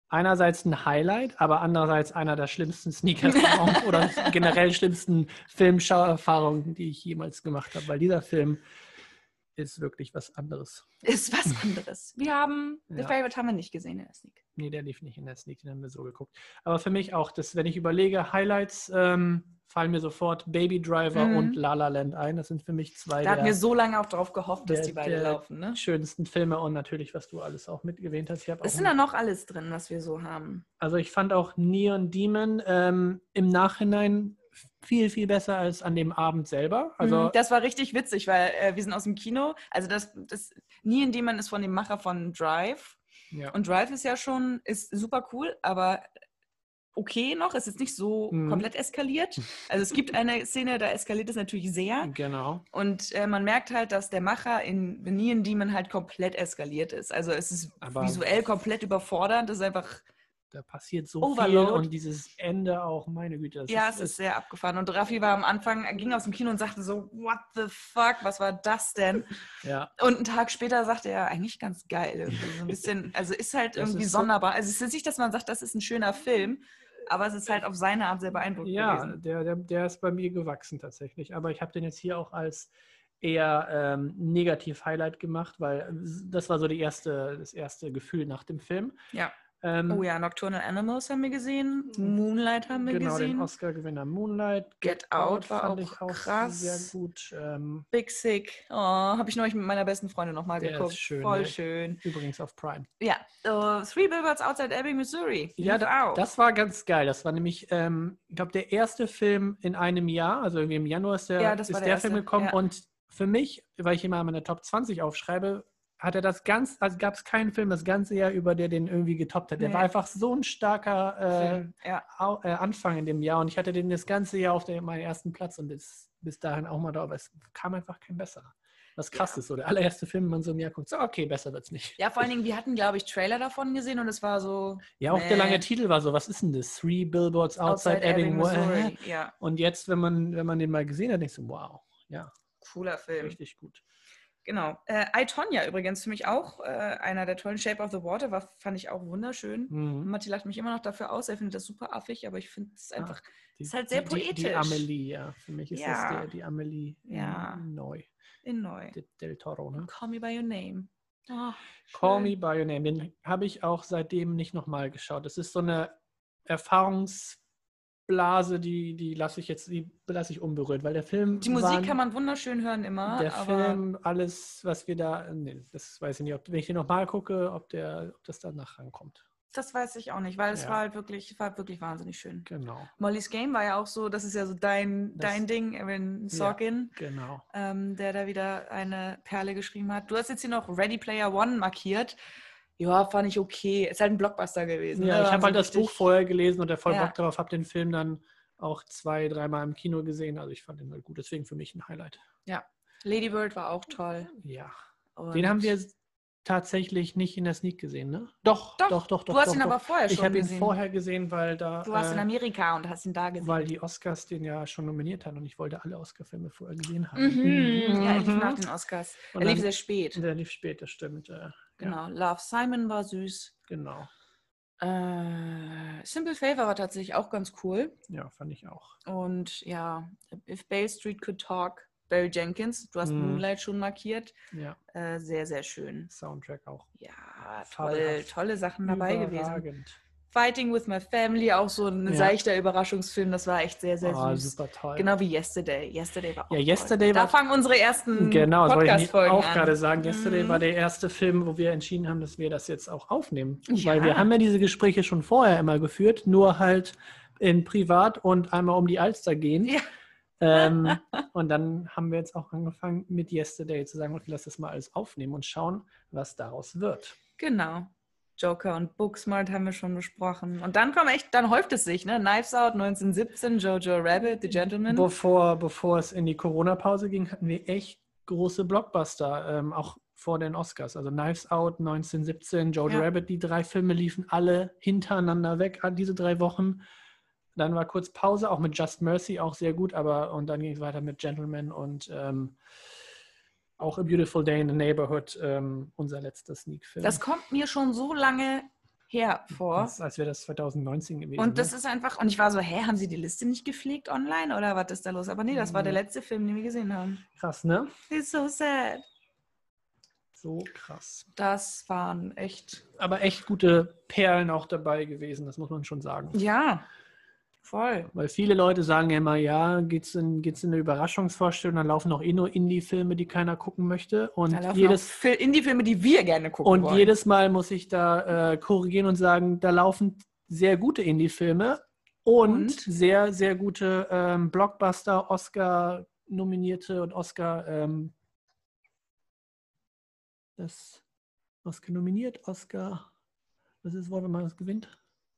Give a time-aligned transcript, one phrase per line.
[0.09, 7.05] einerseits ein Highlight, aber andererseits einer der schlimmsten Sneaker-Erfahrungen oder generell schlimmsten Filmschauerfahrungen, die ich
[7.05, 8.59] jemals gemacht habe, weil dieser Film
[9.57, 10.87] ist wirklich was anderes.
[11.03, 12.15] Ist was anderes.
[12.17, 13.07] Wir haben, The Ja.
[13.07, 14.45] Favorite haben wir nicht gesehen in der Sneak.
[14.57, 16.35] Nee, der lief nicht in der Sneak, den haben wir so geguckt.
[16.65, 21.26] Aber für mich auch, das, wenn ich überlege, Highlights ähm, fallen mir sofort Baby Driver
[21.29, 21.37] Mhm.
[21.37, 22.37] und La La Land ein.
[22.37, 24.81] Das sind für mich zwei Da hatten der, wir so lange auch drauf gehofft, dass
[24.81, 25.59] der- die beide laufen.
[25.59, 25.75] Ne?
[25.75, 28.47] schönsten Filme und natürlich, was du alles auch mitgewähnt hast.
[28.62, 30.64] Es sind da noch alles drin, was wir so haben.
[30.79, 34.37] Also ich fand auch Neon Demon ähm, im Nachhinein
[34.83, 36.93] viel, viel besser als an dem Abend selber.
[36.99, 39.55] Also Mhm, das war richtig witzig, weil äh, wir sind aus dem Kino.
[39.71, 40.50] Also das, das
[40.83, 42.99] Neon Demon ist von dem Macher von Drive.
[43.31, 43.50] ja.
[43.55, 46.02] Und Drive ist ja schon, ist super cool, aber
[46.95, 47.55] okay noch.
[47.55, 48.51] Es ist nicht so Mhm.
[48.51, 49.41] komplett eskaliert.
[49.69, 52.09] Also es gibt eine Szene, da eskaliert es natürlich sehr.
[52.15, 52.65] genau.
[52.71, 57.13] Und äh, man merkt halt, dass der Macher in Neon Demon halt komplett eskaliert ist.
[57.13, 59.49] Also es ist Aber- visuell komplett überfordernd.
[59.51, 59.89] Es ist einfach,
[60.55, 61.67] Da passiert so Overload.
[61.69, 63.65] viel und dieses Ende auch, meine Güte.
[63.69, 64.77] Ja, es ist sehr abgefahren.
[64.77, 67.63] Und Raffi war am Anfang, er ging aus dem Kino und sagte so, what the
[67.69, 69.25] fuck, was war das denn?
[69.63, 72.29] ja, Und einen Tag später sagte er, eigentlich ganz geil.
[72.59, 74.53] So ein bisschen, also ist halt Das irgendwie ist so- sonderbar.
[74.53, 76.63] Also es ist nicht, dass man sagt, das ist ein schöner Film,
[77.09, 79.23] aber es ist halt auf seine Art sehr beeindruckend ja gewesen.
[79.23, 81.35] der, der, der ist bei mir gewachsen tatsächlich.
[81.35, 82.71] Aber ich habe den jetzt hier auch als
[83.21, 85.89] eher ähm, Negativ-Highlight gemacht, weil
[86.27, 88.93] das war so die erste, das erste Gefühl nach dem Film.
[89.13, 89.33] Ja.
[89.64, 94.04] Ähm, Oh ja, Nocturnal Animals haben wir gesehen, Moonlight haben wir genau, den gesehen, Oscar-Gewinner
[94.04, 94.81] Moonlight.
[94.81, 96.61] Get Out war fand auch ich auch krass.
[96.61, 97.33] sehr gut.
[97.38, 98.64] Ähm, Big Sick.
[98.71, 100.95] Oh, habe ich neulich mit meiner besten Freundin nochmal geguckt.
[100.95, 101.47] schön, Voll ne?
[101.47, 102.00] schön.
[102.02, 102.85] übrigens auf Prime.
[103.00, 103.14] Ja,
[103.45, 105.52] äh, Three Billboards Outside Ebbing, Missouri.
[105.57, 107.07] Ja, da, das war ganz geil.
[107.07, 110.42] Das war nämlich, ähm, ich glaube, der erste Film in einem Jahr.
[110.42, 112.47] Also irgendwie im Januar ist der, Ja, ist der, der Film gekommen.
[112.47, 112.52] ja.
[112.52, 115.64] Und für mich, weil ich immer meine Top 20 aufschreibe,
[116.03, 118.89] hat er das ganz, also gab es keinen Film das ganze Jahr über, der den
[118.89, 119.61] irgendwie getoppt hat.
[119.61, 119.75] Der Nee.
[119.75, 121.89] war einfach so ein starker äh.
[121.89, 122.03] Ja.
[122.43, 123.39] Äh, Anfang in dem Jahr.
[123.41, 126.39] Und ich hatte den das ganze Jahr auf der, meinen ersten Platz und bis, bis
[126.41, 127.03] dahin auch mal da.
[127.05, 128.53] Aber es kam einfach kein besserer.
[128.97, 129.41] Was krass Ja.
[129.41, 131.71] ist, so der allererste Film, wenn man so im Jahr guckt, so, okay, besser wird's
[131.71, 131.97] nicht.
[131.99, 134.79] ja, vor allen Dingen, wir hatten, glaube ich, Trailer davon gesehen und es war so
[134.99, 135.29] Ja, auch Nee.
[135.29, 136.77] der lange Titel war so, was ist denn das?
[136.77, 138.99] Three Billboards Outside, Ebbing, Missouri.
[139.07, 142.31] Ja, Und jetzt, wenn man, wenn man den mal gesehen hat, denkst du, wow, ja,
[142.73, 143.25] cooler Film.
[143.27, 143.83] richtig gut.
[144.45, 144.77] Genau.
[144.87, 148.31] Äh, I, Tonya übrigens für mich auch äh, einer der tollen Shape of the Water,
[148.31, 149.69] war, fand ich auch wunderschön.
[149.71, 150.09] Mhm.
[150.11, 152.71] Matti lacht mich immer noch dafür aus, er findet das super affig, aber ich finde
[152.75, 153.21] es einfach,
[153.59, 154.57] die, ist halt sehr die, Die, die poetisch.
[154.57, 155.33] Amelie, ja.
[155.45, 156.13] Für mich ist das Ja.
[156.21, 157.57] der, die Amelie Ja.
[157.57, 158.03] mm, neu.
[158.43, 158.91] in neu.
[158.91, 159.87] Del, Del Toro, ne?
[159.87, 160.89] Call me by your name.
[161.31, 161.53] Oh,
[161.93, 162.21] Call.
[162.21, 165.25] Me By Your Name, den habe ich auch seitdem nicht nochmal geschaut.
[165.25, 165.89] Das ist so eine
[168.16, 171.40] Erfahrungsblase, die, die lasse ich jetzt, die lasse ich unberührt, weil der Film.
[171.40, 175.64] Die Musik war- kann man wunderschön hören immer, Der Film, alles, was wir da, nee,
[175.73, 178.78] das weiß ich nicht, ob, wenn ich den nochmal gucke, ob, der, ob das danach
[178.78, 179.25] rankommt.
[179.54, 180.71] das weiß ich auch nicht, weil es Ja.
[180.71, 182.42] war halt wirklich, war wirklich wahnsinnig schön.
[182.45, 185.78] Genau, Molly's Game war ja auch so, das ist ja so dein, Das- dein Ding,
[185.78, 186.90] Aaron Sorkin.
[186.97, 187.42] genau.
[187.52, 190.11] ähm, der da wieder eine Perle geschrieben hat.
[190.11, 192.16] Du hast jetzt hier noch Ready Player One markiert.
[192.83, 193.89] Ja, fand ich okay.
[193.91, 195.07] Ist halt ein Blockbuster gewesen.
[195.07, 195.21] Ja, ne?
[195.23, 197.05] ich habe Also halt das Buch vorher gelesen und der voll Ja.
[197.05, 198.23] Bock drauf, habe den Film dann
[198.59, 200.39] auch zwei, dreimal im Kino gesehen.
[200.39, 202.19] Also ich fand den halt gut, deswegen für mich ein Highlight.
[203.05, 204.29] Lady Bird war auch toll.
[204.45, 204.71] Ja.
[205.17, 205.77] Und Den haben wir
[206.45, 208.29] tatsächlich nicht in der Sneak gesehen, ne?
[208.43, 209.25] Doch, Doch, doch, doch.
[209.25, 209.67] doch Du hast doch, ihn doch.
[209.67, 210.59] aber vorher schon Ich habe ihn gesehen.
[210.59, 211.83] vorher gesehen, weil da.
[211.83, 213.47] Du warst in äh, Amerika und hast ihn da gesehen.
[213.47, 217.11] weil die Oscars den ja schon nominiert haben und ich wollte alle Oscar-Filme vorher gesehen
[217.13, 217.23] haben.
[217.27, 218.03] Mhm.
[218.03, 218.39] Ja, er lief Mhm.
[218.39, 219.15] nach den Oscars.
[219.35, 220.17] Und er lief dann- sehr spät.
[220.23, 221.29] Der lief spät, das stimmt.
[221.29, 222.09] Äh, Ja, Genau.
[222.09, 223.57] Love Simon war süß.
[223.67, 224.07] genau.
[224.81, 227.97] Äh, Simple Favor war tatsächlich auch ganz cool.
[228.09, 228.97] Ja, fand ich auch.
[229.07, 230.11] Und ja,
[230.49, 232.90] If Bay Street Could Talk, Barry Jenkins.
[232.90, 233.21] Du hast Mhm.
[233.31, 234.35] Moonlight schon markiert.
[234.52, 236.09] Ja, Äh, sehr, sehr schön.
[236.11, 236.87] Soundtrack auch.
[236.99, 237.09] Ja,
[237.75, 239.85] toll, tolle Sachen dabei gewesen.
[240.28, 242.14] Fighting with My Family, auch so ein Ja.
[242.14, 244.52] seichter Überraschungsfilm, das war echt sehr, sehr Ah, süß.
[244.52, 244.97] super toll.
[244.97, 245.90] Genau wie Yesterday.
[245.90, 246.66] Yesterday war auch Ja, toll.
[246.69, 249.54] Yesterday Da war- fangen unsere ersten Genau, das wollte ich Podcast-Folgen auch an.
[249.54, 250.04] gerade sagen.
[250.04, 250.49] Yesterday Mhm.
[250.49, 253.61] war der erste Film, wo wir entschieden haben, dass wir das jetzt auch aufnehmen.
[253.69, 253.92] Ja.
[253.92, 256.92] Weil wir haben ja diese Gespräche schon vorher immer geführt, nur halt
[257.38, 259.64] in privat und einmal um die Alster gehen.
[259.66, 259.81] Ja.
[260.43, 260.99] Ähm,
[261.33, 264.71] und dann haben wir jetzt auch angefangen mit Yesterday zu sagen, okay, lass das mal
[264.71, 267.15] alles aufnehmen und schauen, was daraus wird.
[267.39, 267.87] Genau.
[268.37, 270.61] Joker und Booksmart haben wir schon besprochen.
[270.63, 272.19] Und dann kommen echt, dann häuft es sich, ne?
[272.19, 274.97] Knives Out 1917, Jojo Rabbit, The Gentleman.
[274.97, 280.39] Bevor, bevor es in die Corona-Pause ging, hatten wir echt große Blockbuster, ähm, auch vor
[280.39, 280.97] den Oscars.
[280.97, 283.01] Also Knives Out 1917, Jojo Ja.
[283.01, 286.83] Rabbit, die drei Filme liefen alle hintereinander weg, an diese drei Wochen.
[287.55, 290.73] Dann war kurz Pause, auch mit Just Mercy, auch sehr gut, aber und dann ging
[290.73, 292.57] es weiter mit Gentleman und ähm,
[293.79, 297.03] auch A Beautiful Day in the Neighborhood, ähm, unser letzter Sneak-Film.
[297.03, 298.62] Das kommt mir schon so lange
[299.09, 299.83] her vor.
[299.83, 301.41] Das- als wäre das 2019 gewesen.
[301.43, 301.79] Und das ne?
[301.79, 304.75] ist einfach, und ich war so, hä, haben sie die Liste nicht gepflegt online oder
[304.77, 305.29] was ist da los?
[305.29, 306.01] Aber nee, das war der Ja.
[306.01, 307.19] letzte Film, den wir gesehen haben.
[307.38, 307.87] krass, ne?
[308.09, 309.01] It's so sad.
[310.33, 311.27] So krass.
[311.37, 316.31] Das waren echt, Aber echt gute Perlen auch dabei gewesen, das muss man schon sagen.
[316.38, 316.85] ja,
[317.62, 318.11] voll.
[318.12, 322.12] Weil viele Leute sagen ja immer, ja, geht's in, geht's in eine Überraschungsvorstellung, dann laufen
[322.12, 324.31] auch eh nur Indie-Filme, die keiner gucken möchte.
[324.33, 326.98] Und jedes, Indie-Filme, die wir gerne gucken und wollen.
[326.98, 331.81] jedes Mal muss ich da äh, korrigieren und sagen, da laufen sehr gute Indie-Filme
[332.25, 332.81] und, Und?
[332.81, 338.12] sehr, sehr gute ähm, Blockbuster, Oscar-nominierte und Oscar, ähm,
[340.57, 341.03] das
[341.64, 343.12] Oscar nominiert, Oscar,
[343.83, 344.88] was ist das Wort, wenn man das gewinnt?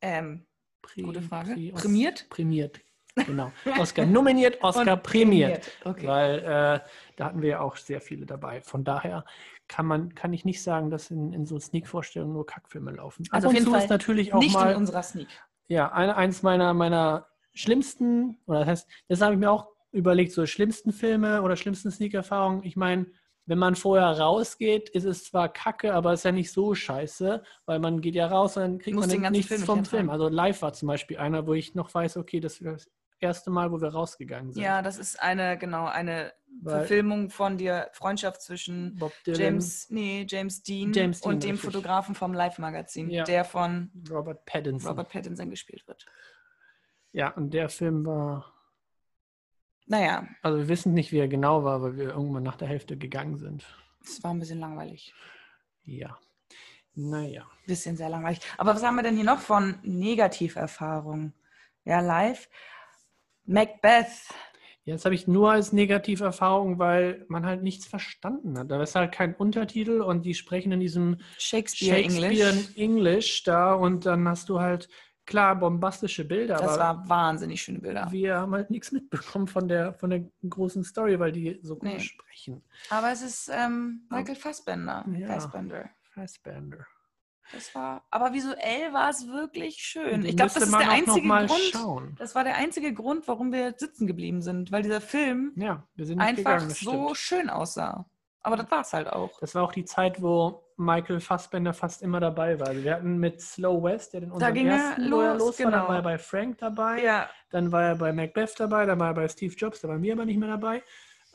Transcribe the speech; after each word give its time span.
ähm, 0.04 0.46
Prä- 0.87 1.03
Gute 1.03 1.23
Frage. 1.23 1.53
Prä- 1.55 1.73
Prämiert? 1.73 2.27
Prämiert, 2.31 2.81
genau. 3.14 3.53
Oscar 3.79 4.07
nominiert, 4.07 4.62
Oscar 4.62 4.97
prämiert. 4.97 5.70
Okay. 5.85 6.07
Weil 6.07 6.38
äh, 6.40 6.81
da 7.16 7.25
hatten 7.25 7.42
wir 7.42 7.49
ja 7.51 7.61
auch 7.61 7.77
sehr 7.77 8.01
viele 8.01 8.27
dabei. 8.27 8.61
Von 8.62 8.85
daher 8.85 9.25
kann 9.68 9.87
man, 9.87 10.14
kann 10.14 10.33
ich 10.33 10.44
nicht 10.44 10.62
sagen, 10.62 10.90
dass 10.90 11.11
in, 11.11 11.33
in 11.33 11.47
so 11.47 11.59
Sneak-Vorstellungen 11.59 12.33
nur 12.35 12.47
Kackfilme 12.47 12.90
laufen. 12.92 13.25
Also 13.31 13.49
Ab 13.49 13.53
auf 13.53 13.59
jeden 13.59 13.70
Fall 13.70 13.83
ist 13.83 13.90
natürlich 13.90 14.35
auch 14.35 14.38
Nicht 14.40 14.55
in 14.55 14.61
mal, 14.61 14.77
unserer 14.77 15.03
Sneak. 15.03 15.29
ja, 15.68 15.90
eine, 15.92 16.16
eins 16.16 16.42
meiner, 16.42 16.75
meiner 16.75 17.27
schlimmsten, 17.55 18.38
oder 18.47 18.61
das 18.61 18.68
heißt, 18.68 18.88
das 19.09 19.20
habe 19.23 19.33
ich 19.35 19.38
mir 19.40 19.51
auch 19.51 19.68
überlegt, 19.92 20.33
so 20.33 20.44
schlimmsten 20.44 20.92
Filme 20.92 21.40
oder 21.42 21.57
schlimmsten 21.57 21.90
Sneak-Erfahrungen. 21.90 22.62
Ich 22.64 22.77
meine, 22.77 23.07
wenn 23.46 23.59
man 23.59 23.74
vorher 23.74 24.18
rausgeht, 24.18 24.88
ist 24.90 25.04
es 25.04 25.24
zwar 25.24 25.52
kacke, 25.52 25.92
aber 25.94 26.12
ist 26.12 26.24
ja 26.24 26.33
nicht 26.33 26.52
so 26.52 26.74
scheiße, 26.74 27.42
weil 27.66 27.78
man 27.78 28.00
geht 28.00 28.14
ja 28.14 28.26
raus 28.26 28.57
und 28.57 28.62
dann 28.62 28.78
kriegt 28.78 28.96
Muss 28.96 29.07
man 29.09 29.22
den 29.22 29.33
nichts 29.33 29.48
Film 29.48 29.62
vom. 29.62 29.85
Film. 29.85 30.11
Also 30.11 30.28
live 30.28 30.62
war 30.62 30.72
zum 30.72 30.88
Beispiel 30.88 31.18
einer, 31.18 31.46
wo 31.46 31.54
ich 31.54 31.74
noch 31.74 31.92
weiß, 31.92 32.16
okay, 32.16 32.40
das 32.40 32.64
war 32.64 32.72
das 32.72 32.90
erste 33.20 33.50
Mal, 33.50 33.70
wo 33.72 33.80
wir 33.80 33.88
rausgegangen 33.88 34.52
sind. 34.52 34.62
Ja, 34.62 34.83
das 34.83 34.98
ist 34.98 35.20
eine, 35.22 35.59
genau, 35.59 35.87
eine 35.87 36.33
Weil 36.62 36.78
Verfilmung 36.78 37.30
von 37.30 37.59
der 37.59 37.90
Freundschaft 37.92 38.42
zwischen 38.42 38.98
James, 39.26 39.88
nee, 39.90 40.26
James 40.28 40.62
Dean, 40.62 40.92
James 40.92 41.20
Dean, 41.20 41.33
und 41.35 41.42
dem 41.42 41.52
richtig. 41.52 41.72
Fotografen 41.72 42.14
vom 42.14 42.33
Live-Magazin, 42.33 43.11
Ja. 43.11 43.24
der 43.24 43.44
von 43.44 43.90
Robert 44.11 44.44
Pattinson. 44.46 44.90
Robert 44.90 45.11
Pattinson 45.11 45.50
gespielt 45.50 45.87
wird. 45.87 46.04
Ja, 47.12 47.28
und 47.30 47.54
der 47.54 47.68
Film 47.68 48.04
war, 48.04 48.53
Naja, 49.87 50.27
also 50.42 50.59
wir 50.59 50.68
wissen 50.68 50.94
nicht, 50.94 51.12
wie 51.12 51.18
er 51.18 51.29
genau 51.29 51.64
war, 51.64 51.83
weil 51.83 51.97
wir 51.97 52.09
irgendwann 52.11 52.42
nach 52.42 52.57
der 52.57 52.68
Hälfte 52.68 52.97
gegangen 52.97 53.37
sind. 53.37 53.64
es 54.03 54.23
war 54.23 54.33
ein 54.33 54.38
bisschen 54.38 54.61
langweilig. 54.61 55.12
Ja. 55.85 56.18
Naja. 56.94 57.47
Bisschen 57.66 57.97
sehr 57.97 58.09
langweilig. 58.09 58.40
Aber 58.57 58.75
was 58.75 58.83
haben 58.83 58.97
wir 58.97 59.03
denn 59.03 59.16
hier 59.16 59.25
noch 59.25 59.40
von 59.40 59.79
Negativerfahrungen? 59.83 61.35
Ja, 61.85 62.01
live. 62.01 62.49
Macbeth. 63.44 64.29
Jetzt 64.85 65.05
habe 65.07 65.14
ich 65.14 65.27
nur 65.27 65.51
als 65.51 65.73
Negativerfahrung, 65.73 66.79
weil 66.79 67.25
man 67.29 67.47
halt 67.47 67.62
nichts 67.62 67.87
verstanden 67.87 68.59
hat. 68.59 68.70
Da 68.70 68.83
ist 68.83 68.94
halt 68.94 69.12
kein 69.12 69.35
Untertitel 69.35 70.03
und 70.03 70.25
die 70.27 70.35
sprechen 70.35 70.73
in 70.73 70.81
diesem 70.81 71.18
Shakespeare, 71.38 72.03
Shakespeare 72.03 72.51
English. 72.51 72.77
English 72.77 73.42
da 73.44 73.75
und 73.75 74.05
dann 74.05 74.29
hast 74.29 74.51
du 74.51 74.61
halt, 74.61 74.88
klar, 75.26 75.56
bombastische 75.56 76.24
Bilder, 76.24 76.54
Das 76.56 76.72
aber 76.72 76.78
war 76.78 77.08
wahnsinnig 77.08 77.62
schöne 77.62 77.78
Bilder. 77.80 78.08
wir 78.10 78.37
haben 78.38 78.52
halt 78.52 78.70
nichts 78.70 78.92
mitbekommen 78.92 79.46
von 79.46 79.68
der, 79.68 79.92
von 79.94 80.10
der 80.10 80.24
großen 80.48 80.84
Story, 80.84 81.18
weil 81.18 81.32
die 81.32 81.58
so 81.62 81.74
gut 81.76 81.84
Nee. 81.84 82.00
sprechen. 82.00 82.62
Aber 82.90 83.10
es 83.12 83.22
ist 83.22 83.50
ähm, 83.52 84.06
Michael 84.10 84.37
Fassbender. 84.37 85.04
Ja. 85.16 85.28
Fassbender. 85.28 85.90
Fassbender. 86.14 86.87
Das 87.52 87.74
war, 87.74 88.02
aber 88.10 88.32
visuell 88.32 88.92
war 88.94 89.10
es 89.10 89.26
wirklich 89.28 89.76
schön. 89.76 90.24
Ich 90.24 90.34
glaube, 90.37 90.52
das 90.54 90.62
ist 90.62 90.72
der 90.72 90.90
einzige 90.90 91.28
Grund. 91.28 91.50
Schauen. 91.72 92.14
Das 92.18 92.34
war 92.34 92.42
der 92.42 92.56
einzige 92.56 92.94
Grund, 92.94 93.28
warum 93.28 93.52
wir 93.52 93.74
sitzen 93.76 94.06
geblieben 94.06 94.40
sind, 94.40 94.72
weil 94.72 94.82
dieser 94.82 95.02
Film 95.02 95.52
Ja, 95.56 95.87
einfach 96.16 96.37
gegangen, 96.37 96.70
so 96.70 97.14
stimmt. 97.14 97.16
schön 97.18 97.50
aussah. 97.50 98.06
Aber 98.42 98.56
das 98.56 98.70
war 98.70 98.80
es 98.80 98.92
halt 98.94 99.08
auch. 99.08 99.38
Das 99.40 99.54
war 99.54 99.62
auch 99.62 99.72
die 99.72 99.84
Zeit, 99.84 100.22
wo 100.22 100.63
Michael 100.76 101.20
Fassbender 101.20 101.72
fast 101.72 102.02
immer 102.02 102.20
dabei 102.20 102.58
war. 102.58 102.68
Also 102.68 102.82
wir 102.82 102.94
hatten 102.94 103.18
mit 103.18 103.40
Slow 103.40 103.82
West, 103.82 104.12
der 104.12 104.20
den 104.20 104.30
Da 104.30 104.34
unseren 104.34 104.54
ging 104.54 104.66
er 104.66 104.72
ersten, 104.76 105.02
er 105.02 105.08
los, 105.08 105.38
los 105.38 105.58
war, 105.60 105.70
dann 105.70 105.72
genau. 105.80 105.88
war 105.88 105.96
er 105.96 106.02
bei 106.02 106.18
Frank 106.18 106.58
dabei, 106.58 107.02
Ja, 107.02 107.30
dann 107.50 107.70
war 107.70 107.82
er 107.82 107.94
bei 107.96 108.12
Macbeth 108.12 108.58
dabei, 108.58 108.84
dann 108.87 108.98
war 108.98 109.08
er 109.08 109.14
bei 109.14 109.28
Steve 109.28 109.54
Jobs, 109.54 109.80
da 109.80 109.88
waren 109.88 110.02
wir 110.02 110.12
aber 110.12 110.24
nicht 110.24 110.38
mehr 110.38 110.48
dabei. 110.48 110.82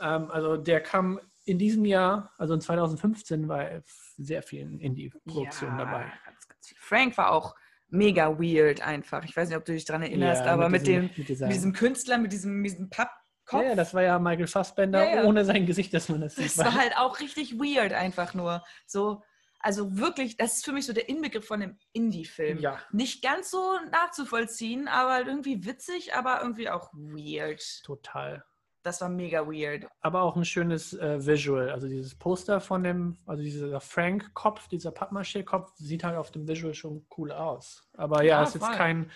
Ähm, 0.02 0.30
also 0.32 0.58
der 0.58 0.82
kam 0.82 1.20
in 1.46 1.58
diesem 1.58 1.86
Jahr, 1.86 2.34
also 2.38 2.54
in 2.54 2.62
2015, 2.62 3.48
war 3.48 3.64
er 3.64 3.84
sehr 4.18 4.44
vielen 4.44 4.80
Indie-Produktionen 4.80 5.80
ja, 5.80 5.86
dabei. 5.86 6.12
Ganz, 6.26 6.48
ganz 6.48 6.68
viel. 6.68 6.78
Frank 6.80 7.18
war 7.18 7.32
auch 7.32 7.56
mega 7.88 8.38
weird 8.40 8.82
einfach. 8.86 9.24
Ich 9.24 9.36
weiß 9.36 9.50
nicht, 9.50 9.58
ob 9.58 9.66
du 9.66 9.72
dich 9.72 9.86
daran 9.86 10.04
erinnerst, 10.04 10.46
Ja, 10.46 10.54
aber 10.54 10.70
mit, 10.70 10.86
diesem- 10.86 11.10
dem, 11.10 11.26
mit, 11.48 11.56
diesem 11.56 11.74
Künstler, 11.74 12.18
mit 12.20 12.32
diesem, 12.34 12.54
mit 12.62 12.72
diesem 12.72 12.90
Pappkopf. 12.90 13.19
Ja, 13.52 13.62
ja, 13.64 13.76
das 13.76 13.94
war 13.94 14.04
ja 14.04 14.20
Michael 14.20 14.48
Fassbender 14.48 15.04
Ja, 15.04 15.16
ja. 15.18 15.24
ohne 15.24 15.46
sein 15.46 15.66
Gesicht, 15.66 15.94
dass 15.94 16.10
man 16.10 16.22
das 16.22 16.36
sieht. 16.36 16.46
Das 16.46 16.58
war 16.58 16.74
halt 16.74 16.96
auch 16.98 17.20
richtig 17.20 17.60
weird 17.60 17.94
einfach 17.94 18.34
nur. 18.34 18.64
So, 18.86 19.24
also 19.60 19.98
wirklich, 19.98 20.38
das 20.38 20.58
ist 20.58 20.66
für 20.66 20.72
mich 20.72 20.86
so 20.86 20.94
der 20.94 21.10
Inbegriff 21.10 21.46
von 21.46 21.62
einem 21.62 21.78
Indie-Film. 21.92 22.60
ja, 22.60 22.80
Nicht 22.92 23.22
ganz 23.22 23.52
so 23.52 23.78
nachzuvollziehen, 23.92 24.88
aber 24.88 25.12
halt 25.14 25.28
irgendwie 25.28 25.66
witzig, 25.66 26.14
aber 26.16 26.42
irgendwie 26.42 26.70
auch 26.70 26.90
weird. 26.94 27.84
total. 27.84 28.44
Das 28.82 29.02
war 29.02 29.10
mega 29.10 29.46
weird. 29.46 29.86
Aber 30.00 30.22
auch 30.22 30.38
ein 30.38 30.46
schönes 30.46 30.94
äh, 30.94 31.26
Visual. 31.26 31.70
Also 31.70 31.90
dieses 31.90 32.18
Poster 32.18 32.62
von 32.62 32.82
dem, 32.84 33.18
also 33.26 33.44
dieser 33.44 33.82
Frank-Kopf, 33.82 34.70
dieser 34.70 34.92
Pappmaché-Kopf, 34.92 35.74
sieht 35.76 36.06
halt 36.06 36.16
auf 36.16 36.32
dem 36.32 36.48
Visual 36.48 36.74
schon 36.74 37.06
cool 37.18 37.34
aus. 37.34 37.84
Aber 37.94 38.24
ja, 38.24 38.38
Ja, 38.40 38.44
ist 38.44 38.54
jetzt 38.54 38.72
kein, 38.72 39.12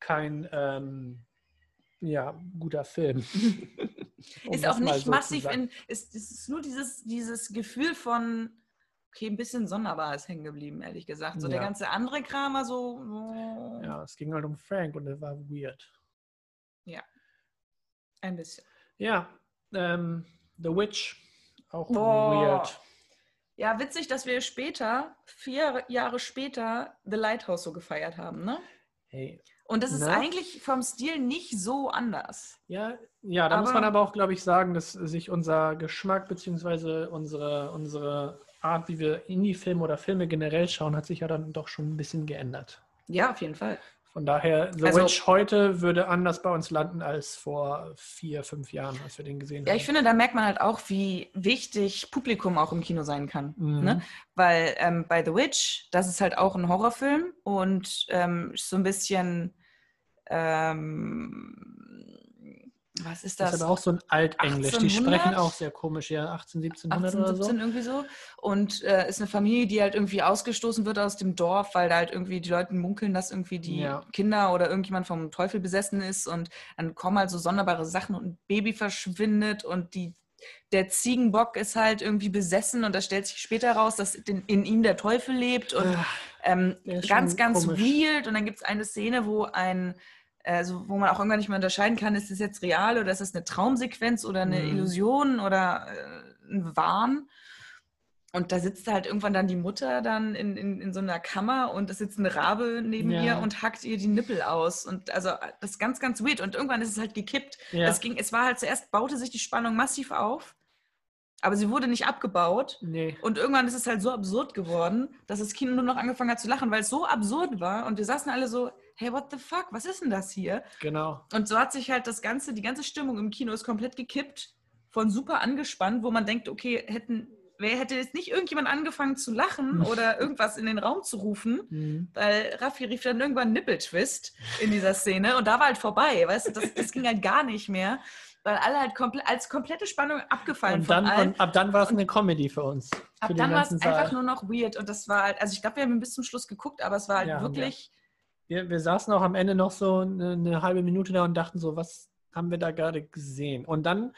kein 0.00 0.46
ähm, 0.52 1.24
ja, 2.00 2.38
guter 2.58 2.84
Film. 2.84 3.24
Um 4.44 4.54
ist 4.54 4.66
auch 4.66 4.78
nicht 4.78 5.04
so 5.04 5.10
massiv 5.10 5.44
in. 5.44 5.70
Ist, 5.86 6.14
es 6.16 6.30
ist 6.32 6.48
nur 6.48 6.60
dieses, 6.60 7.04
dieses 7.04 7.52
Gefühl 7.52 7.94
von, 7.94 8.50
okay, 9.08 9.26
ein 9.28 9.36
bisschen 9.36 9.68
sonderbar 9.68 10.14
ist 10.16 10.26
hängen 10.26 10.42
geblieben, 10.42 10.82
ehrlich 10.82 11.06
gesagt. 11.06 11.40
So 11.40 11.48
der 11.48 11.58
Ja. 11.58 11.62
ganze 11.62 11.90
andere 11.90 12.22
Kram, 12.22 12.54
war 12.54 12.64
so. 12.64 12.98
oh, 12.98 13.80
Ja, 13.84 14.02
es 14.02 14.16
ging 14.16 14.32
halt 14.34 14.44
um 14.44 14.56
Frank 14.56 14.96
und 14.96 15.06
er 15.06 15.20
war 15.20 15.36
weird. 15.48 15.92
Ein 18.22 18.36
bisschen. 18.36 18.64
Ja, 18.98 19.28
ähm, 19.72 20.26
The 20.56 20.70
Witch, 20.70 21.16
auch 21.68 21.86
Boah. 21.88 22.32
weird. 22.32 22.80
Ja, 23.56 23.78
witzig, 23.78 24.08
dass 24.08 24.26
wir 24.26 24.40
später, 24.40 25.14
vier 25.26 25.84
Jahre 25.88 26.18
später, 26.18 26.98
The 27.04 27.16
Lighthouse 27.16 27.62
so 27.62 27.72
gefeiert 27.72 28.16
haben, 28.16 28.44
ne? 28.44 28.58
Hey. 29.06 29.42
Und 29.68 29.82
das 29.82 29.92
ist 29.92 30.00
Ne? 30.02 30.10
eigentlich 30.10 30.62
vom 30.62 30.82
Stil 30.82 31.18
nicht 31.18 31.58
so 31.60 31.88
anders. 31.90 32.58
Ja, 32.68 32.94
ja, 33.22 33.48
da 33.48 33.58
muss 33.60 33.70
Aber- 33.70 33.80
man 33.80 33.84
aber 33.84 34.00
auch, 34.00 34.12
glaube 34.12 34.32
ich, 34.32 34.42
sagen, 34.42 34.74
dass 34.74 34.92
sich 34.92 35.30
unser 35.30 35.74
Geschmack 35.76 36.28
bzw. 36.28 37.06
Unsere, 37.06 37.70
unsere 37.72 38.40
Art, 38.60 38.88
wie 38.88 38.98
wir 38.98 39.28
Indie-Filme 39.28 39.82
oder 39.82 39.96
Filme 39.98 40.26
generell 40.28 40.68
schauen, 40.68 40.94
hat 40.96 41.06
sich 41.06 41.20
ja 41.20 41.28
dann 41.28 41.52
doch 41.52 41.68
schon 41.68 41.88
ein 41.92 41.96
bisschen 41.96 42.26
geändert. 42.26 42.82
Ja, 43.08 43.30
auf 43.30 43.40
jeden 43.40 43.54
Fall. 43.54 43.78
Von 44.16 44.24
daher, 44.24 44.72
The 44.72 44.86
Also- 44.86 45.02
Witch 45.02 45.26
heute 45.26 45.82
würde 45.82 46.08
anders 46.08 46.40
bei 46.40 46.48
uns 46.48 46.70
landen 46.70 47.02
als 47.02 47.36
vor 47.36 47.92
vier, 47.96 48.44
fünf 48.44 48.72
Jahren, 48.72 48.98
als 49.04 49.18
wir 49.18 49.26
den 49.26 49.38
gesehen 49.38 49.66
Ja, 49.66 49.72
haben. 49.72 49.76
ich 49.76 49.84
finde, 49.84 50.02
da 50.02 50.14
merkt 50.14 50.34
man 50.34 50.46
halt 50.46 50.58
auch, 50.58 50.80
wie 50.86 51.28
wichtig 51.34 52.10
Publikum 52.10 52.56
auch 52.56 52.72
im 52.72 52.80
Kino 52.80 53.02
sein 53.02 53.28
kann. 53.28 53.52
Mhm. 53.58 53.84
Ne? 53.84 54.02
Weil 54.34 54.74
ähm, 54.78 55.04
bei 55.06 55.22
The 55.22 55.34
Witch, 55.34 55.88
das 55.90 56.08
ist 56.08 56.22
halt 56.22 56.38
auch 56.38 56.56
ein 56.56 56.66
Horrorfilm 56.70 57.26
und 57.42 58.06
ähm, 58.08 58.52
so 58.54 58.76
ein 58.76 58.84
bisschen, 58.84 59.52
ähm, 60.30 62.15
was 63.02 63.24
ist 63.24 63.40
Das 63.40 63.50
das? 63.50 63.54
ist 63.56 63.62
aber 63.62 63.72
auch 63.72 63.78
so 63.78 63.90
ein 63.92 64.00
Altenglisch. 64.08 64.70
Die 64.78 64.86
1800? 64.86 65.20
sprechen 65.20 65.34
auch 65.36 65.52
sehr 65.52 65.70
komisch, 65.70 66.10
ja, 66.10 66.26
18, 66.32 66.62
1700 66.62 67.06
18, 67.14 67.20
oder 67.20 67.34
17 67.36 67.56
so. 67.56 67.62
irgendwie 67.62 67.82
so. 67.82 68.04
Und 68.36 68.82
äh, 68.84 69.08
ist 69.08 69.20
eine 69.20 69.28
Familie, 69.28 69.66
die 69.66 69.82
halt 69.82 69.94
irgendwie 69.94 70.22
ausgestoßen 70.22 70.86
wird 70.86 70.98
aus 70.98 71.16
dem 71.16 71.36
Dorf, 71.36 71.74
weil 71.74 71.88
da 71.88 71.96
halt 71.96 72.10
irgendwie 72.10 72.40
die 72.40 72.50
Leute 72.50 72.74
munkeln, 72.74 73.12
dass 73.14 73.30
irgendwie 73.30 73.58
die 73.58 73.80
Ja. 73.80 74.02
Kinder 74.12 74.52
oder 74.52 74.68
irgendjemand 74.68 75.06
vom 75.06 75.30
Teufel 75.30 75.60
besessen 75.60 76.00
ist. 76.00 76.26
Und 76.26 76.48
dann 76.76 76.94
kommen 76.94 77.18
halt 77.18 77.30
so 77.30 77.38
sonderbare 77.38 77.84
Sachen 77.84 78.14
und 78.14 78.24
ein 78.26 78.38
Baby 78.48 78.72
verschwindet 78.72 79.64
und 79.64 79.94
die, 79.94 80.14
der 80.72 80.88
Ziegenbock 80.88 81.56
ist 81.56 81.76
halt 81.76 82.02
irgendwie 82.02 82.28
besessen 82.28 82.84
und 82.84 82.94
da 82.94 83.00
stellt 83.00 83.26
sich 83.26 83.38
später 83.38 83.72
raus, 83.72 83.96
dass 83.96 84.14
in, 84.14 84.42
in 84.46 84.64
ihm 84.64 84.82
der 84.82 84.96
Teufel 84.96 85.34
lebt. 85.34 85.72
Und 85.72 85.96
ähm, 86.44 86.76
ganz, 87.08 87.36
ganz 87.36 87.64
komisch. 87.66 87.80
weird. 87.80 88.26
Und 88.28 88.34
dann 88.34 88.44
gibt 88.44 88.58
es 88.58 88.62
eine 88.62 88.84
Szene, 88.84 89.26
wo 89.26 89.44
ein, 89.44 89.94
also 90.46 90.88
wo 90.88 90.96
man 90.96 91.08
auch 91.10 91.18
irgendwann 91.18 91.38
nicht 91.38 91.48
mehr 91.48 91.56
unterscheiden 91.56 91.96
kann, 91.96 92.14
ist 92.14 92.30
das 92.30 92.38
jetzt 92.38 92.62
real 92.62 92.98
oder 92.98 93.10
ist 93.12 93.20
das 93.20 93.34
eine 93.34 93.44
Traumsequenz 93.44 94.24
oder 94.24 94.42
eine 94.42 94.60
Mhm. 94.60 94.68
Illusion 94.70 95.40
oder 95.40 95.86
äh, 95.88 96.52
ein 96.54 96.76
Wahn. 96.76 97.28
Und 98.32 98.52
da 98.52 98.58
sitzt 98.58 98.86
halt 98.86 99.06
irgendwann 99.06 99.32
dann 99.32 99.46
die 99.46 99.56
Mutter 99.56 100.02
dann 100.02 100.34
in, 100.34 100.56
in, 100.58 100.80
in 100.82 100.92
so 100.92 101.00
einer 101.00 101.18
Kammer 101.18 101.72
und 101.72 101.88
es 101.88 101.98
sitzt 101.98 102.18
ein 102.18 102.26
Rabe 102.26 102.82
neben 102.84 103.10
Ja. 103.10 103.22
ihr 103.22 103.38
und 103.38 103.62
hackt 103.62 103.82
ihr 103.84 103.96
die 103.96 104.08
Nippel 104.08 104.42
aus. 104.42 104.84
Und 104.84 105.10
also 105.10 105.30
das 105.60 105.70
ist 105.70 105.78
ganz, 105.78 106.00
ganz 106.00 106.22
weird. 106.22 106.40
Und 106.42 106.54
irgendwann 106.54 106.82
ist 106.82 106.90
es 106.90 106.98
halt 106.98 107.14
gekippt. 107.14 107.56
ja. 107.72 107.88
Es, 107.88 108.00
ging, 108.00 108.16
es 108.18 108.32
war 108.34 108.44
halt 108.44 108.58
zuerst, 108.58 108.90
baute 108.90 109.16
sich 109.16 109.30
die 109.30 109.38
Spannung 109.38 109.74
massiv 109.74 110.10
auf, 110.10 110.54
aber 111.42 111.56
sie 111.56 111.70
wurde 111.70 111.86
nicht 111.86 112.06
abgebaut. 112.06 112.78
nee. 112.80 113.16
Und 113.22 113.38
irgendwann 113.38 113.66
ist 113.68 113.74
es 113.74 113.86
halt 113.86 114.02
so 114.02 114.10
absurd 114.10 114.54
geworden, 114.54 115.14
dass 115.26 115.38
das 115.38 115.52
Kino 115.52 115.72
nur 115.74 115.84
noch 115.84 115.96
angefangen 115.96 116.30
hat 116.30 116.40
zu 116.40 116.48
lachen, 116.48 116.70
weil 116.70 116.80
es 116.80 116.88
so 116.88 117.04
absurd 117.06 117.60
war. 117.60 117.86
Und 117.86 117.98
wir 117.98 118.04
saßen 118.04 118.30
alle 118.32 118.48
so, 118.48 118.70
hey, 118.96 119.12
what 119.12 119.30
the 119.30 119.38
fuck, 119.38 119.66
was 119.70 119.84
ist 119.84 120.00
denn 120.02 120.10
das 120.10 120.30
hier? 120.30 120.64
Genau. 120.80 121.20
Und 121.34 121.46
so 121.46 121.58
hat 121.58 121.72
sich 121.72 121.90
halt 121.90 122.06
das 122.06 122.22
Ganze, 122.22 122.54
die 122.54 122.62
ganze 122.62 122.82
Stimmung 122.82 123.18
im 123.18 123.30
Kino 123.30 123.52
ist 123.52 123.64
komplett 123.64 123.96
gekippt, 123.96 124.54
von 124.90 125.10
super 125.10 125.42
angespannt, 125.42 126.02
wo 126.02 126.10
man 126.10 126.24
denkt, 126.24 126.48
okay, 126.48 126.82
hätten, 126.86 127.28
wer 127.58 127.78
hätte 127.78 127.94
jetzt 127.96 128.14
nicht 128.14 128.28
irgendjemand 128.30 128.66
angefangen 128.66 129.16
zu 129.16 129.30
lachen 129.32 129.82
oder 129.90 130.18
irgendwas 130.18 130.56
in 130.56 130.64
den 130.64 130.78
Raum 130.78 131.02
zu 131.02 131.18
rufen, 131.18 131.60
Mhm. 131.68 132.08
weil 132.14 132.56
Raffi 132.60 132.86
rief 132.86 133.02
dann 133.02 133.20
irgendwann 133.20 133.52
Nippeltwist 133.52 134.32
in 134.60 134.70
dieser 134.70 134.94
Szene 134.94 135.36
und 135.36 135.46
da 135.46 135.58
war 135.58 135.66
halt 135.66 135.76
vorbei, 135.78 136.24
weißt 136.26 136.48
du, 136.48 136.52
das, 136.52 136.72
das 136.72 136.92
ging 136.92 137.06
halt 137.06 137.20
gar 137.20 137.42
nicht 137.42 137.68
mehr, 137.68 137.98
weil 138.46 138.58
alle 138.58 138.78
halt 138.78 138.94
komple 138.94 139.26
als 139.26 139.48
komplette 139.48 139.86
Spannung 139.86 140.20
abgefallen 140.28 140.76
Und 140.76 140.86
von 140.86 141.04
dann, 141.04 141.06
allen. 141.06 141.28
und 141.30 141.40
ab 141.40 141.52
dann 141.52 141.72
war 141.72 141.82
es 141.82 141.88
eine 141.88 142.06
Comedy 142.06 142.48
für 142.48 142.62
uns. 142.62 142.92
Ab 143.18 143.26
für 143.26 143.34
dann 143.34 143.50
war 143.52 143.62
es 143.62 143.72
einfach 143.82 144.12
nur 144.12 144.22
noch 144.22 144.44
weird 144.44 144.76
und 144.76 144.88
das 144.88 145.08
war 145.08 145.24
halt, 145.24 145.40
also 145.40 145.52
ich 145.52 145.60
glaube, 145.60 145.76
wir 145.76 145.82
haben 145.82 145.98
bis 145.98 146.14
zum 146.14 146.22
Schluss 146.22 146.46
geguckt, 146.46 146.80
aber 146.80 146.94
es 146.94 147.08
war 147.08 147.18
halt 147.18 147.28
Ja, 147.28 147.40
haben 147.40 147.56
wir. 147.56 147.62
wirklich, 147.62 147.90
Wir, 148.46 148.70
wir 148.70 148.78
saßen 148.78 149.12
auch 149.12 149.22
am 149.22 149.34
Ende 149.34 149.56
noch 149.56 149.72
so 149.72 149.98
eine, 149.98 150.34
eine 150.34 150.62
halbe 150.62 150.84
Minute 150.84 151.12
da 151.12 151.24
und 151.24 151.34
dachten 151.34 151.58
so, 151.58 151.74
was 151.74 152.08
haben 152.32 152.52
wir 152.52 152.58
da 152.58 152.70
gerade 152.70 153.02
gesehen? 153.02 153.64
Und 153.64 153.82
dann, 153.82 154.14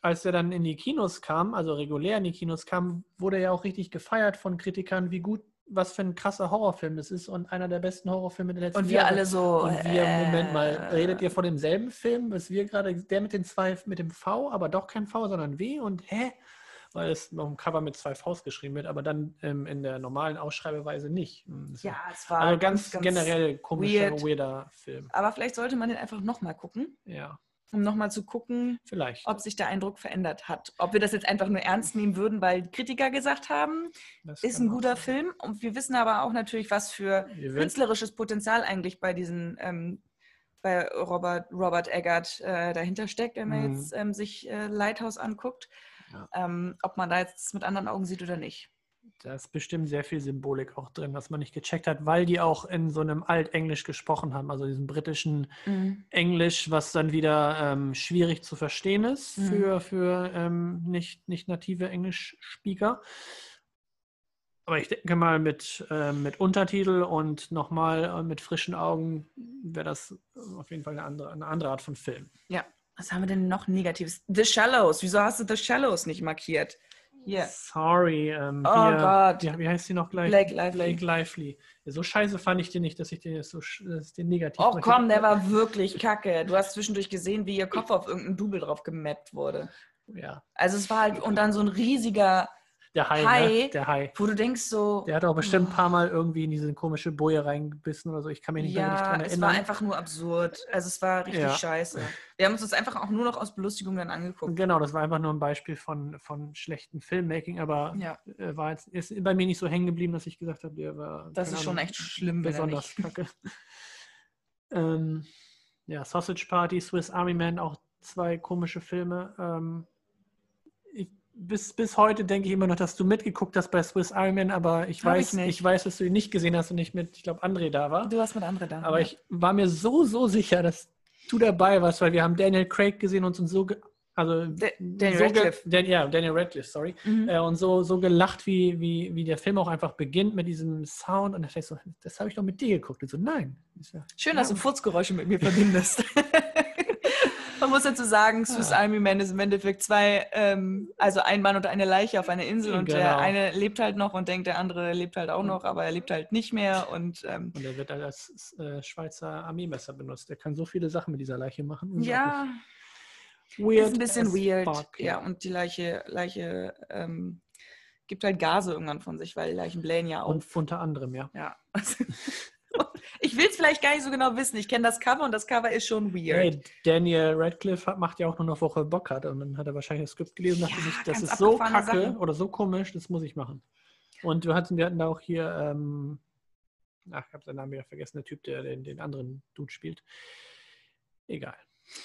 als 0.00 0.24
er 0.24 0.32
dann 0.32 0.50
in 0.50 0.64
die 0.64 0.76
Kinos 0.76 1.20
kam, 1.20 1.52
also 1.52 1.74
regulär 1.74 2.16
in 2.16 2.24
die 2.24 2.32
Kinos 2.32 2.64
kam, 2.64 3.04
wurde 3.18 3.36
er 3.36 3.42
ja 3.42 3.50
auch 3.50 3.64
richtig 3.64 3.90
gefeiert 3.90 4.38
von 4.38 4.56
Kritikern, 4.56 5.10
wie 5.10 5.20
gut, 5.20 5.42
was 5.74 5.92
für 5.92 6.02
ein 6.02 6.14
krasser 6.14 6.50
Horrorfilm 6.50 6.96
das 6.96 7.10
ist 7.10 7.28
und 7.28 7.50
einer 7.52 7.68
der 7.68 7.78
besten 7.80 8.10
Horrorfilme 8.10 8.54
der 8.54 8.62
letzten 8.64 8.82
und 8.84 8.88
wir 8.88 8.96
Jahre. 8.96 9.08
alle 9.08 9.26
so, 9.26 9.62
Und 9.62 9.84
wir, 9.84 10.04
Moment 10.06 10.52
mal, 10.52 10.68
äh, 10.68 10.84
redet 10.94 11.20
ihr 11.22 11.30
von 11.30 11.44
demselben 11.44 11.90
Film, 11.90 12.30
was 12.30 12.50
wir 12.50 12.64
gerade, 12.64 12.94
der 12.94 13.20
mit 13.20 13.32
den 13.32 13.44
zwei, 13.44 13.76
mit 13.86 13.98
dem 13.98 14.10
V, 14.10 14.50
aber 14.50 14.68
doch 14.68 14.86
kein 14.86 15.06
V, 15.06 15.28
sondern 15.28 15.58
W 15.58 15.80
und 15.80 16.02
hä? 16.10 16.32
Weil 16.94 17.10
es 17.10 17.32
auf 17.36 17.46
dem 17.48 17.56
Cover 17.56 17.80
mit 17.80 17.96
zwei 17.96 18.14
Vs 18.14 18.44
geschrieben 18.44 18.74
wird, 18.74 18.86
aber 18.86 19.02
dann 19.02 19.34
ähm, 19.40 19.66
in 19.66 19.82
der 19.82 19.98
normalen 19.98 20.36
Ausschreibeweise 20.36 21.08
nicht. 21.08 21.46
Hm, 21.46 21.68
das 21.72 21.82
Ja, 21.82 21.96
es 22.12 22.28
war 22.28 22.40
also 22.40 22.58
ganz, 22.58 22.90
generell 22.90 23.56
komischer, 23.58 24.10
weird. 24.10 24.22
weirder 24.22 24.68
Film. 24.72 25.08
Aber 25.10 25.32
vielleicht 25.32 25.54
sollte 25.54 25.76
man 25.76 25.88
den 25.88 25.96
einfach 25.96 26.20
nochmal 26.20 26.54
gucken, 26.54 26.98
Ja, 27.04 27.38
um 27.72 27.80
nochmal 27.82 28.10
zu 28.10 28.24
gucken, 28.24 28.78
vielleicht. 28.84 29.26
ob 29.26 29.40
sich 29.40 29.56
der 29.56 29.66
Eindruck 29.68 29.98
verändert 29.98 30.48
hat. 30.48 30.72
Ob 30.78 30.92
wir 30.92 31.00
das 31.00 31.12
jetzt 31.12 31.26
einfach 31.28 31.48
nur 31.48 31.60
ernst 31.60 31.96
nehmen 31.96 32.16
würden, 32.16 32.40
weil 32.40 32.68
Kritiker 32.70 33.10
gesagt 33.10 33.48
haben, 33.48 33.90
Das 34.24 34.42
ist 34.42 34.58
ein 34.60 34.68
guter 34.68 34.94
sein. 34.96 35.02
Film. 35.04 35.32
Und 35.38 35.62
wir 35.62 35.74
wissen 35.74 35.94
aber 35.96 36.22
auch 36.22 36.32
natürlich, 36.32 36.70
was 36.70 36.92
für 36.92 37.28
künstlerisches 37.40 38.14
Potenzial 38.14 38.62
eigentlich 38.62 39.00
bei 39.00 39.12
diesen, 39.14 39.56
ähm, 39.60 40.02
bei 40.60 40.86
Robert, 40.88 41.50
Robert 41.52 41.88
Eggert 41.88 42.40
äh, 42.42 42.72
dahinter 42.72 43.08
steckt, 43.08 43.36
wenn 43.36 43.48
man 43.48 43.62
Mhm. 43.66 43.72
jetzt 43.72 43.92
ähm, 43.96 44.14
sich 44.14 44.48
äh, 44.48 44.66
Lighthouse 44.68 45.18
anguckt. 45.18 45.68
Ja. 46.12 46.28
Ähm, 46.34 46.76
ob 46.82 46.96
man 46.98 47.08
da 47.10 47.18
jetzt 47.20 47.54
mit 47.54 47.64
anderen 47.64 47.88
Augen 47.88 48.04
sieht 48.04 48.22
oder 48.22 48.36
nicht. 48.36 48.70
Da 49.22 49.34
ist 49.34 49.52
bestimmt 49.52 49.88
sehr 49.88 50.04
viel 50.04 50.20
Symbolik 50.20 50.76
auch 50.76 50.90
drin, 50.90 51.14
was 51.14 51.30
man 51.30 51.40
nicht 51.40 51.54
gecheckt 51.54 51.86
hat, 51.86 52.04
weil 52.04 52.26
die 52.26 52.40
auch 52.40 52.64
in 52.64 52.90
so 52.90 53.00
einem 53.00 53.22
Altenglisch 53.22 53.84
gesprochen 53.84 54.34
haben, 54.34 54.50
also 54.50 54.66
diesem 54.66 54.86
britischen 54.86 55.46
Englisch, 56.10 56.70
was 56.70 56.92
dann 56.92 57.12
wieder 57.12 57.72
ähm, 57.72 57.94
schwierig 57.94 58.42
zu 58.42 58.56
verstehen 58.56 59.04
ist 59.04 59.38
Mhm. 59.38 59.48
für, 59.48 59.80
für 59.80 60.30
ähm, 60.34 60.82
nicht, 60.86 61.28
nicht 61.28 61.48
native 61.48 61.88
Englisch-Speaker. 61.88 63.00
Aber 64.64 64.78
ich 64.78 64.88
denke 64.88 65.16
mal, 65.16 65.38
mit, 65.38 65.84
ähm, 65.90 66.22
mit 66.22 66.38
Untertitel 66.38 67.02
und 67.02 67.50
nochmal 67.50 68.04
äh, 68.04 68.22
mit 68.22 68.40
frischen 68.40 68.74
Augen 68.74 69.28
wäre 69.64 69.84
das 69.84 70.16
auf 70.56 70.70
jeden 70.70 70.84
Fall 70.84 70.94
eine 70.94 71.04
andere, 71.04 71.32
eine 71.32 71.46
andere 71.46 71.70
Art 71.70 71.82
von 71.82 71.96
Film. 71.96 72.30
Was 72.96 73.10
haben 73.10 73.22
wir 73.22 73.26
denn 73.26 73.48
noch 73.48 73.68
Negatives? 73.68 74.22
The 74.28 74.44
Shallows. 74.44 75.02
Wieso 75.02 75.20
hast 75.20 75.40
du 75.40 75.44
The 75.48 75.56
Shallows 75.56 76.06
nicht 76.06 76.22
markiert? 76.22 76.78
Hier. 77.24 77.46
Sorry. 77.48 78.30
Ähm, 78.30 78.64
Oh 78.66 78.88
hier, 78.88 78.96
Gott. 78.96 79.42
Wie, 79.42 79.58
wie 79.58 79.68
heißt 79.68 79.86
sie 79.86 79.94
noch 79.94 80.10
gleich? 80.10 80.28
Blake 80.30 80.54
Lively. 80.54 80.94
Blake 80.94 81.04
Lively. 81.04 81.58
Ja, 81.84 81.92
so 81.92 82.02
scheiße 82.02 82.38
fand 82.38 82.60
ich 82.60 82.70
den 82.70 82.82
nicht, 82.82 82.98
dass 82.98 83.12
ich 83.12 83.20
den 83.20 83.36
jetzt 83.36 83.50
so 83.50 83.60
dass 83.60 84.08
ich 84.08 84.14
den 84.14 84.28
negativ 84.28 84.64
Oh 84.64 84.78
komm, 84.80 85.08
der 85.08 85.22
war 85.22 85.50
wirklich 85.50 85.98
kacke. 85.98 86.44
Du 86.44 86.56
hast 86.56 86.72
zwischendurch 86.72 87.10
gesehen, 87.10 87.46
wie 87.46 87.56
ihr 87.56 87.66
Kopf 87.66 87.90
auf 87.90 88.08
irgendein 88.08 88.36
Double 88.36 88.60
drauf 88.60 88.82
gemappt 88.82 89.34
wurde. 89.34 89.68
Ja. 90.06 90.42
Also 90.54 90.76
es 90.76 90.90
war 90.90 91.00
halt, 91.00 91.20
und 91.20 91.36
dann 91.36 91.52
so 91.52 91.60
ein 91.60 91.68
riesiger 91.68 92.48
Der 92.94 93.08
Hai, 93.08 93.24
Hai. 93.24 93.46
Ne? 93.46 93.70
Der 93.70 93.86
Hai. 93.86 94.12
wo 94.16 94.26
du 94.26 94.34
denkst 94.34 94.60
so, 94.62 95.04
Der 95.06 95.16
hat 95.16 95.24
auch 95.24 95.34
bestimmt 95.34 95.70
ein 95.70 95.72
paar 95.72 95.88
Mal 95.88 96.08
irgendwie 96.08 96.44
in 96.44 96.50
diese 96.50 96.74
komische 96.74 97.10
Boje 97.10 97.42
reingebissen 97.42 98.10
oder 98.12 98.20
so. 98.20 98.28
Ich 98.28 98.42
kann 98.42 98.52
mich 98.54 98.64
nicht 98.64 98.74
mehr 98.74 98.86
ja, 98.88 98.96
dran 98.96 99.20
es 99.22 99.28
erinnern. 99.28 99.50
war 99.50 99.56
einfach 99.58 99.80
nur 99.80 99.96
absurd. 99.96 100.58
Also 100.70 100.88
es 100.88 101.00
war 101.00 101.24
richtig 101.24 101.42
Ja. 101.42 101.54
scheiße. 101.54 102.00
Wir 102.36 102.46
haben 102.46 102.52
uns 102.52 102.60
das 102.60 102.74
einfach 102.74 102.96
auch 102.96 103.08
nur 103.08 103.24
noch 103.24 103.38
aus 103.38 103.54
Belustigung 103.54 103.96
dann 103.96 104.10
angeguckt. 104.10 104.54
Genau, 104.56 104.78
das 104.78 104.92
war 104.92 105.02
einfach 105.02 105.18
nur 105.20 105.32
ein 105.32 105.38
Beispiel 105.38 105.74
von, 105.76 106.18
von 106.18 106.54
schlechtem 106.54 107.00
Filmmaking, 107.00 107.60
aber 107.60 107.94
Ja, 107.98 108.18
äh, 108.36 108.54
war 108.56 108.72
jetzt, 108.72 108.88
ist 108.88 109.14
bei 109.24 109.34
mir 109.34 109.46
nicht 109.46 109.58
so 109.58 109.68
hängen 109.68 109.86
geblieben, 109.86 110.12
dass 110.12 110.26
ich 110.26 110.38
gesagt 110.38 110.62
habe, 110.64 110.74
der 110.74 110.94
war 110.96 111.30
das 111.32 111.50
ist 111.50 111.62
schon 111.62 111.78
echt 111.78 111.96
schlimm, 111.96 112.44
wenn 112.44 112.52
er 112.52 112.60
besonders 112.66 112.94
kacke. 112.94 113.26
ähm, 114.70 115.24
ja, 115.86 116.04
Sausage 116.04 116.46
Party, 116.48 116.80
Swiss 116.80 117.10
Army 117.10 117.32
Man, 117.32 117.58
auch 117.58 117.76
zwei 118.00 118.36
komische 118.36 118.80
Filme. 118.82 119.34
Ähm, 119.38 119.86
bis, 121.34 121.72
bis 121.72 121.96
heute 121.96 122.24
denke 122.24 122.48
ich 122.48 122.52
immer 122.52 122.66
noch, 122.66 122.76
dass 122.76 122.96
du 122.96 123.04
mitgeguckt 123.04 123.56
hast 123.56 123.70
bei 123.70 123.82
Swiss 123.82 124.12
Army 124.12 124.32
Man, 124.32 124.50
aber 124.50 124.88
ich 124.88 125.04
Hab 125.04 125.16
ich 125.16 125.20
weiß, 125.20 125.32
nicht. 125.34 125.48
ich, 125.48 125.62
weiß, 125.62 125.84
dass 125.84 125.98
du 125.98 126.04
ihn 126.04 126.12
nicht 126.12 126.30
gesehen 126.30 126.56
hast 126.56 126.70
und 126.70 126.76
nicht 126.76 126.94
mit, 126.94 127.16
ich 127.16 127.22
glaube, 127.22 127.42
André 127.42 127.70
da 127.70 127.90
war. 127.90 128.08
Du 128.08 128.18
warst 128.18 128.34
mit 128.34 128.44
anderen 128.44 128.68
da. 128.68 128.82
Aber 128.82 129.00
ja. 129.00 129.06
ich 129.06 129.18
war 129.28 129.52
mir 129.52 129.68
so, 129.68 130.04
so 130.04 130.26
sicher, 130.28 130.62
dass 130.62 130.90
du 131.30 131.38
dabei 131.38 131.80
warst, 131.80 132.00
weil 132.00 132.12
wir 132.12 132.22
haben 132.22 132.36
Daniel 132.36 132.66
Craig 132.66 133.00
gesehen 133.00 133.24
und 133.24 133.38
uns 133.38 133.50
so, 133.50 133.66
ge 133.66 133.78
also 134.14 134.44
Da- 134.46 134.66
Daniel 134.78 135.18
so 135.18 135.24
Radcliffe. 135.24 135.68
Dan, 135.68 135.86
ja, 135.86 136.06
Daniel 136.06 136.32
Radcliffe, 136.32 136.68
sorry. 136.68 136.94
Mhm. 137.04 137.28
Äh, 137.30 137.38
und 137.38 137.56
so, 137.56 137.82
so 137.82 137.98
gelacht, 137.98 138.46
wie, 138.46 138.78
wie, 138.78 139.14
wie 139.14 139.24
der 139.24 139.38
Film 139.38 139.56
auch 139.56 139.68
einfach 139.68 139.92
beginnt 139.92 140.34
mit 140.34 140.46
diesem 140.46 140.84
Sound. 140.84 141.34
Und 141.34 141.42
da 141.42 141.48
dachte 141.48 141.60
ich 141.60 141.66
so, 141.66 141.78
das 142.02 142.20
habe 142.20 142.28
ich 142.28 142.36
doch 142.36 142.42
mit 142.42 142.60
dir 142.60 142.78
geguckt. 142.78 143.02
Und 143.02 143.08
so, 143.08 143.16
nein. 143.16 143.56
Ich 143.80 143.88
so, 143.88 144.02
Schön, 144.16 144.34
ja. 144.34 144.40
dass 144.40 144.50
du 144.50 144.56
Furzgeräusche 144.56 145.14
mit 145.14 145.28
mir 145.28 145.40
verbindest. 145.40 146.04
Man 147.62 147.70
muss 147.70 147.84
dazu 147.84 148.04
sagen, 148.04 148.44
Swiss 148.44 148.70
Ja. 148.70 148.80
Army 148.80 149.00
Man 149.00 149.18
ist 149.20 149.30
im 149.30 149.38
Endeffekt 149.38 149.82
zwei, 149.82 150.26
ähm, 150.32 150.90
also 150.98 151.20
ein 151.20 151.40
Mann 151.42 151.56
und 151.56 151.64
eine 151.66 151.84
Leiche 151.86 152.20
auf 152.20 152.28
einer 152.28 152.44
Insel 152.44 152.74
und 152.74 152.88
der 152.88 152.98
Genau. 152.98 153.12
Mhm. 153.16 153.22
eine 153.22 153.50
lebt 153.52 153.78
halt 153.78 153.96
noch 153.96 154.12
und 154.14 154.28
denkt, 154.28 154.46
der 154.46 154.58
andere 154.58 154.92
lebt 154.92 155.16
halt 155.16 155.30
auch 155.30 155.42
noch, 155.42 155.64
aber 155.64 155.84
er 155.84 155.92
lebt 155.92 156.10
halt 156.10 156.32
nicht 156.32 156.52
mehr 156.52 156.88
und 156.92 157.24
ähm, 157.26 157.52
Und 157.56 157.64
er 157.64 157.76
wird 157.76 157.90
halt 157.90 158.02
als 158.02 158.54
äh, 158.58 158.82
Schweizer 158.82 159.44
Armeemesser 159.44 159.94
benutzt. 159.94 160.28
Der 160.28 160.36
kann 160.36 160.54
so 160.54 160.66
viele 160.66 160.90
Sachen 160.90 161.12
mit 161.12 161.20
dieser 161.20 161.38
Leiche 161.38 161.64
machen. 161.64 162.02
ja, 162.02 162.46
Unglaublich. 163.58 163.80
ist 163.80 163.92
ein 163.92 163.98
bisschen 163.98 164.26
weird. 164.34 164.64
fuck, 164.64 164.98
ja, 165.00 165.18
und 165.18 165.44
die 165.44 165.48
Leiche, 165.50 166.02
Leiche 166.06 166.74
ähm, 166.90 167.40
gibt 168.06 168.24
halt 168.24 168.38
Gase 168.38 168.72
irgendwann 168.72 169.00
von 169.00 169.18
sich, 169.18 169.36
weil 169.36 169.50
die 169.50 169.56
Leichen 169.56 169.80
blähen 169.82 170.06
ja 170.06 170.22
Und 170.22 170.44
auf. 170.44 170.56
unter 170.56 170.80
anderem, 170.80 171.14
ja. 171.14 171.30
Ja. 171.34 171.56
ich 173.20 173.36
will 173.36 173.46
es 173.46 173.56
vielleicht 173.56 173.82
gar 173.82 173.94
nicht 173.94 174.04
so 174.04 174.10
genau 174.10 174.36
wissen. 174.36 174.56
Ich 174.56 174.68
kenne 174.68 174.84
das 174.84 175.00
Cover 175.00 175.24
und 175.24 175.32
das 175.32 175.46
Cover 175.46 175.70
ist 175.70 175.86
schon 175.86 176.12
weird. 176.14 176.38
Hey, 176.38 176.60
Daniel 176.84 177.34
Radcliffe 177.36 177.86
hat, 177.86 177.98
macht 177.98 178.20
ja 178.20 178.28
auch 178.28 178.38
nur 178.38 178.46
noch 178.46 178.60
Woche 178.60 178.84
Bock 178.84 179.10
hat. 179.10 179.26
Und 179.26 179.40
dann 179.40 179.56
hat 179.56 179.66
er 179.66 179.74
wahrscheinlich 179.74 180.04
das 180.04 180.12
Skript 180.12 180.36
gelesen 180.36 180.62
und 180.62 180.70
dachte 180.70 180.80
Ja, 180.80 180.86
sich, 180.92 181.02
das 181.04 181.22
ist 181.22 181.38
so 181.38 181.58
kacke 181.58 181.84
Sachen. 181.86 182.16
oder 182.16 182.34
so 182.34 182.48
komisch, 182.48 182.92
das 182.92 183.08
muss 183.08 183.22
ich 183.22 183.36
machen. 183.36 183.62
Und 184.22 184.44
wir 184.46 184.54
hatten, 184.54 184.76
wir 184.76 184.86
hatten 184.86 184.98
da 184.98 185.08
auch 185.08 185.20
hier, 185.20 185.50
ähm, 185.60 186.18
ach, 187.10 187.26
ich 187.26 187.34
habe 187.34 187.44
seinen 187.44 187.56
Namen 187.56 187.72
wieder 187.72 187.84
vergessen, 187.84 188.18
der 188.18 188.24
Typ, 188.24 188.42
der 188.44 188.62
den, 188.62 188.84
den 188.84 189.00
anderen 189.00 189.42
Dude 189.54 189.72
spielt. 189.72 190.02
Egal. 191.26 191.56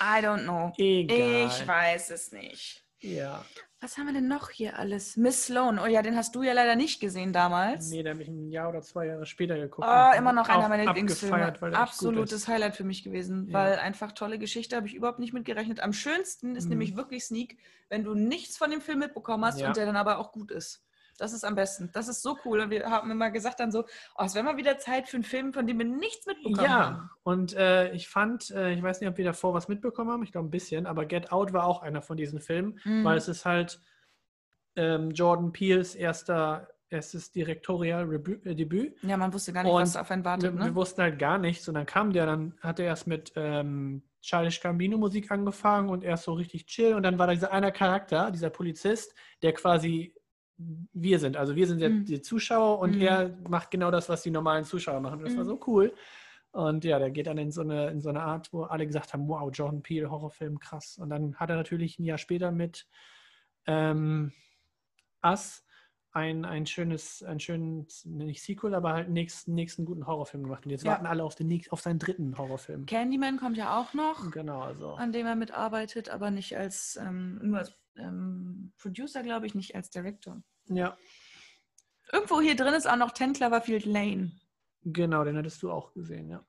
I 0.02 0.24
don't 0.24 0.44
know. 0.44 0.74
Egal. 0.78 1.48
Ich 1.48 1.68
weiß 1.68 2.10
es 2.12 2.32
nicht. 2.32 2.87
Ja. 3.00 3.46
Was 3.80 3.98
haben 3.98 4.08
wir 4.08 4.14
denn 4.14 4.28
noch 4.28 4.50
hier 4.50 4.80
alles? 4.80 5.18
Miss 5.18 5.46
Sloan. 5.46 5.78
Oh 5.78 5.86
ja, 5.86 6.02
den 6.02 6.16
hast 6.16 6.34
du 6.34 6.42
ja 6.42 6.54
leider 6.54 6.76
nicht 6.76 7.00
gesehen 7.00 7.32
damals. 7.32 7.90
Nee, 7.92 8.02
der 8.02 8.14
habe 8.14 8.24
ich 8.24 8.28
ein 8.28 8.50
Jahr 8.50 8.70
oder 8.70 8.82
zwei 8.82 9.06
Jahre 9.06 9.28
später 9.28 9.56
geguckt. 9.56 9.88
Oh, 9.88 10.18
immer 10.18 10.34
noch 10.34 10.50
einer 10.50 10.68
meiner 10.68 10.86
Lieblingsfilme. 10.86 11.54
Absolutes. 11.76 12.48
Highlight 12.48 12.76
für 12.76 12.84
mich 12.84 13.04
gewesen, 13.04 13.48
Ja. 13.50 13.54
weil 13.54 13.74
einfach 13.80 14.14
tolle 14.14 14.40
Geschichte, 14.40 14.76
habe 14.76 14.88
ich 14.88 14.96
überhaupt 14.96 15.20
nicht 15.20 15.32
mitgerechnet. 15.32 15.80
Am 15.80 15.94
schönsten 15.94 16.56
ist 16.56 16.64
Mhm. 16.66 16.70
nämlich 16.72 16.96
wirklich 16.96 17.26
Sneak, 17.26 17.58
wenn 17.90 18.04
du 18.04 18.16
nichts 18.16 18.58
von 18.58 18.72
dem 18.72 18.82
Film 18.82 18.98
mitbekommen 19.00 19.46
hast 19.46 19.60
Ja. 19.60 19.68
und 19.68 19.78
der 19.78 19.86
dann 19.86 19.96
aber 19.96 20.18
auch 20.18 20.32
gut 20.32 20.50
ist. 20.50 20.84
Das 21.18 21.34
ist 21.34 21.44
am 21.44 21.56
besten. 21.56 21.90
Das 21.94 22.08
ist 22.08 22.22
so 22.22 22.38
cool. 22.46 22.60
Und 22.62 22.70
wir 22.70 22.86
haben 22.90 23.10
immer 23.12 23.32
gesagt 23.32 23.60
dann 23.60 23.72
so, 23.72 23.84
oh, 24.18 24.24
es 24.24 24.36
wäre 24.36 24.46
mal 24.46 24.58
wieder 24.58 24.78
Zeit 24.78 25.08
für 25.10 25.18
einen 25.18 25.24
Film, 25.24 25.52
von 25.54 25.66
dem 25.68 25.78
wir 25.80 25.86
nichts 25.86 26.26
mitbekommen 26.28 26.64
Ja, 26.66 26.80
haben. 26.86 27.10
und 27.24 27.54
äh, 27.56 27.92
ich 27.94 28.08
fand, 28.08 28.52
äh, 28.52 28.72
ich 28.74 28.82
weiß 28.84 29.02
nicht, 29.02 29.10
ob 29.10 29.18
wir 29.18 29.26
davor 29.26 29.54
was 29.54 29.68
mitbekommen 29.68 30.12
haben, 30.12 30.24
ich 30.24 30.32
glaube 30.32 30.48
ein 30.48 30.52
bisschen, 30.52 30.86
aber 30.86 31.06
Get 31.06 31.32
Out 31.32 31.54
war 31.54 31.66
auch 31.66 31.82
einer 31.82 32.02
von 32.02 32.18
diesen 32.18 32.40
Filmen, 32.40 32.80
Mhm. 32.86 33.04
weil 33.04 33.18
es 33.18 33.28
ist 33.28 33.46
halt 33.46 33.82
ähm, 34.76 35.12
Jordan 35.12 35.52
Peels 35.52 35.96
erster, 35.96 36.68
erstes 36.90 37.32
Direktorial-Debüt. 37.32 38.46
Äh, 38.46 38.56
Debüt. 38.56 38.96
Ja, 39.04 39.18
man 39.18 39.34
wusste 39.34 39.52
gar 39.54 39.64
nicht, 39.64 39.72
Und 39.72 39.82
was 39.82 39.96
auf 39.98 40.12
einen 40.12 40.24
wartet. 40.24 40.54
wir, 40.54 40.60
Ne? 40.60 40.66
wir 40.66 40.76
wussten 40.76 41.02
halt 41.02 41.20
gar 41.20 41.38
nichts 41.38 41.68
und 41.68 41.74
dann 41.74 41.86
kam 41.86 42.14
der, 42.14 42.26
dann 42.26 42.54
hat 42.62 42.80
er 42.80 42.86
erst 42.86 43.08
mit 43.08 43.34
ähm, 43.36 44.04
Charles 44.22 44.60
Gambino 44.62 44.98
Musik 44.98 45.32
angefangen 45.32 45.90
und 45.90 46.04
erst 46.04 46.26
so 46.26 46.34
richtig 46.34 46.66
chill 46.68 46.94
und 46.94 47.04
dann 47.04 47.18
war 47.18 47.28
da 47.28 47.34
dieser 47.34 47.52
einer 47.52 47.72
Charakter, 47.72 48.30
dieser 48.32 48.50
Polizist, 48.50 49.14
der 49.42 49.54
quasi 49.54 50.14
wir 50.58 51.20
sind. 51.20 51.38
Also 51.38 51.56
wir 51.56 51.68
sind 51.68 51.80
der, 51.80 51.90
Mhm. 51.92 52.06
die 52.06 52.22
Zuschauer 52.22 52.80
und 52.80 52.96
Mhm. 52.96 53.02
er 53.02 53.38
macht 53.48 53.72
genau 53.72 53.92
das, 53.92 54.10
was 54.10 54.24
die 54.24 54.32
normalen 54.32 54.64
Zuschauer 54.66 55.00
machen. 55.02 55.20
Das 55.22 55.36
war 55.38 55.44
Mhm. 55.44 55.48
so 55.50 55.60
cool. 55.68 55.94
Und 56.52 56.84
ja, 56.84 56.98
der 56.98 57.12
geht 57.12 57.28
dann 57.28 57.38
in 57.38 57.52
so, 57.52 57.62
eine, 57.62 57.90
in 57.90 58.02
so 58.02 58.10
eine 58.10 58.24
Art, 58.24 58.52
wo 58.52 58.64
alle 58.64 58.88
gesagt 58.88 59.14
haben, 59.14 59.28
wow, 59.28 59.50
Jordan 59.54 59.84
Peele, 59.84 60.10
Horrorfilm, 60.10 60.60
krass. 60.60 60.98
Und 60.98 61.10
dann 61.10 61.36
hat 61.36 61.50
er 61.52 61.56
natürlich 61.58 62.00
ein 62.00 62.04
Jahr 62.06 62.18
später 62.18 62.52
mit 62.52 62.88
ähm, 63.68 64.32
Us 65.24 65.64
ein, 66.12 66.46
ein 66.46 66.66
schönes, 66.66 67.22
ein 67.22 67.40
schönes, 67.40 68.06
nicht 68.06 68.42
Sequel, 68.42 68.74
aber 68.74 68.94
halt 68.94 69.10
nächsten, 69.10 69.54
nächsten 69.54 69.86
guten 69.86 70.08
Horrorfilm 70.08 70.44
gemacht. 70.44 70.66
Und 70.66 70.72
jetzt 70.72 70.84
Ja. 70.84 70.94
warten 70.94 71.06
alle 71.06 71.24
auf, 71.24 71.36
den, 71.36 71.62
auf 71.70 71.82
seinen 71.82 72.00
dritten 72.00 72.36
Horrorfilm. 72.38 72.88
Candyman 72.88 73.38
kommt 73.38 73.58
ja 73.58 73.80
auch 73.80 73.94
noch, 73.94 74.32
Genau, 74.32 74.62
also. 74.62 74.94
an 74.96 75.12
dem 75.12 75.28
er 75.28 75.36
mitarbeitet, 75.36 76.10
aber 76.10 76.32
nicht 76.32 76.58
als, 76.58 76.96
ähm, 77.00 77.40
nur 77.44 77.60
als 77.60 77.74
ähm, 78.00 78.74
Producer, 78.78 79.24
glaube 79.24 79.46
ich, 79.48 79.56
nicht 79.56 79.76
als 79.76 79.90
Director. 79.90 80.42
Ja, 80.66 80.98
Irgendwo 82.12 82.40
hier 82.40 82.56
drin 82.56 82.74
ist 82.74 82.88
auch 82.88 82.96
noch 82.96 83.14
10 83.14 83.34
Cloverfield 83.34 83.86
Lane. 83.86 84.32
genau, 84.84 85.24
den 85.26 85.38
hattest 85.38 85.62
du 85.62 85.72
auch 85.72 85.94
gesehen, 85.94 86.30
ja. 86.30 86.46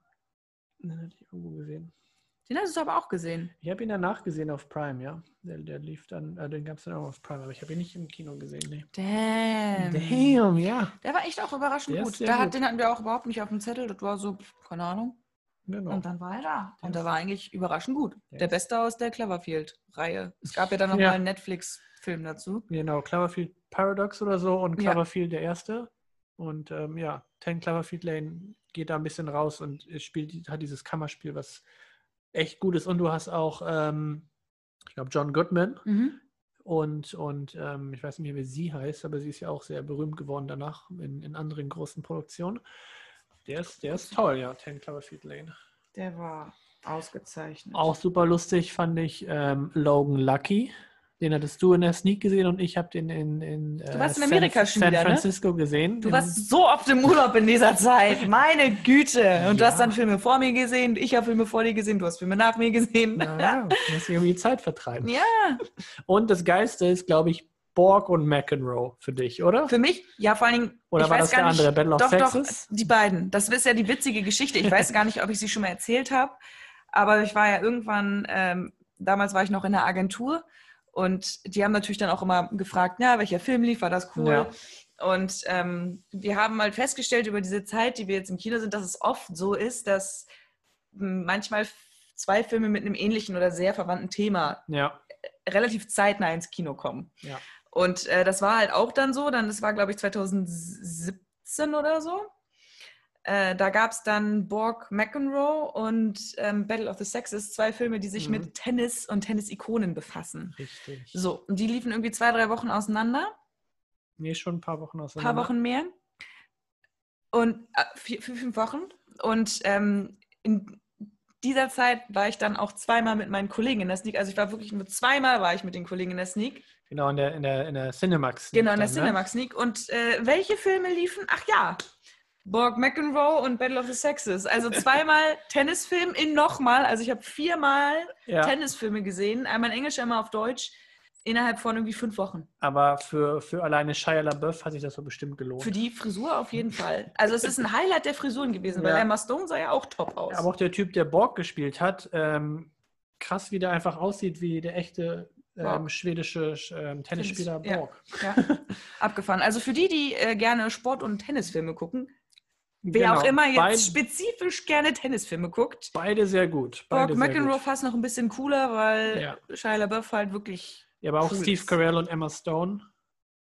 Den 0.78 0.96
hatte 0.96 1.08
ich 1.12 1.20
irgendwo 1.22 1.50
gesehen. 1.50 1.92
Den 2.48 2.58
hast 2.58 2.76
du 2.76 2.80
aber 2.80 2.96
auch 2.96 3.08
gesehen. 3.08 3.50
Ich 3.60 3.68
habe 3.68 3.82
ihn 3.82 3.88
danach 3.88 4.22
gesehen 4.22 4.50
auf 4.50 4.68
Prime, 4.68 5.02
ja. 5.02 5.22
Der, 5.42 5.58
der 5.58 5.80
lief 5.80 6.06
dann, 6.06 6.36
äh, 6.38 6.48
den 6.48 6.64
gab 6.64 6.78
es 6.78 6.84
dann 6.84 6.94
auch 6.94 7.08
auf 7.08 7.20
Prime, 7.22 7.42
aber 7.42 7.52
ich 7.52 7.60
habe 7.60 7.72
ihn 7.72 7.78
nicht 7.78 7.94
im 7.96 8.06
Kino 8.08 8.36
gesehen, 8.38 8.62
nee. 8.70 8.84
Damn. 8.92 9.92
Damn, 9.92 10.56
ja. 10.58 10.92
Der 11.02 11.12
war 11.12 11.26
echt 11.26 11.42
auch 11.42 11.52
überraschend 11.52 11.96
Der 11.96 12.04
gut. 12.04 12.20
Da 12.20 12.38
hat, 12.38 12.44
gut. 12.46 12.54
den 12.54 12.64
hatten 12.64 12.78
wir 12.78 12.90
auch 12.92 13.00
überhaupt 13.00 13.26
nicht 13.26 13.42
auf 13.42 13.48
dem 13.48 13.60
Zettel. 13.60 13.88
Das 13.88 14.00
war 14.00 14.16
so, 14.16 14.38
keine 14.66 14.84
Ahnung. 14.84 15.18
Genau. 15.70 15.92
Und 15.92 16.04
dann 16.04 16.18
war 16.18 16.36
er 16.36 16.42
da. 16.42 16.76
Und 16.80 16.96
ist- 16.96 17.04
war 17.04 17.12
eigentlich 17.14 17.52
überraschend 17.52 17.96
gut. 17.96 18.16
Der 18.30 18.38
Der 18.40 18.48
Beste 18.48 18.80
aus 18.80 18.96
der 18.96 19.10
Cloverfield-Reihe. 19.10 20.32
Es 20.40 20.54
gab 20.54 20.70
ja 20.72 20.78
dann 20.78 20.90
noch 20.90 20.98
Ja. 20.98 21.12
einen 21.12 21.24
Netflix-Film 21.24 22.24
dazu. 22.24 22.64
Genau, 22.68 23.02
Cloverfield 23.02 23.54
Paradox 23.70 24.22
oder 24.22 24.38
so 24.38 24.58
und 24.60 24.80
Ja. 24.82 24.90
Cloverfield 24.92 25.30
der 25.32 25.42
erste. 25.42 25.90
Und 26.36 26.70
ähm, 26.70 26.96
ja, 26.96 27.24
10 27.42 27.60
Cloverfield 27.60 28.04
Lane 28.04 28.54
geht 28.72 28.90
da 28.90 28.96
ein 28.96 29.02
bisschen 29.02 29.28
raus 29.28 29.60
und 29.60 29.86
spielt, 30.00 30.48
hat 30.48 30.62
dieses 30.62 30.84
Kammerspiel, 30.84 31.34
was 31.34 31.62
echt 32.32 32.60
gut 32.60 32.74
ist. 32.76 32.86
Und 32.86 32.98
du 32.98 33.10
hast 33.10 33.28
auch, 33.28 33.62
ähm, 33.66 34.28
ich 34.88 34.94
glaube, 34.94 35.10
John 35.10 35.32
Goodman 35.32 35.78
Mhm. 35.84 36.20
und, 36.64 37.12
und 37.14 37.56
ähm, 37.60 37.92
ich 37.92 38.02
weiß 38.02 38.18
nicht 38.20 38.32
mehr, 38.32 38.40
wie 38.40 38.44
sie 38.46 38.72
heißt, 38.72 39.04
aber 39.04 39.18
sie 39.18 39.28
ist 39.30 39.40
ja 39.40 39.50
auch 39.50 39.62
sehr 39.62 39.82
berühmt 39.82 40.16
geworden 40.16 40.48
danach 40.48 40.88
in, 40.90 41.22
in 41.22 41.34
anderen 41.36 41.68
großen 41.68 42.02
Produktionen. 42.02 42.60
Der 43.48 43.60
ist, 43.60 43.82
der 43.82 43.94
ist 43.94 44.12
toll, 44.12 44.38
ja, 44.38 44.56
10 44.56 44.80
Cloverfield 44.80 45.24
Lane. 45.24 45.56
Der 45.96 46.16
war 46.18 46.54
ausgezeichnet. 46.84 47.74
Auch 47.74 47.94
super 47.94 48.26
lustig 48.26 48.72
fand 48.72 48.98
ich 48.98 49.26
ähm, 49.28 49.70
Logan 49.74 50.16
Lucky. 50.16 50.70
Den 51.20 51.34
hattest 51.34 51.60
du 51.62 51.72
in 51.72 51.80
der 51.80 51.92
Sneak 51.92 52.20
gesehen 52.20 52.46
und 52.46 52.60
ich 52.60 52.76
habe 52.76 52.90
den 52.90 53.08
in, 53.10 53.42
in 53.42 53.80
äh, 53.80 53.98
warst 53.98 54.18
in 54.18 54.22
San- 54.22 54.32
Amerika 54.32 54.64
San 54.64 54.88
wieder, 54.92 55.02
ne? 55.02 55.06
Francisco 55.10 55.52
gesehen. 55.52 56.00
Du 56.00 56.12
warst 56.12 56.48
so 56.48 56.64
oft 56.68 56.88
im 56.88 57.04
Urlaub 57.04 57.34
in 57.34 57.44
dieser 57.48 57.74
Zeit. 57.74 58.28
Meine 58.28 58.70
Güte. 58.84 59.48
Und 59.50 59.58
du 59.58 59.64
Ja. 59.64 59.70
hast 59.72 59.80
dann 59.80 59.90
Filme 59.90 60.20
vor 60.20 60.38
mir 60.38 60.52
gesehen. 60.52 60.94
Ich 60.96 61.16
habe 61.16 61.26
Filme 61.26 61.44
vor 61.44 61.64
dir 61.64 61.74
gesehen. 61.74 61.98
Du 61.98 62.06
hast 62.06 62.18
Filme 62.20 62.36
nach 62.36 62.56
mir 62.56 62.70
gesehen. 62.70 63.16
Naja, 63.16 63.66
du 63.68 63.94
musst 63.94 64.08
irgendwie 64.08 64.36
Zeit 64.36 64.60
vertreiben. 64.60 65.08
Ja. 65.12 65.58
Und 66.06 66.30
das 66.30 66.44
Geilste 66.44 66.86
ist, 66.86 67.06
glaube 67.06 67.30
ich, 67.30 67.48
Borg 67.78 68.08
und 68.08 68.26
McEnroe 68.26 68.96
für 68.98 69.12
dich, 69.12 69.44
oder? 69.44 69.68
Für 69.68 69.78
mich, 69.78 70.04
ja, 70.16 70.34
vor 70.34 70.48
allen 70.48 70.60
Dingen. 70.60 70.82
Oder 70.90 71.08
war 71.08 71.18
das 71.18 71.30
der 71.30 71.44
nicht, 71.44 71.60
andere, 71.60 71.70
Battle 71.70 71.94
of 71.94 72.00
doch, 72.00 72.10
Texas? 72.10 72.66
Doch, 72.66 72.76
die 72.76 72.84
beiden. 72.84 73.30
Das 73.30 73.48
ist 73.48 73.66
ja 73.66 73.72
die 73.72 73.86
witzige 73.86 74.22
Geschichte. 74.22 74.58
Ich 74.58 74.68
weiß 74.68 74.92
gar 74.92 75.04
nicht, 75.04 75.22
ob 75.22 75.30
ich 75.30 75.38
sie 75.38 75.48
schon 75.48 75.62
mal 75.62 75.68
erzählt 75.68 76.10
habe. 76.10 76.32
Aber 76.90 77.22
ich 77.22 77.36
war 77.36 77.48
ja 77.48 77.62
irgendwann, 77.62 78.26
ähm, 78.28 78.72
damals 78.98 79.32
war 79.32 79.44
ich 79.44 79.50
noch 79.50 79.64
in 79.64 79.70
der 79.70 79.86
Agentur 79.86 80.42
und 80.90 81.38
die 81.46 81.62
haben 81.62 81.70
natürlich 81.70 81.98
dann 81.98 82.10
auch 82.10 82.20
immer 82.20 82.48
gefragt, 82.50 82.98
ja, 82.98 83.16
welcher 83.20 83.38
Film 83.38 83.62
lief, 83.62 83.80
war 83.80 83.90
das 83.90 84.10
cool? 84.16 84.50
Ja. 84.98 85.06
Und 85.06 85.44
ähm, 85.46 86.02
wir 86.10 86.34
haben 86.34 86.60
halt 86.60 86.74
festgestellt 86.74 87.28
über 87.28 87.40
diese 87.40 87.62
Zeit, 87.62 87.98
die 87.98 88.08
wir 88.08 88.16
jetzt 88.16 88.30
im 88.30 88.38
Kino 88.38 88.58
sind, 88.58 88.74
dass 88.74 88.82
es 88.82 89.00
oft 89.00 89.36
so 89.36 89.54
ist, 89.54 89.86
dass 89.86 90.26
manchmal 90.90 91.68
zwei 92.16 92.42
Filme 92.42 92.68
mit 92.68 92.84
einem 92.84 92.96
ähnlichen 92.96 93.36
oder 93.36 93.52
sehr 93.52 93.72
verwandten 93.72 94.10
Thema 94.10 94.64
Ja, 94.66 95.00
relativ 95.48 95.88
zeitnah 95.88 96.32
ins 96.32 96.50
Kino 96.50 96.74
kommen. 96.74 97.10
Ja. 97.20 97.38
Und 97.70 98.06
äh, 98.06 98.24
das 98.24 98.42
war 98.42 98.58
halt 98.58 98.72
auch 98.72 98.92
dann 98.92 99.12
so, 99.14 99.30
dann, 99.30 99.46
das 99.46 99.62
war 99.62 99.72
glaube 99.74 99.92
ich 99.92 99.98
2017 99.98 101.74
oder 101.74 102.00
so. 102.00 102.20
Äh, 103.24 103.54
da 103.56 103.68
gab 103.70 103.90
es 103.92 104.02
dann 104.04 104.48
Borg 104.48 104.90
McEnroe 104.90 105.70
und 105.72 106.18
ähm, 106.38 106.66
Battle 106.66 106.88
of 106.88 106.96
the 106.98 107.04
Sexes, 107.04 107.52
zwei 107.52 107.72
Filme, 107.72 108.00
die 108.00 108.08
sich 108.08 108.26
Mhm. 108.26 108.30
mit 108.32 108.54
Tennis 108.54 109.06
und 109.06 109.20
Tennis-Ikonen 109.22 109.92
befassen. 109.94 110.54
Richtig. 110.58 111.02
So, 111.12 111.44
und 111.46 111.58
die 111.58 111.66
liefen 111.66 111.90
irgendwie 111.92 112.10
zwei, 112.10 112.32
drei 112.32 112.48
Wochen 112.48 112.70
auseinander, 112.70 113.34
Nee, 114.20 114.34
schon 114.34 114.56
ein 114.56 114.60
paar 114.60 114.80
Wochen 114.80 114.98
ein 114.98 115.02
auseinander. 115.04 115.34
paar 115.34 115.44
Wochen 115.44 115.60
mehr. 115.62 115.84
Und 117.30 117.68
äh, 117.74 117.84
vier, 117.94 118.20
fünf 118.22 118.56
Wochen. 118.56 118.80
Und 119.22 119.60
ähm, 119.64 120.18
in 120.42 120.80
dieser 121.44 121.68
Zeit 121.68 122.02
war 122.08 122.28
ich 122.28 122.38
dann 122.38 122.56
auch 122.56 122.72
zweimal 122.72 123.16
mit 123.16 123.28
meinen 123.28 123.48
Kollegen 123.48 123.80
in 123.80 123.88
der 123.88 123.96
Sneak. 123.96 124.18
Also 124.18 124.30
ich 124.30 124.36
war 124.36 124.50
wirklich 124.50 124.72
nur 124.72 124.86
zweimal 124.86 125.40
war 125.40 125.54
ich 125.54 125.64
mit 125.64 125.74
den 125.74 125.84
Kollegen 125.84 126.10
in 126.10 126.16
der 126.16 126.26
Sneak. 126.26 126.64
Genau, 126.88 127.08
in 127.10 127.16
der, 127.16 127.34
in 127.34 127.42
der, 127.42 127.68
in 127.68 127.74
der 127.74 127.92
Cinemax. 127.92 128.50
Genau, 128.50 128.72
in 128.72 128.78
der 128.78 128.86
dann, 128.86 128.94
ne? 128.94 129.00
Cinemax 129.00 129.32
Sneak. 129.32 129.54
Und 129.54 129.88
äh, 129.90 130.18
welche 130.22 130.56
Filme 130.56 130.92
liefen? 130.92 131.24
Ach 131.28 131.42
ja, 131.46 131.76
Borg 132.44 132.78
McEnroe 132.78 133.42
und 133.42 133.58
Battle 133.58 133.78
of 133.78 133.86
the 133.86 133.92
Sexes. 133.92 134.46
Also 134.46 134.70
zweimal 134.70 135.22
Tennisfilm 135.50 136.14
in 136.14 136.34
nochmal. 136.34 136.84
Also 136.84 137.02
ich 137.02 137.10
habe 137.10 137.22
viermal 137.22 137.94
Ja, 138.26 138.42
Tennisfilme 138.42 139.02
gesehen. 139.02 139.46
Einmal 139.46 139.70
in 139.70 139.78
Englisch, 139.78 139.98
einmal 139.98 140.20
auf 140.20 140.30
Deutsch. 140.30 140.72
Innerhalb 141.28 141.58
von 141.58 141.76
irgendwie 141.76 141.92
fünf 141.92 142.18
Wochen. 142.18 142.48
aber 142.60 142.98
für, 142.98 143.40
für 143.40 143.62
alleine 143.62 143.94
Shia 143.94 144.20
LaBeouf 144.22 144.64
hat 144.64 144.72
sich 144.72 144.82
das 144.82 144.94
so 144.94 145.02
bestimmt 145.02 145.36
gelohnt. 145.38 145.62
Für 145.62 145.70
die 145.70 145.90
Frisur 145.90 146.38
auf 146.38 146.52
jeden 146.52 146.72
Fall. 146.72 147.12
Also 147.16 147.34
es 147.34 147.44
ist 147.44 147.58
ein 147.58 147.72
Highlight 147.72 148.04
der 148.06 148.14
Frisuren 148.14 148.52
gewesen, 148.52 148.82
weil 148.82 148.92
Ja. 148.94 148.98
Emma 148.98 149.16
Stone 149.16 149.46
sah 149.46 149.58
ja 149.58 149.70
auch 149.70 149.86
top 149.86 150.16
aus. 150.16 150.34
Aber 150.34 150.48
auch 150.48 150.56
der 150.56 150.72
Typ, 150.72 150.92
der 150.92 151.04
Borg 151.04 151.36
gespielt 151.36 151.80
hat, 151.80 152.08
ähm, 152.12 152.70
krass, 153.20 153.50
wie 153.52 153.58
der 153.58 153.70
einfach 153.70 153.96
aussieht, 153.96 154.40
wie 154.40 154.60
der 154.60 154.76
echte 154.76 155.30
ähm, 155.56 155.64
Borg. 155.64 155.90
schwedische 155.90 156.54
ähm, 156.74 157.02
Tennisspieler 157.02 157.60
Ja. 157.64 157.76
Borg. 157.78 158.02
Ja, 158.22 158.34
abgefahren. 159.00 159.42
Also 159.42 159.60
für 159.60 159.72
die, 159.72 159.88
die 159.88 160.14
äh, 160.14 160.36
gerne 160.36 160.70
Sport- 160.70 161.02
und 161.02 161.18
Tennisfilme 161.18 161.74
gucken, 161.74 162.08
wer 162.82 163.08
Genau. 163.08 163.18
auch 163.20 163.24
immer 163.24 163.46
jetzt 163.46 163.56
Beid- 163.56 163.80
spezifisch 163.80 164.64
gerne 164.66 164.92
Tennisfilme 164.92 165.50
guckt, 165.50 165.90
beide 165.92 166.26
sehr 166.26 166.46
gut. 166.46 166.86
Borg 166.88 167.08
Beide 167.08 167.16
sehr 167.18 167.28
McEnroe 167.28 167.58
fast 167.58 167.82
noch 167.82 167.92
ein 167.92 168.00
bisschen 168.02 168.28
cooler, 168.28 168.72
weil 168.72 169.20
Ja. 169.20 169.36
Shia 169.52 169.76
LaBeouf 169.76 170.12
halt 170.12 170.32
wirklich. 170.32 170.86
Ja, 171.00 171.10
aber 171.12 171.20
auch 171.20 171.32
cool 171.32 171.38
Steve. 171.38 171.62
Carell 171.64 171.94
und 171.96 172.08
Emma 172.08 172.28
Stone. 172.28 172.80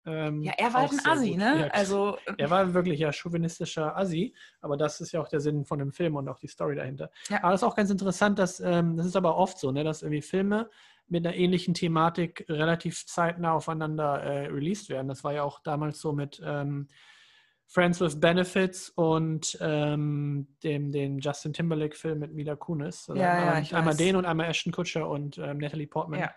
ähm, 0.04 0.42
Ja, 0.42 0.52
er 0.56 0.72
war 0.74 0.82
halt 0.82 0.92
ein 0.92 1.00
Assi, 1.12 1.30
gut. 1.30 1.38
ne? 1.38 1.61
Ja, 1.61 1.66
also 1.68 2.16
Er 2.38 2.50
war 2.50 2.74
wirklich 2.74 2.98
ja 3.00 3.12
chauvinistischer 3.12 3.96
Assi, 3.96 4.35
aber 4.61 4.76
das 4.76 5.00
ist 5.00 5.12
ja 5.12 5.20
auch 5.20 5.28
der 5.28 5.40
Sinn 5.40 5.64
von 5.64 5.78
dem 5.78 5.92
Film 5.92 6.16
und 6.16 6.28
auch 6.28 6.38
die 6.38 6.48
Story 6.48 6.76
dahinter. 6.76 7.11
Ja. 7.28 7.38
Aber 7.42 7.52
das 7.52 7.62
ist 7.62 7.68
auch 7.68 7.76
ganz 7.76 7.90
interessant, 7.90 8.38
dass 8.38 8.61
ähm, 8.61 8.96
das 8.96 9.06
ist 9.06 9.16
aber 9.16 9.37
oft 9.37 9.59
so, 9.59 9.72
ne, 9.72 9.85
dass 9.85 10.02
irgendwie 10.02 10.22
Filme 10.22 10.70
mit 11.09 11.24
einer 11.24 11.37
ähnlichen 11.37 11.72
Thematik 11.74 12.44
relativ 12.48 13.06
zeitnah 13.06 13.52
aufeinander 13.52 14.22
äh, 14.22 14.46
released 14.48 14.88
werden. 14.88 15.06
Das 15.09 15.22
war 15.22 15.32
ja 15.32 15.44
auch 15.44 15.61
damals 15.61 16.00
so 16.00 16.12
mit 16.12 16.42
ähm, 16.44 16.88
Friends 17.68 18.00
with 18.00 18.18
Benefits 18.20 18.90
und 18.90 19.56
ähm, 19.61 20.48
dem 20.62 20.92
den 20.92 21.18
Justin 21.18 21.52
Timberlake-Film 21.52 22.18
mit 22.20 22.32
Mila 22.32 22.54
Kunis. 22.56 23.09
Also 23.09 23.20
Ja, 23.20 23.26
ja, 23.37 23.40
einmal, 23.42 23.62
ich 23.62 23.74
einmal 23.74 23.96
den 23.96 24.16
und 24.16 24.24
einmal 24.24 24.46
Ashton 24.46 24.72
Kutcher 24.72 25.09
und 25.09 25.38
ähm, 25.38 25.59
Natalie 25.59 25.87
Portman. 25.88 26.20
Ja. 26.20 26.35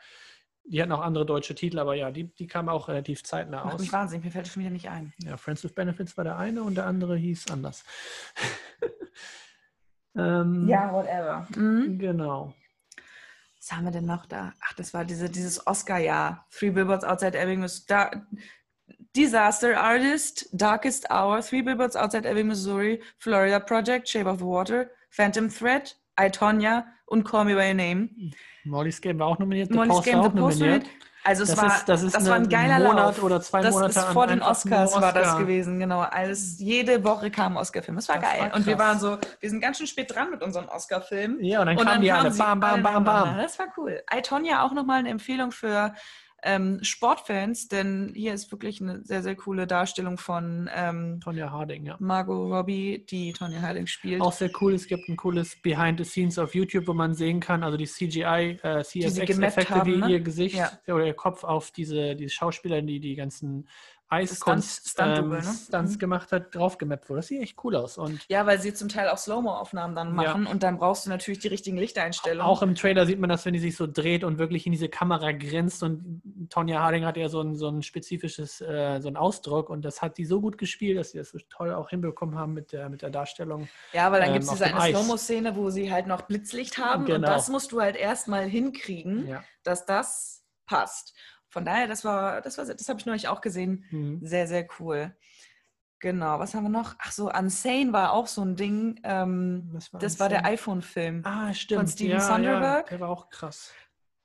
Die 0.70 0.80
hatten 0.82 0.92
auch 0.92 1.02
andere 1.02 1.26
deutsche 1.26 1.56
Titel, 1.56 1.80
aber 1.80 1.96
ja, 1.96 2.12
die, 2.12 2.26
die 2.36 2.46
kamen 2.46 2.70
auch 2.70 2.88
relativ 2.90 3.24
zeitnah 3.24 3.64
macht 3.64 3.76
aus. 3.76 3.82
mich 3.82 3.92
wahnsinnig, 3.92 4.26
mir 4.26 4.32
fällt 4.32 4.46
das 4.46 4.54
schon 4.54 4.62
wieder 4.62 4.72
nicht 4.72 4.88
ein. 4.88 5.14
Ja, 5.24 5.36
Friends 5.36 5.64
with 5.64 5.74
Benefits 5.74 6.16
war 6.16 6.24
der 6.24 6.38
eine 6.38 6.62
und 6.62 6.76
der 6.76 6.86
andere 6.86 7.18
hieß 7.18 7.50
anders. 7.50 7.84
ähm, 10.16 10.68
whatever. 10.68 11.48
Mhm. 11.56 11.98
Genau. 11.98 12.54
Was 13.58 13.72
haben 13.72 13.86
wir 13.86 13.92
denn 13.92 14.06
noch 14.06 14.28
da? 14.28 14.54
Ach, 14.62 14.74
das 14.74 14.94
war 14.94 15.06
diese, 15.06 15.30
dieses 15.30 15.66
Oscar-Jahr. 15.66 16.46
Three 16.52 16.70
Billboards 16.70 17.04
Outside 17.04 17.38
Ebbing, 17.38 17.62
Miss 17.62 17.86
da 17.86 18.12
Disaster 19.16 19.80
Artist, 19.80 20.50
Darkest 20.54 21.10
Hour, 21.10 21.42
Three 21.42 21.64
Billboards 21.64 21.96
Outside 21.96 22.30
Ebbing, 22.30 22.48
Missouri, 22.48 23.02
Florida 23.18 23.60
Project, 23.60 24.08
Shape 24.08 24.30
of 24.30 24.42
Water, 24.42 24.92
Phantom 25.10 25.50
Thread, 25.50 25.96
I, 26.20 26.30
Tonya 26.30 26.86
und 27.08 27.24
Call 27.24 27.46
Me 27.46 27.56
By 27.56 27.70
Your 27.70 27.74
Name. 27.74 28.10
Molly's 28.70 29.02
Game 29.02 29.20
war 29.20 29.28
auch 29.28 29.40
nominiert. 29.40 29.72
Molly's 29.72 29.94
Post 29.94 30.06
Game, 30.06 30.20
war 30.20 30.26
auch 30.28 30.34
nominiert. 30.34 30.86
Also 31.22 31.44
es 31.44 31.50
Das 31.50 31.58
war, 31.62 31.68
ist- 31.76 31.90
das 31.90 32.02
ist 32.02 32.28
war 32.30 32.36
ein 32.38 32.48
geiler 32.48 32.80
Monat 32.80 33.18
Lauf. 33.18 33.24
oder 33.24 33.42
zwei 33.42 33.62
das 33.62 33.74
Monate 33.76 33.92
ist 34.00 34.06
vor 34.06 34.26
den 34.26 34.42
Oscars 34.42 34.94
nur 34.94 35.02
war 35.02 35.12
das 35.12 35.28
Oscar. 35.28 35.40
gewesen, 35.42 35.78
genau. 35.78 36.00
Alles, 36.00 36.60
jede 36.60 37.04
Woche 37.04 37.30
kam 37.30 37.54
ein 37.54 37.58
Oscar-Film. 37.58 37.98
Das 37.98 38.08
war 38.08 38.16
Das 38.20 38.24
geil. 38.32 38.40
war 38.50 38.56
und 38.56 38.66
wir 38.66 38.80
waren 38.80 38.98
so, 39.00 39.18
wir 39.42 39.50
sind 39.50 39.60
ganz 39.60 39.78
schön 39.78 39.86
spät 39.88 40.16
dran 40.16 40.32
mit 40.32 40.42
unseren 40.42 40.70
Oscar-Filmen. 40.70 41.44
Ja, 41.44 41.60
und 41.60 41.68
dann 41.68 41.78
Und 41.78 41.86
kamen 41.86 42.02
die 42.02 42.12
alle. 42.12 42.32
sie 42.32 42.40
Bam, 42.40 42.62
bam, 42.62 42.82
bam, 42.82 43.04
bam. 43.04 43.38
Das 43.38 43.60
war 43.60 43.68
cool. 43.76 44.02
I, 44.16 44.22
Tonya 44.22 44.64
auch 44.64 44.72
nochmal 44.72 45.00
eine 45.00 45.10
Empfehlung 45.10 45.52
für 45.52 45.94
ähm, 46.44 46.80
Sportfans, 46.84 47.68
denn 47.68 48.12
hier 48.16 48.34
ist 48.34 48.52
wirklich 48.52 48.82
eine 48.82 49.04
sehr, 49.04 49.24
sehr 49.24 49.36
coole 49.36 49.68
Darstellung 49.68 50.18
von 50.18 50.70
ähm, 50.74 51.20
Tonya 51.22 51.52
Harding, 51.52 51.86
ja. 51.86 51.96
Margot 52.00 52.52
Robbie, 52.52 53.06
die 53.10 53.34
Tonya 53.34 53.62
Harding 53.62 53.88
spielt. 53.88 54.22
Auch 54.22 54.34
sehr 54.34 54.52
cool. 54.62 54.74
Es 54.74 54.88
gibt 54.88 55.08
ein 55.10 55.18
cooles 55.18 55.56
Behind 55.62 56.00
the 56.00 56.06
Scenes 56.06 56.38
auf 56.40 56.56
YouTube, 56.56 56.88
wo 56.88 56.94
man 56.94 57.14
sehen 57.14 57.40
kann, 57.40 57.64
also 57.64 57.78
die 57.78 57.88
CGI, 57.88 58.60
äh, 58.64 58.84
CSX-Effekte, 58.84 59.86
wie 59.86 59.98
ne? 59.98 60.10
ihr 60.10 60.20
Gesicht 60.22 60.56
Ja. 60.56 60.72
oder 60.88 61.06
ihr 61.06 61.14
Kopf 61.14 61.44
auf 61.44 61.72
diese, 61.72 62.16
diese 62.16 62.30
Schauspieler, 62.30 62.82
die 62.82 63.00
die 63.00 63.16
ganzen 63.16 63.68
Eiskunst 64.10 64.96
ähm, 65.00 65.30
ne? 65.30 65.42
Stunts 65.44 65.94
Mhm. 65.94 66.00
gemacht 66.00 66.32
hat, 66.32 66.54
draufgemappt 66.56 67.10
wurde. 67.10 67.20
Das 67.20 67.28
sieht 67.28 67.42
echt 67.42 67.58
cool 67.64 67.76
aus. 67.76 67.98
Und 67.98 68.26
ja, 68.28 68.46
weil 68.46 68.60
sie 68.60 68.74
zum 68.74 68.90
Teil 68.90 69.08
auch 69.10 69.18
Slow-Mo-Aufnahmen 69.18 69.96
dann 69.96 70.08
Ja. 70.10 70.14
machen 70.14 70.48
und 70.48 70.64
dann 70.64 70.78
brauchst 70.78 71.06
du 71.06 71.10
natürlich 71.12 71.40
die 71.40 71.48
richtigen 71.48 71.78
Lichteinstellungen. 71.78 72.42
Auch 72.46 72.62
im 72.64 72.74
Trailer 72.76 73.06
sieht 73.06 73.20
man 73.20 73.30
das, 73.30 73.46
wenn 73.46 73.54
die 73.54 73.60
sich 73.60 73.76
so 73.76 73.86
dreht 73.88 74.24
und 74.24 74.38
wirklich 74.40 74.66
in 74.66 74.72
diese 74.72 74.90
Kamera 74.90 75.32
grinst. 75.32 75.84
Und 75.84 76.22
Tonja 76.50 76.82
Harding 76.82 77.06
hat 77.06 77.18
ja 77.18 77.30
so 77.30 77.42
ein, 77.42 77.56
so 77.56 77.68
ein 77.70 77.84
spezifisches, 77.84 78.62
äh, 78.62 79.00
so 79.00 79.08
einen 79.08 79.18
Ausdruck. 79.18 79.70
Und 79.70 79.84
das 79.84 80.02
hat 80.02 80.18
die 80.18 80.26
so 80.26 80.42
gut 80.42 80.58
gespielt, 80.58 80.98
dass 80.98 81.12
sie 81.12 81.20
das 81.20 81.30
so 81.30 81.38
toll 81.50 81.74
auch 81.74 81.90
hinbekommen 81.90 82.38
haben 82.38 82.54
mit 82.54 82.72
der, 82.72 82.90
mit 82.90 83.02
der 83.04 83.12
Darstellung. 83.12 83.70
Ja, 83.94 84.12
weil 84.12 84.22
dann 84.22 84.30
ähm, 84.30 84.34
gibt 84.34 84.46
es 84.46 84.52
diese 84.52 84.66
eine. 84.76 84.96
Slow-Mo-Szene, 84.98 85.56
wo 85.56 85.70
sie 85.70 85.92
halt 85.92 86.08
noch 86.08 86.22
Blitzlicht 86.24 86.78
haben 86.80 87.04
und 87.04 87.10
Genau. 87.10 87.28
das 87.28 87.48
musst 87.50 87.72
du 87.72 87.80
halt 87.82 87.96
erstmal 87.96 88.46
hinkriegen, 88.46 89.28
Ja. 89.28 89.44
dass 89.64 89.86
das 89.86 90.44
passt. 90.66 91.14
Von 91.50 91.66
daher, 91.66 91.88
das 91.88 92.06
war, 92.06 92.42
das 92.42 92.58
war, 92.58 92.66
das 92.66 92.88
habe 92.90 93.00
ich 93.00 93.06
neulich 93.06 93.28
auch 93.28 93.42
gesehen. 93.42 93.86
Mhm. 93.92 94.20
Sehr, 94.26 94.48
sehr 94.48 94.68
cool. 94.80 95.16
Genau, 96.00 96.40
was 96.40 96.54
haben 96.54 96.64
wir 96.64 96.70
noch? 96.70 96.96
Ach 97.00 97.12
so, 97.12 97.30
Unsane 97.30 97.92
war 97.92 98.14
auch 98.14 98.28
so 98.28 98.42
ein 98.42 98.56
Ding. 98.56 99.00
Ähm, 99.04 99.70
war 99.92 100.00
das 100.00 100.20
war 100.20 100.30
der 100.30 100.46
iPhone-Film, 100.46 101.24
Ah, 101.26 101.54
stimmt. 101.54 101.90
Steven 101.90 102.12
ja, 102.12 102.20
Soderbergh. 102.22 102.86
Ja, 102.86 102.90
der 102.90 103.00
war 103.02 103.10
auch 103.10 103.30
krass. 103.30 103.74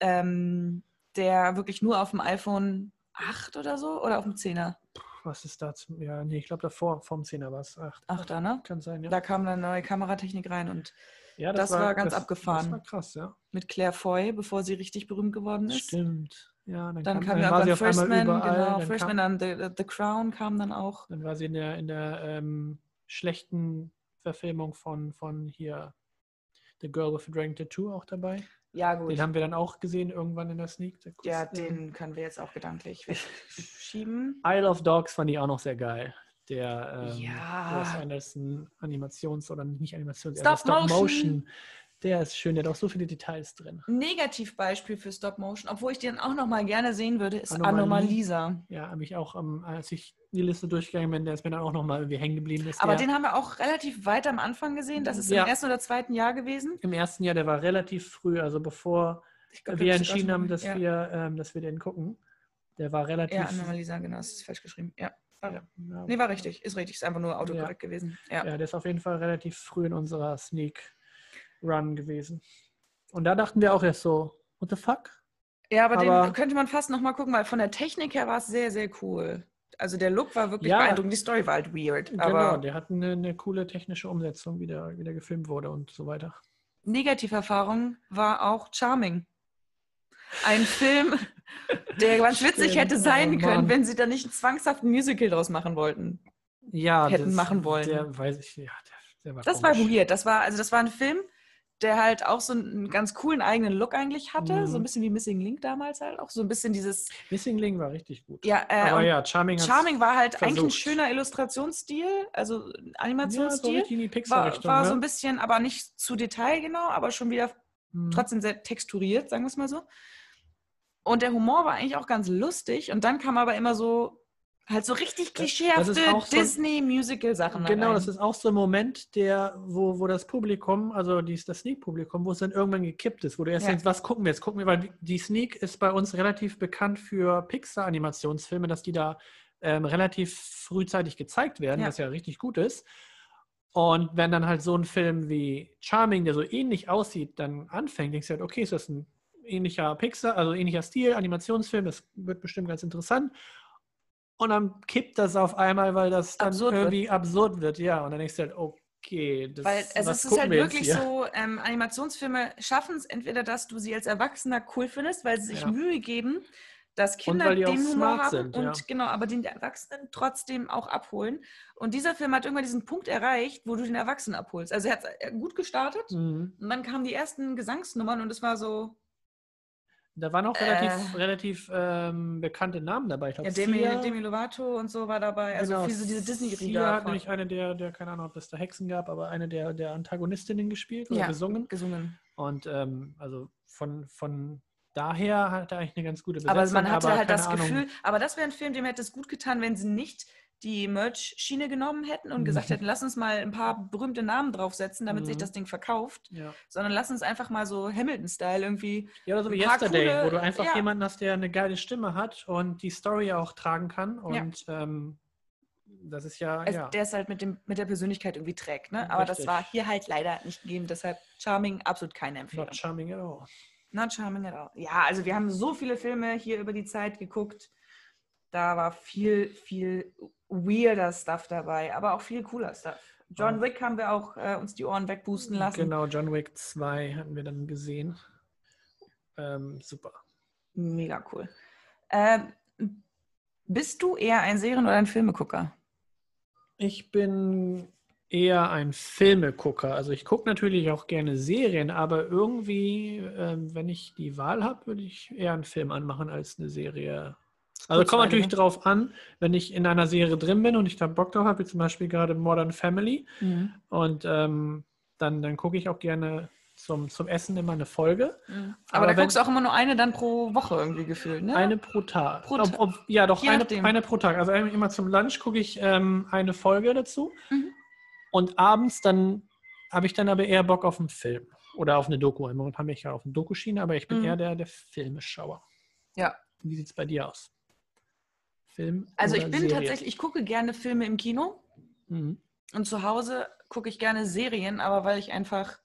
ähm, 0.00 0.84
der 1.16 1.56
wirklich 1.56 1.82
nur 1.82 2.00
auf 2.00 2.10
dem 2.10 2.20
iPhone 2.20 2.92
8 3.14 3.56
oder 3.56 3.76
so 3.78 4.02
oder 4.02 4.18
auf 4.18 4.24
dem 4.24 4.34
10er? 4.34 4.76
Was 5.24 5.44
ist 5.44 5.62
da? 5.62 5.72
Ja, 5.98 6.22
nee, 6.24 6.38
ich 6.38 6.46
glaube 6.46 6.62
davor, 6.62 7.00
vom 7.00 7.22
10er 7.22 7.50
war 7.50 7.60
es. 7.60 7.78
Ach, 7.78 8.00
8er, 8.08 8.40
ne? 8.40 8.60
kann 8.64 8.80
sein, 8.80 9.02
ja. 9.02 9.10
Da 9.10 9.20
kam 9.20 9.46
eine 9.46 9.60
neue 9.60 9.82
Kameratechnik 9.82 10.48
rein 10.50 10.68
und 10.68 10.92
ja 11.36 11.52
das 11.52 11.70
war 11.72 11.94
ganz 11.94 12.12
das, 12.12 12.22
abgefahren. 12.22 12.70
Das 12.70 12.72
war 12.72 12.82
krass, 12.82 13.14
ja. 13.14 13.34
mit 13.50 13.66
Claire 13.68 13.92
Foy, 13.92 14.32
bevor 14.32 14.62
sie 14.62 14.74
richtig 14.74 15.06
berühmt 15.06 15.32
geworden 15.32 15.70
ist. 15.70 15.86
Stimmt. 15.86 16.53
Ja, 16.66 16.92
dann, 16.92 17.04
Dann 17.04 17.20
kam, 17.20 17.24
kam 17.26 17.36
dann 17.36 17.42
ja 17.42 17.50
war 17.50 17.62
sie 17.64 17.68
irgendwann 17.70 17.72
auf 17.72 17.78
First 17.78 18.00
einmal 18.00 18.24
Man, 18.24 18.36
überall. 18.38 18.54
genau, 18.64 18.78
dann, 18.78 18.86
First 18.86 19.06
kam, 19.06 19.16
dann 19.18 19.38
The, 19.38 19.68
The 19.76 19.84
Crown 19.84 20.30
kam 20.30 20.58
dann 20.58 20.72
auch. 20.72 21.06
dann 21.08 21.22
war 21.22 21.36
sie 21.36 21.44
in 21.44 21.52
der, 21.54 21.76
in 21.76 21.88
der 21.88 22.20
ähm, 22.24 22.78
schlechten 23.06 23.92
Verfilmung 24.22 24.72
von, 24.72 25.12
von 25.12 25.46
hier 25.48 25.92
The 26.80 26.90
Girl 26.90 27.12
with 27.14 27.26
the 27.26 27.32
Dragon 27.32 27.54
Tattoo 27.54 27.92
auch 27.92 28.04
dabei. 28.06 28.42
Ja, 28.72 28.94
gut. 28.94 29.12
Den 29.12 29.20
haben 29.20 29.34
wir 29.34 29.40
dann 29.42 29.54
auch 29.54 29.78
gesehen 29.78 30.10
irgendwann 30.10 30.50
in 30.50 30.58
der 30.58 30.66
Sneak. 30.66 30.98
Der 31.00 31.12
ja, 31.22 31.44
den 31.46 31.92
können 31.92 32.16
wir 32.16 32.22
jetzt 32.24 32.40
auch 32.40 32.52
gedanklich 32.52 33.06
wegschieben. 33.08 34.42
Isle 34.46 34.68
of 34.68 34.82
Dogs 34.82 35.14
fand 35.14 35.30
ich 35.30 35.38
auch 35.38 35.46
noch 35.46 35.58
sehr 35.60 35.76
geil. 35.76 36.14
Der 36.48 37.08
ähm, 37.12 37.18
Ja. 37.18 37.80
Wes 37.80 37.94
Anderson 37.94 38.68
Animations- 38.80 39.50
oder 39.50 39.64
nicht 39.64 39.94
Animations, 39.94 40.38
Stop 40.40 40.52
eher 40.52 40.56
Stop. 40.56 41.42
Der 42.04 42.20
ist 42.20 42.36
schön, 42.36 42.54
der 42.54 42.64
hat 42.64 42.70
auch 42.70 42.76
so 42.76 42.86
viele 42.86 43.06
Details 43.06 43.54
drin. 43.54 43.82
Negativbeispiel 43.86 44.98
für 44.98 45.10
Stop 45.10 45.38
Motion, 45.38 45.72
obwohl 45.72 45.92
ich 45.92 45.98
den 45.98 46.18
auch 46.18 46.34
noch 46.34 46.46
mal 46.46 46.62
gerne 46.66 46.92
sehen 46.92 47.18
würde, 47.18 47.38
ist. 47.38 47.52
Anomalisa. 47.52 48.62
Ja, 48.68 48.90
habe 48.90 49.02
ich 49.02 49.16
auch, 49.16 49.34
ähm, 49.34 49.64
als 49.64 49.90
ich 49.90 50.14
die 50.30 50.42
Liste 50.42 50.68
durchgegangen 50.68 51.10
bin, 51.10 51.24
der 51.24 51.32
ist 51.32 51.44
mir 51.44 51.50
dann 51.50 51.60
auch 51.60 51.72
nochmal 51.72 52.00
irgendwie 52.00 52.18
hängen 52.18 52.34
geblieben. 52.34 52.68
Ist 52.68 52.82
Aber 52.82 52.94
der, 52.94 53.06
den 53.06 53.14
haben 53.14 53.22
wir 53.22 53.34
auch 53.34 53.58
relativ 53.58 54.04
weit 54.04 54.26
am 54.26 54.38
Anfang 54.38 54.76
gesehen. 54.76 55.02
Das 55.02 55.16
ist 55.16 55.30
Ja. 55.30 55.44
im 55.44 55.48
ersten 55.48 55.64
oder 55.64 55.78
zweiten 55.78 56.12
Jahr 56.12 56.34
gewesen. 56.34 56.78
Im 56.82 56.92
ersten 56.92 57.24
Jahr, 57.24 57.34
der 57.34 57.46
war 57.46 57.62
relativ 57.62 58.10
früh, 58.10 58.38
also 58.38 58.60
bevor 58.60 59.22
glaub, 59.64 59.78
wir 59.78 59.94
entschieden 59.94 60.30
haben, 60.30 60.46
dass, 60.46 60.62
ja. 60.62 60.76
wir, 60.76 61.10
ähm, 61.10 61.36
dass 61.38 61.54
wir 61.54 61.62
den 61.62 61.78
gucken. 61.78 62.18
Der 62.76 62.92
war 62.92 63.08
relativ. 63.08 63.38
Ja, 63.38 63.46
Anomalisa, 63.46 63.96
genau, 63.98 64.18
das 64.18 64.32
ist 64.32 64.44
falsch 64.44 64.60
geschrieben. 64.62 64.92
Ja. 64.98 65.10
Ja, 65.42 65.52
ja, 65.52 66.04
Nee, 66.06 66.18
war 66.18 66.28
richtig. 66.28 66.64
Ist 66.64 66.76
richtig. 66.76 66.96
Ist 66.96 67.04
einfach 67.04 67.20
nur 67.20 67.38
autokorrekt 67.38 67.80
gewesen. 67.80 68.18
Ja. 68.30 68.44
ja, 68.46 68.56
der 68.56 68.64
ist 68.64 68.74
auf 68.74 68.86
jeden 68.86 69.00
Fall 69.00 69.16
relativ 69.16 69.56
früh 69.56 69.86
in 69.86 69.92
unserer 69.92 70.36
Sneak 70.38 70.93
Run 71.64 71.96
gewesen. 71.96 72.40
Und 73.12 73.24
da 73.24 73.34
dachten 73.34 73.60
wir 73.60 73.74
auch 73.74 73.82
erst 73.82 74.02
so, 74.02 74.38
what 74.60 74.70
the 74.70 74.76
fuck? 74.76 75.10
Ja, 75.70 75.86
aber, 75.86 75.98
Aber- 75.98 76.26
den 76.28 76.32
könnte 76.34 76.54
man 76.54 76.66
fast 76.68 76.90
noch 76.90 77.00
mal 77.00 77.12
gucken, 77.14 77.32
weil 77.32 77.44
von 77.44 77.58
der 77.58 77.70
Technik 77.70 78.14
her 78.14 78.26
war 78.26 78.38
es 78.38 78.46
sehr, 78.46 78.70
sehr 78.70 78.88
cool. 79.02 79.46
Also 79.78 79.96
der 79.96 80.10
Look 80.10 80.36
war 80.36 80.50
wirklich 80.52 80.70
Ja. 80.70 80.78
beeindruckend. 80.78 81.12
Die 81.12 81.16
Story 81.16 81.44
war 81.46 81.54
halt 81.54 81.74
weird. 81.74 82.10
genau, 82.12 82.56
der 82.58 82.74
hat 82.74 82.90
eine, 82.90 83.12
eine 83.12 83.34
coole 83.34 83.66
technische 83.66 84.08
Umsetzung, 84.08 84.60
wie 84.60 84.66
der, 84.68 84.96
wie 84.96 85.02
der 85.04 85.14
gefilmt 85.14 85.48
wurde 85.48 85.70
und 85.70 85.90
so 85.90 86.06
weiter. 86.06 86.32
Negativerfahrung 86.84 87.96
war 88.08 88.42
auch 88.52 88.68
Charming. 88.72 89.26
Ein 90.44 90.60
Film, 90.62 91.14
der 92.00 92.18
ganz 92.18 92.40
witzig 92.42 92.70
Stimmt, 92.72 92.76
hätte 92.76 92.98
sein 92.98 93.36
oh 93.36 93.38
können, 93.38 93.68
wenn 93.68 93.84
sie 93.84 93.94
da 93.96 94.06
nicht 94.06 94.24
einen 94.26 94.32
zwanghaften 94.32 94.90
Musical 94.90 95.28
draus 95.30 95.48
machen 95.48 95.76
wollten. 95.76 96.20
Ja, 96.70 97.08
Hätten 97.08 97.34
machen 97.34 97.64
wollen. 97.64 97.86
Der 97.88 98.16
weiß 98.16 98.38
ich, 98.38 98.56
ja, 98.56 98.64
der 98.64 98.94
Der 99.24 99.34
war 99.36 99.42
Das 99.42 99.62
war 99.62 99.72
komisch. 99.72 99.90
weird. 99.92 100.10
Das 100.10 100.24
war, 100.24 100.40
also 100.42 100.56
das 100.58 100.70
war 100.72 100.80
ein 100.80 100.88
Film, 100.88 101.18
der 101.82 102.02
halt 102.02 102.24
auch 102.24 102.40
so 102.40 102.52
einen 102.52 102.88
ganz 102.88 103.14
coolen 103.14 103.42
eigenen 103.42 103.72
Look 103.72 103.94
eigentlich 103.94 104.32
hatte. 104.32 104.52
Mhm. 104.62 104.66
So 104.68 104.76
ein 104.78 104.82
bisschen 104.82 105.02
wie 105.02 105.10
Missing 105.10 105.40
Link 105.40 105.60
damals 105.60 106.00
halt 106.00 106.18
auch. 106.18 106.30
So 106.30 106.40
ein 106.40 106.48
bisschen 106.48 106.72
dieses, 106.72 107.08
Missing 107.30 107.58
Link 107.58 107.78
war 107.78 107.90
richtig 107.90 108.24
gut. 108.26 108.44
ja, 108.46 108.64
äh, 108.68 108.90
Aber 108.90 109.02
ja, 109.02 109.24
Charming 109.24 109.58
Charming 109.58 110.00
war 110.00 110.16
halt 110.16 110.36
eigentlich 110.36 110.52
ein 110.52 110.54
versucht. 110.70 110.74
schöner 110.74 111.10
Illustrationsstil, 111.10 112.06
also 112.32 112.68
ja, 112.68 112.72
so 112.72 112.82
Animationsstil. 112.98 113.82
in 113.88 114.10
die 114.10 114.30
war, 114.30 114.64
war 114.64 114.84
so 114.86 114.92
ein 114.92 115.00
bisschen, 115.00 115.38
aber 115.38 115.58
nicht 115.58 115.98
zu 115.98 116.16
detailgenau, 116.16 116.88
aber 116.90 117.10
schon 117.10 117.30
wieder 117.30 117.50
Mhm. 117.94 118.10
trotzdem 118.10 118.40
sehr 118.40 118.62
texturiert, 118.64 119.30
sagen 119.30 119.44
wir 119.44 119.48
es 119.48 119.56
mal 119.56 119.68
so. 119.68 119.82
Und 121.04 121.22
der 121.22 121.32
Humor 121.32 121.64
war 121.64 121.74
eigentlich 121.74 121.96
auch 121.96 122.06
ganz 122.08 122.28
lustig. 122.28 122.90
Und 122.90 123.04
dann 123.04 123.18
kam 123.18 123.38
aber 123.38 123.54
immer 123.54 123.74
so, 123.74 124.23
halt 124.66 124.84
so 124.86 124.94
richtig 124.94 125.34
klischeehafte 125.34 125.94
so 125.94 126.22
Disney-Musical-Sachen. 126.32 127.64
Genau, 127.64 127.92
das 127.92 128.08
ist 128.08 128.18
auch 128.18 128.34
so 128.34 128.48
ein 128.48 128.54
Moment, 128.54 129.14
der, 129.14 129.54
wo, 129.58 129.98
wo 129.98 130.06
das 130.06 130.26
Publikum, 130.26 130.92
also 130.92 131.20
die, 131.20 131.40
das 131.44 131.60
Sneak-Publikum, 131.60 132.24
wo 132.24 132.32
es 132.32 132.38
dann 132.38 132.50
irgendwann 132.52 132.82
gekippt 132.82 133.24
ist, 133.24 133.38
wo 133.38 133.44
du 133.44 133.52
erst 133.52 133.64
Ja. 133.66 133.70
denkst, 133.72 133.84
was 133.84 134.02
gucken 134.02 134.24
wir 134.24 134.30
jetzt? 134.30 134.40
Gucken 134.40 134.60
wir, 134.60 134.66
weil 134.66 134.78
die- 134.80 134.92
die 135.00 135.18
Sneak 135.18 135.56
ist 135.56 135.78
bei 135.78 135.92
uns 135.92 136.14
relativ 136.14 136.58
bekannt 136.58 136.98
für 136.98 137.42
Pixar-Animationsfilme, 137.42 138.66
dass 138.66 138.82
die 138.82 138.92
da 138.92 139.18
ähm, 139.66 139.86
relativ 139.86 140.38
frühzeitig 140.38 141.16
gezeigt 141.16 141.58
werden, 141.60 141.80
Ja. 141.80 141.86
was 141.88 141.96
ja 141.96 142.08
richtig 142.08 142.38
gut 142.38 142.58
ist. 142.58 142.86
Und 143.72 144.10
wenn 144.12 144.30
dann 144.30 144.46
halt 144.46 144.60
so 144.60 144.76
ein 144.76 144.84
Film 144.84 145.28
wie 145.30 145.70
Charming, 145.80 146.24
der 146.26 146.34
so 146.34 146.42
ähnlich 146.42 146.88
aussieht, 146.90 147.38
dann 147.38 147.68
anfängt, 147.70 148.12
denkst 148.12 148.28
du 148.28 148.34
halt, 148.34 148.42
okay, 148.42 148.60
ist 148.62 148.72
das 148.72 148.88
ein 148.90 149.06
ähnlicher 149.42 149.94
Pixar, 149.96 150.36
also 150.36 150.52
ähnlicher 150.52 150.82
Stil, 150.82 151.14
Animationsfilm, 151.14 151.84
das 151.86 152.04
wird 152.14 152.40
bestimmt 152.42 152.68
ganz 152.68 152.82
interessant. 152.82 153.32
Und 154.36 154.48
dann 154.50 154.80
kippt 154.86 155.18
das 155.18 155.36
auf 155.36 155.56
einmal, 155.56 155.94
weil 155.94 156.10
das 156.10 156.36
dann 156.36 156.48
Absurd 156.48 156.72
wird. 156.74 156.82
irgendwie 156.84 157.10
absurd 157.10 157.60
wird, 157.60 157.78
ja. 157.78 158.04
Und 158.04 158.10
dann 158.10 158.18
denkst 158.18 158.36
du 158.36 158.42
halt, 158.42 158.52
okay, 158.56 159.52
das 159.54 159.64
Weil 159.64 159.84
es 159.94 160.06
was 160.06 160.24
ist 160.24 160.38
halt 160.38 160.50
wir 160.50 160.62
wirklich 160.64 160.92
so, 160.92 161.26
ähm, 161.34 161.58
Animationsfilme 161.60 162.52
schaffen 162.58 162.96
es 162.96 163.04
entweder, 163.04 163.42
dass 163.44 163.68
du 163.68 163.78
sie 163.78 163.94
als 163.94 164.06
Erwachsener 164.06 164.64
cool 164.76 164.88
findest, 164.88 165.24
weil 165.24 165.40
sie 165.40 165.48
sich 165.48 165.60
Ja. 165.60 165.68
Mühe 165.70 166.00
geben, 166.00 166.42
dass 166.96 167.16
Kinder 167.16 167.54
den 167.54 167.66
Humor 167.88 168.18
haben 168.18 168.30
sind, 168.30 168.56
und 168.56 168.64
ja. 168.64 168.72
genau, 168.86 169.06
aber 169.06 169.26
den 169.26 169.44
Erwachsenen 169.44 170.08
trotzdem 170.12 170.70
auch 170.70 170.86
abholen. 170.86 171.44
Und 171.74 171.92
dieser 171.92 172.14
Film 172.14 172.32
hat 172.34 172.44
irgendwann 172.44 172.64
diesen 172.64 172.84
Punkt 172.84 173.08
erreicht, 173.08 173.62
wo 173.66 173.74
du 173.74 173.82
den 173.82 173.96
Erwachsenen 173.96 174.36
abholst. 174.38 174.72
Also 174.72 174.88
er 174.88 174.94
hat 174.94 175.04
äh, 175.18 175.32
gut 175.32 175.56
gestartet 175.56 176.04
Mhm. 176.10 176.56
und 176.60 176.68
dann 176.68 176.82
kamen 176.84 177.02
die 177.04 177.14
ersten 177.14 177.56
Gesangsnummern 177.56 178.20
und 178.20 178.30
es 178.30 178.42
war 178.42 178.56
so, 178.56 178.96
Da 180.16 180.32
waren 180.32 180.46
auch 180.46 180.54
relativ, 180.60 181.14
Äh. 181.14 181.16
relativ 181.16 181.70
ähm, 181.74 182.40
bekannte 182.40 182.80
Namen 182.80 183.08
dabei. 183.08 183.30
Ich 183.30 183.34
glaube, 183.34 183.48
ja, 183.50 183.54
Demi, 183.54 183.78
Sia- 183.78 184.00
Demi 184.00 184.20
Lovato 184.20 184.76
und 184.78 184.88
so 184.90 185.08
war 185.08 185.18
dabei. 185.18 185.58
Also 185.58 185.74
genau, 185.74 185.86
diese 185.86 186.04
Sia 186.04 186.20
Disney-Riga 186.20 186.92
hat 186.94 187.04
nämlich 187.04 187.28
eine 187.28 187.46
der, 187.46 187.74
der, 187.74 187.90
keine 187.90 188.12
Ahnung, 188.12 188.26
ob 188.26 188.36
es 188.36 188.48
da 188.48 188.56
Hexen 188.56 188.86
gab, 188.86 189.08
aber 189.08 189.28
eine 189.30 189.48
der, 189.48 189.72
der 189.74 189.92
Antagonistinnen 189.92 190.70
gespielt 190.70 191.10
oder 191.10 191.20
Ja. 191.20 191.26
gesungen. 191.26 191.66
gesungen. 191.68 192.16
Und 192.36 192.66
ähm, 192.66 193.16
also 193.18 193.50
von, 193.66 194.06
von 194.06 194.62
daher 194.92 195.50
hat 195.50 195.72
er 195.72 195.78
eigentlich 195.78 195.96
eine 195.96 196.04
ganz 196.04 196.22
gute 196.22 196.36
Besetzung. 196.38 196.58
Aber 196.58 196.70
man 196.70 196.90
hatte 196.92 197.08
halt 197.08 197.16
keine 197.16 197.26
das 197.26 197.46
Ahnung, 197.48 197.66
Gefühl, 197.66 197.86
aber 198.04 198.20
das 198.20 198.36
wäre 198.36 198.44
ein 198.46 198.52
Film, 198.52 198.72
dem 198.72 198.84
hätte 198.84 199.02
es 199.02 199.10
gut 199.10 199.28
getan, 199.28 199.60
wenn 199.60 199.74
sie 199.74 199.88
nicht 199.88 200.26
die 200.62 200.88
Merch-Schiene 200.88 201.68
genommen 201.68 202.04
hätten 202.04 202.32
und 202.32 202.44
gesagt 202.46 202.68
Mhm. 202.70 202.74
hätten, 202.74 202.84
lass 202.86 203.02
uns 203.02 203.16
mal 203.16 203.36
ein 203.36 203.50
paar 203.50 203.88
berühmte 203.90 204.22
Namen 204.22 204.50
draufsetzen, 204.52 205.06
damit 205.06 205.26
sich 205.26 205.36
Mhm. 205.36 205.40
das 205.40 205.52
Ding 205.52 205.66
verkauft, 205.66 206.28
Ja. 206.30 206.54
sondern 206.68 206.92
lass 206.92 207.10
uns 207.10 207.20
einfach 207.22 207.50
mal 207.50 207.66
so 207.66 207.92
Hamilton-Style 207.92 208.62
irgendwie. 208.64 209.10
ja, 209.26 209.34
oder 209.34 209.44
so 209.44 209.50
wie 209.50 209.60
Yesterday, 209.60 210.06
coole- 210.06 210.24
wo 210.26 210.30
du 210.30 210.40
einfach 210.40 210.64
ja. 210.64 210.74
jemanden 210.76 211.04
hast, 211.04 211.20
der 211.20 211.34
eine 211.34 211.50
geile 211.50 211.76
Stimme 211.76 212.14
hat 212.14 212.44
und 212.48 212.82
die 212.82 212.90
Story 212.90 213.32
auch 213.32 213.52
tragen 213.52 213.88
kann. 213.88 214.18
Und 214.18 214.64
ähm, 214.68 215.18
das 215.86 216.24
ist 216.24 216.38
ja, 216.38 216.64
Es, 216.64 216.74
ja. 216.74 216.88
Der 216.88 217.02
es 217.02 217.12
halt 217.12 217.28
mit, 217.28 217.42
dem, 217.42 217.58
mit 217.66 217.76
der 217.78 217.84
Persönlichkeit 217.86 218.36
irgendwie 218.36 218.54
trägt. 218.54 218.90
Ne? 218.92 219.10
Aber 219.10 219.24
das 219.26 219.38
Richtig. 219.38 219.46
war 219.52 219.64
hier 219.70 219.86
halt 219.86 220.08
leider 220.08 220.40
nicht 220.44 220.62
gegeben. 220.62 220.86
Deshalb 220.86 221.18
Charming, 221.38 221.82
absolut 221.82 222.14
keine 222.14 222.38
Empfehlung. 222.40 222.66
not 222.66 222.76
charming 222.76 223.12
at 223.12 223.18
all. 223.20 223.44
Not 223.90 224.12
Charming 224.12 224.46
at 224.46 224.54
all. 224.54 224.70
Ja, 224.74 225.04
also 225.06 225.24
wir 225.24 225.34
haben 225.34 225.50
so 225.50 225.72
viele 225.74 225.96
Filme 225.96 226.32
hier 226.34 226.58
über 226.58 226.72
die 226.72 226.84
Zeit 226.84 227.18
geguckt. 227.18 227.70
Da 228.54 228.76
war 228.76 228.92
viel, 228.92 229.48
viel 229.48 230.14
weirder 230.48 231.10
Stuff 231.12 231.48
dabei, 231.48 231.92
aber 231.92 232.14
auch 232.14 232.20
viel 232.20 232.44
cooler 232.44 232.72
Stuff. 232.72 232.94
John 233.30 233.56
Ja. 233.56 233.62
Wick 233.62 233.82
haben 233.82 233.98
wir 233.98 234.12
auch 234.12 234.36
äh, 234.36 234.54
uns 234.54 234.76
die 234.76 234.84
Ohren 234.84 235.08
wegpusten 235.08 235.56
lassen. 235.56 235.80
Genau, 235.80 236.06
John 236.06 236.32
Wick 236.32 236.56
2 236.56 237.14
hatten 237.14 237.34
wir 237.34 237.42
dann 237.42 237.66
gesehen. 237.66 238.16
Ähm, 239.36 239.80
super. 239.82 240.12
Mega 240.74 241.24
cool. 241.32 241.48
Ähm, 242.10 242.52
bist 243.66 244.00
du 244.04 244.14
eher 244.16 244.42
ein 244.42 244.58
Serien- 244.58 244.84
oder 244.84 244.94
ein 244.94 245.06
Filmegucker? 245.06 245.72
Ich 246.76 247.10
bin 247.10 247.88
eher 248.28 248.70
ein 248.70 248.92
Filmegucker. 248.92 249.96
Also 249.96 250.12
ich 250.12 250.24
gucke 250.24 250.48
natürlich 250.48 250.92
auch 250.92 251.08
gerne 251.08 251.36
Serien, 251.36 251.90
aber 251.90 252.28
irgendwie, 252.28 253.16
ähm, 253.18 253.74
wenn 253.74 253.88
ich 253.88 254.14
die 254.14 254.36
Wahl 254.36 254.62
habe, 254.62 254.86
würde 254.86 255.02
ich 255.02 255.32
eher 255.36 255.54
einen 255.54 255.64
Film 255.64 255.90
anmachen 255.90 256.28
als 256.30 256.60
eine 256.60 256.68
Serie. 256.68 257.36
Also 257.88 258.04
kommt 258.04 258.22
natürlich 258.24 258.48
drauf 258.48 258.86
an, 258.86 259.12
wenn 259.40 259.52
ich 259.54 259.74
in 259.74 259.86
einer 259.86 260.06
Serie 260.06 260.36
drin 260.38 260.62
bin 260.62 260.76
und 260.76 260.86
ich 260.86 260.96
da 260.96 261.06
Bock 261.06 261.32
drauf 261.32 261.44
habe, 261.44 261.58
wie 261.58 261.64
zum 261.68 261.78
Beispiel 261.78 262.08
gerade 262.08 262.34
Modern 262.34 262.72
Family. 262.72 263.26
Und 263.88 264.24
ähm, 264.24 264.84
dann, 265.18 265.42
dann 265.42 265.56
gucke 265.56 265.76
ich 265.76 265.88
auch 265.88 265.98
gerne 265.98 266.48
zum, 266.76 267.08
zum 267.08 267.28
Essen 267.28 267.56
immer 267.56 267.72
eine 267.72 267.86
Folge. 267.86 268.40
Aber, 268.48 268.74
Aber 268.90 269.06
da 269.06 269.10
wenn- 269.10 269.16
guckst 269.24 269.36
du 269.36 269.40
auch 269.42 269.48
immer 269.48 269.60
nur 269.60 269.72
eine 269.72 269.96
dann 269.96 270.12
pro 270.12 270.52
Woche 270.54 270.76
irgendwie 270.76 271.04
gefühlt, 271.04 271.44
ne? 271.44 271.54
Eine 271.54 271.76
pro 271.76 272.00
Tag. 272.00 272.44
Pro 272.46 272.54
Ob- 272.56 272.78
ob- 272.80 273.04
ja, 273.06 273.26
doch, 273.26 273.46
eine, 273.46 273.66
eine 273.84 274.00
pro 274.02 274.16
Tag. 274.16 274.38
Also 274.38 274.52
immer 274.52 274.88
zum 274.88 275.06
Lunch 275.08 275.38
gucke 275.38 275.58
ich 275.58 275.78
ähm, 275.80 276.26
eine 276.30 276.52
Folge 276.52 276.92
dazu. 276.94 277.32
Mhm. 277.50 277.66
Und 278.32 278.58
abends 278.58 279.00
dann 279.02 279.48
habe 279.92 280.06
ich 280.06 280.14
dann 280.14 280.28
aber 280.28 280.44
eher 280.46 280.64
Bock 280.64 280.84
auf 280.84 280.98
einen 280.98 281.08
Film 281.10 281.46
oder 281.76 281.98
auf 281.98 282.06
eine 282.06 282.18
Doku. 282.18 282.48
Im 282.48 282.56
Moment 282.56 282.78
habe 282.78 282.90
ich 282.90 283.02
ja 283.04 283.12
auf 283.12 283.24
eine 283.24 283.32
Dokuschiene, 283.32 283.80
aber 283.80 283.94
ich 283.94 284.08
bin 284.08 284.18
Mhm. 284.20 284.24
eher 284.24 284.36
der, 284.36 284.56
der 284.56 284.66
Filmeschauer. 284.66 285.62
Ja. 286.16 286.34
Wie 286.62 286.74
sieht 286.74 286.86
es 286.86 286.92
bei 286.92 287.04
dir 287.04 287.28
aus? 287.28 287.52
Film? 288.74 289.06
Also 289.16 289.36
ich 289.36 289.44
bin 289.44 289.60
Serie? 289.62 289.68
tatsächlich, 289.76 290.08
ich 290.08 290.18
gucke 290.18 290.42
gerne 290.44 290.74
Filme 290.74 291.06
im 291.06 291.16
Kino 291.16 291.62
Mhm. 292.08 292.38
und 292.74 292.86
zu 292.86 293.02
Hause 293.02 293.46
gucke 293.68 293.88
ich 293.88 293.98
gerne 293.98 294.26
Serien, 294.26 294.80
aber 294.80 295.04
weil 295.04 295.18
ich 295.18 295.32
einfach, 295.32 295.78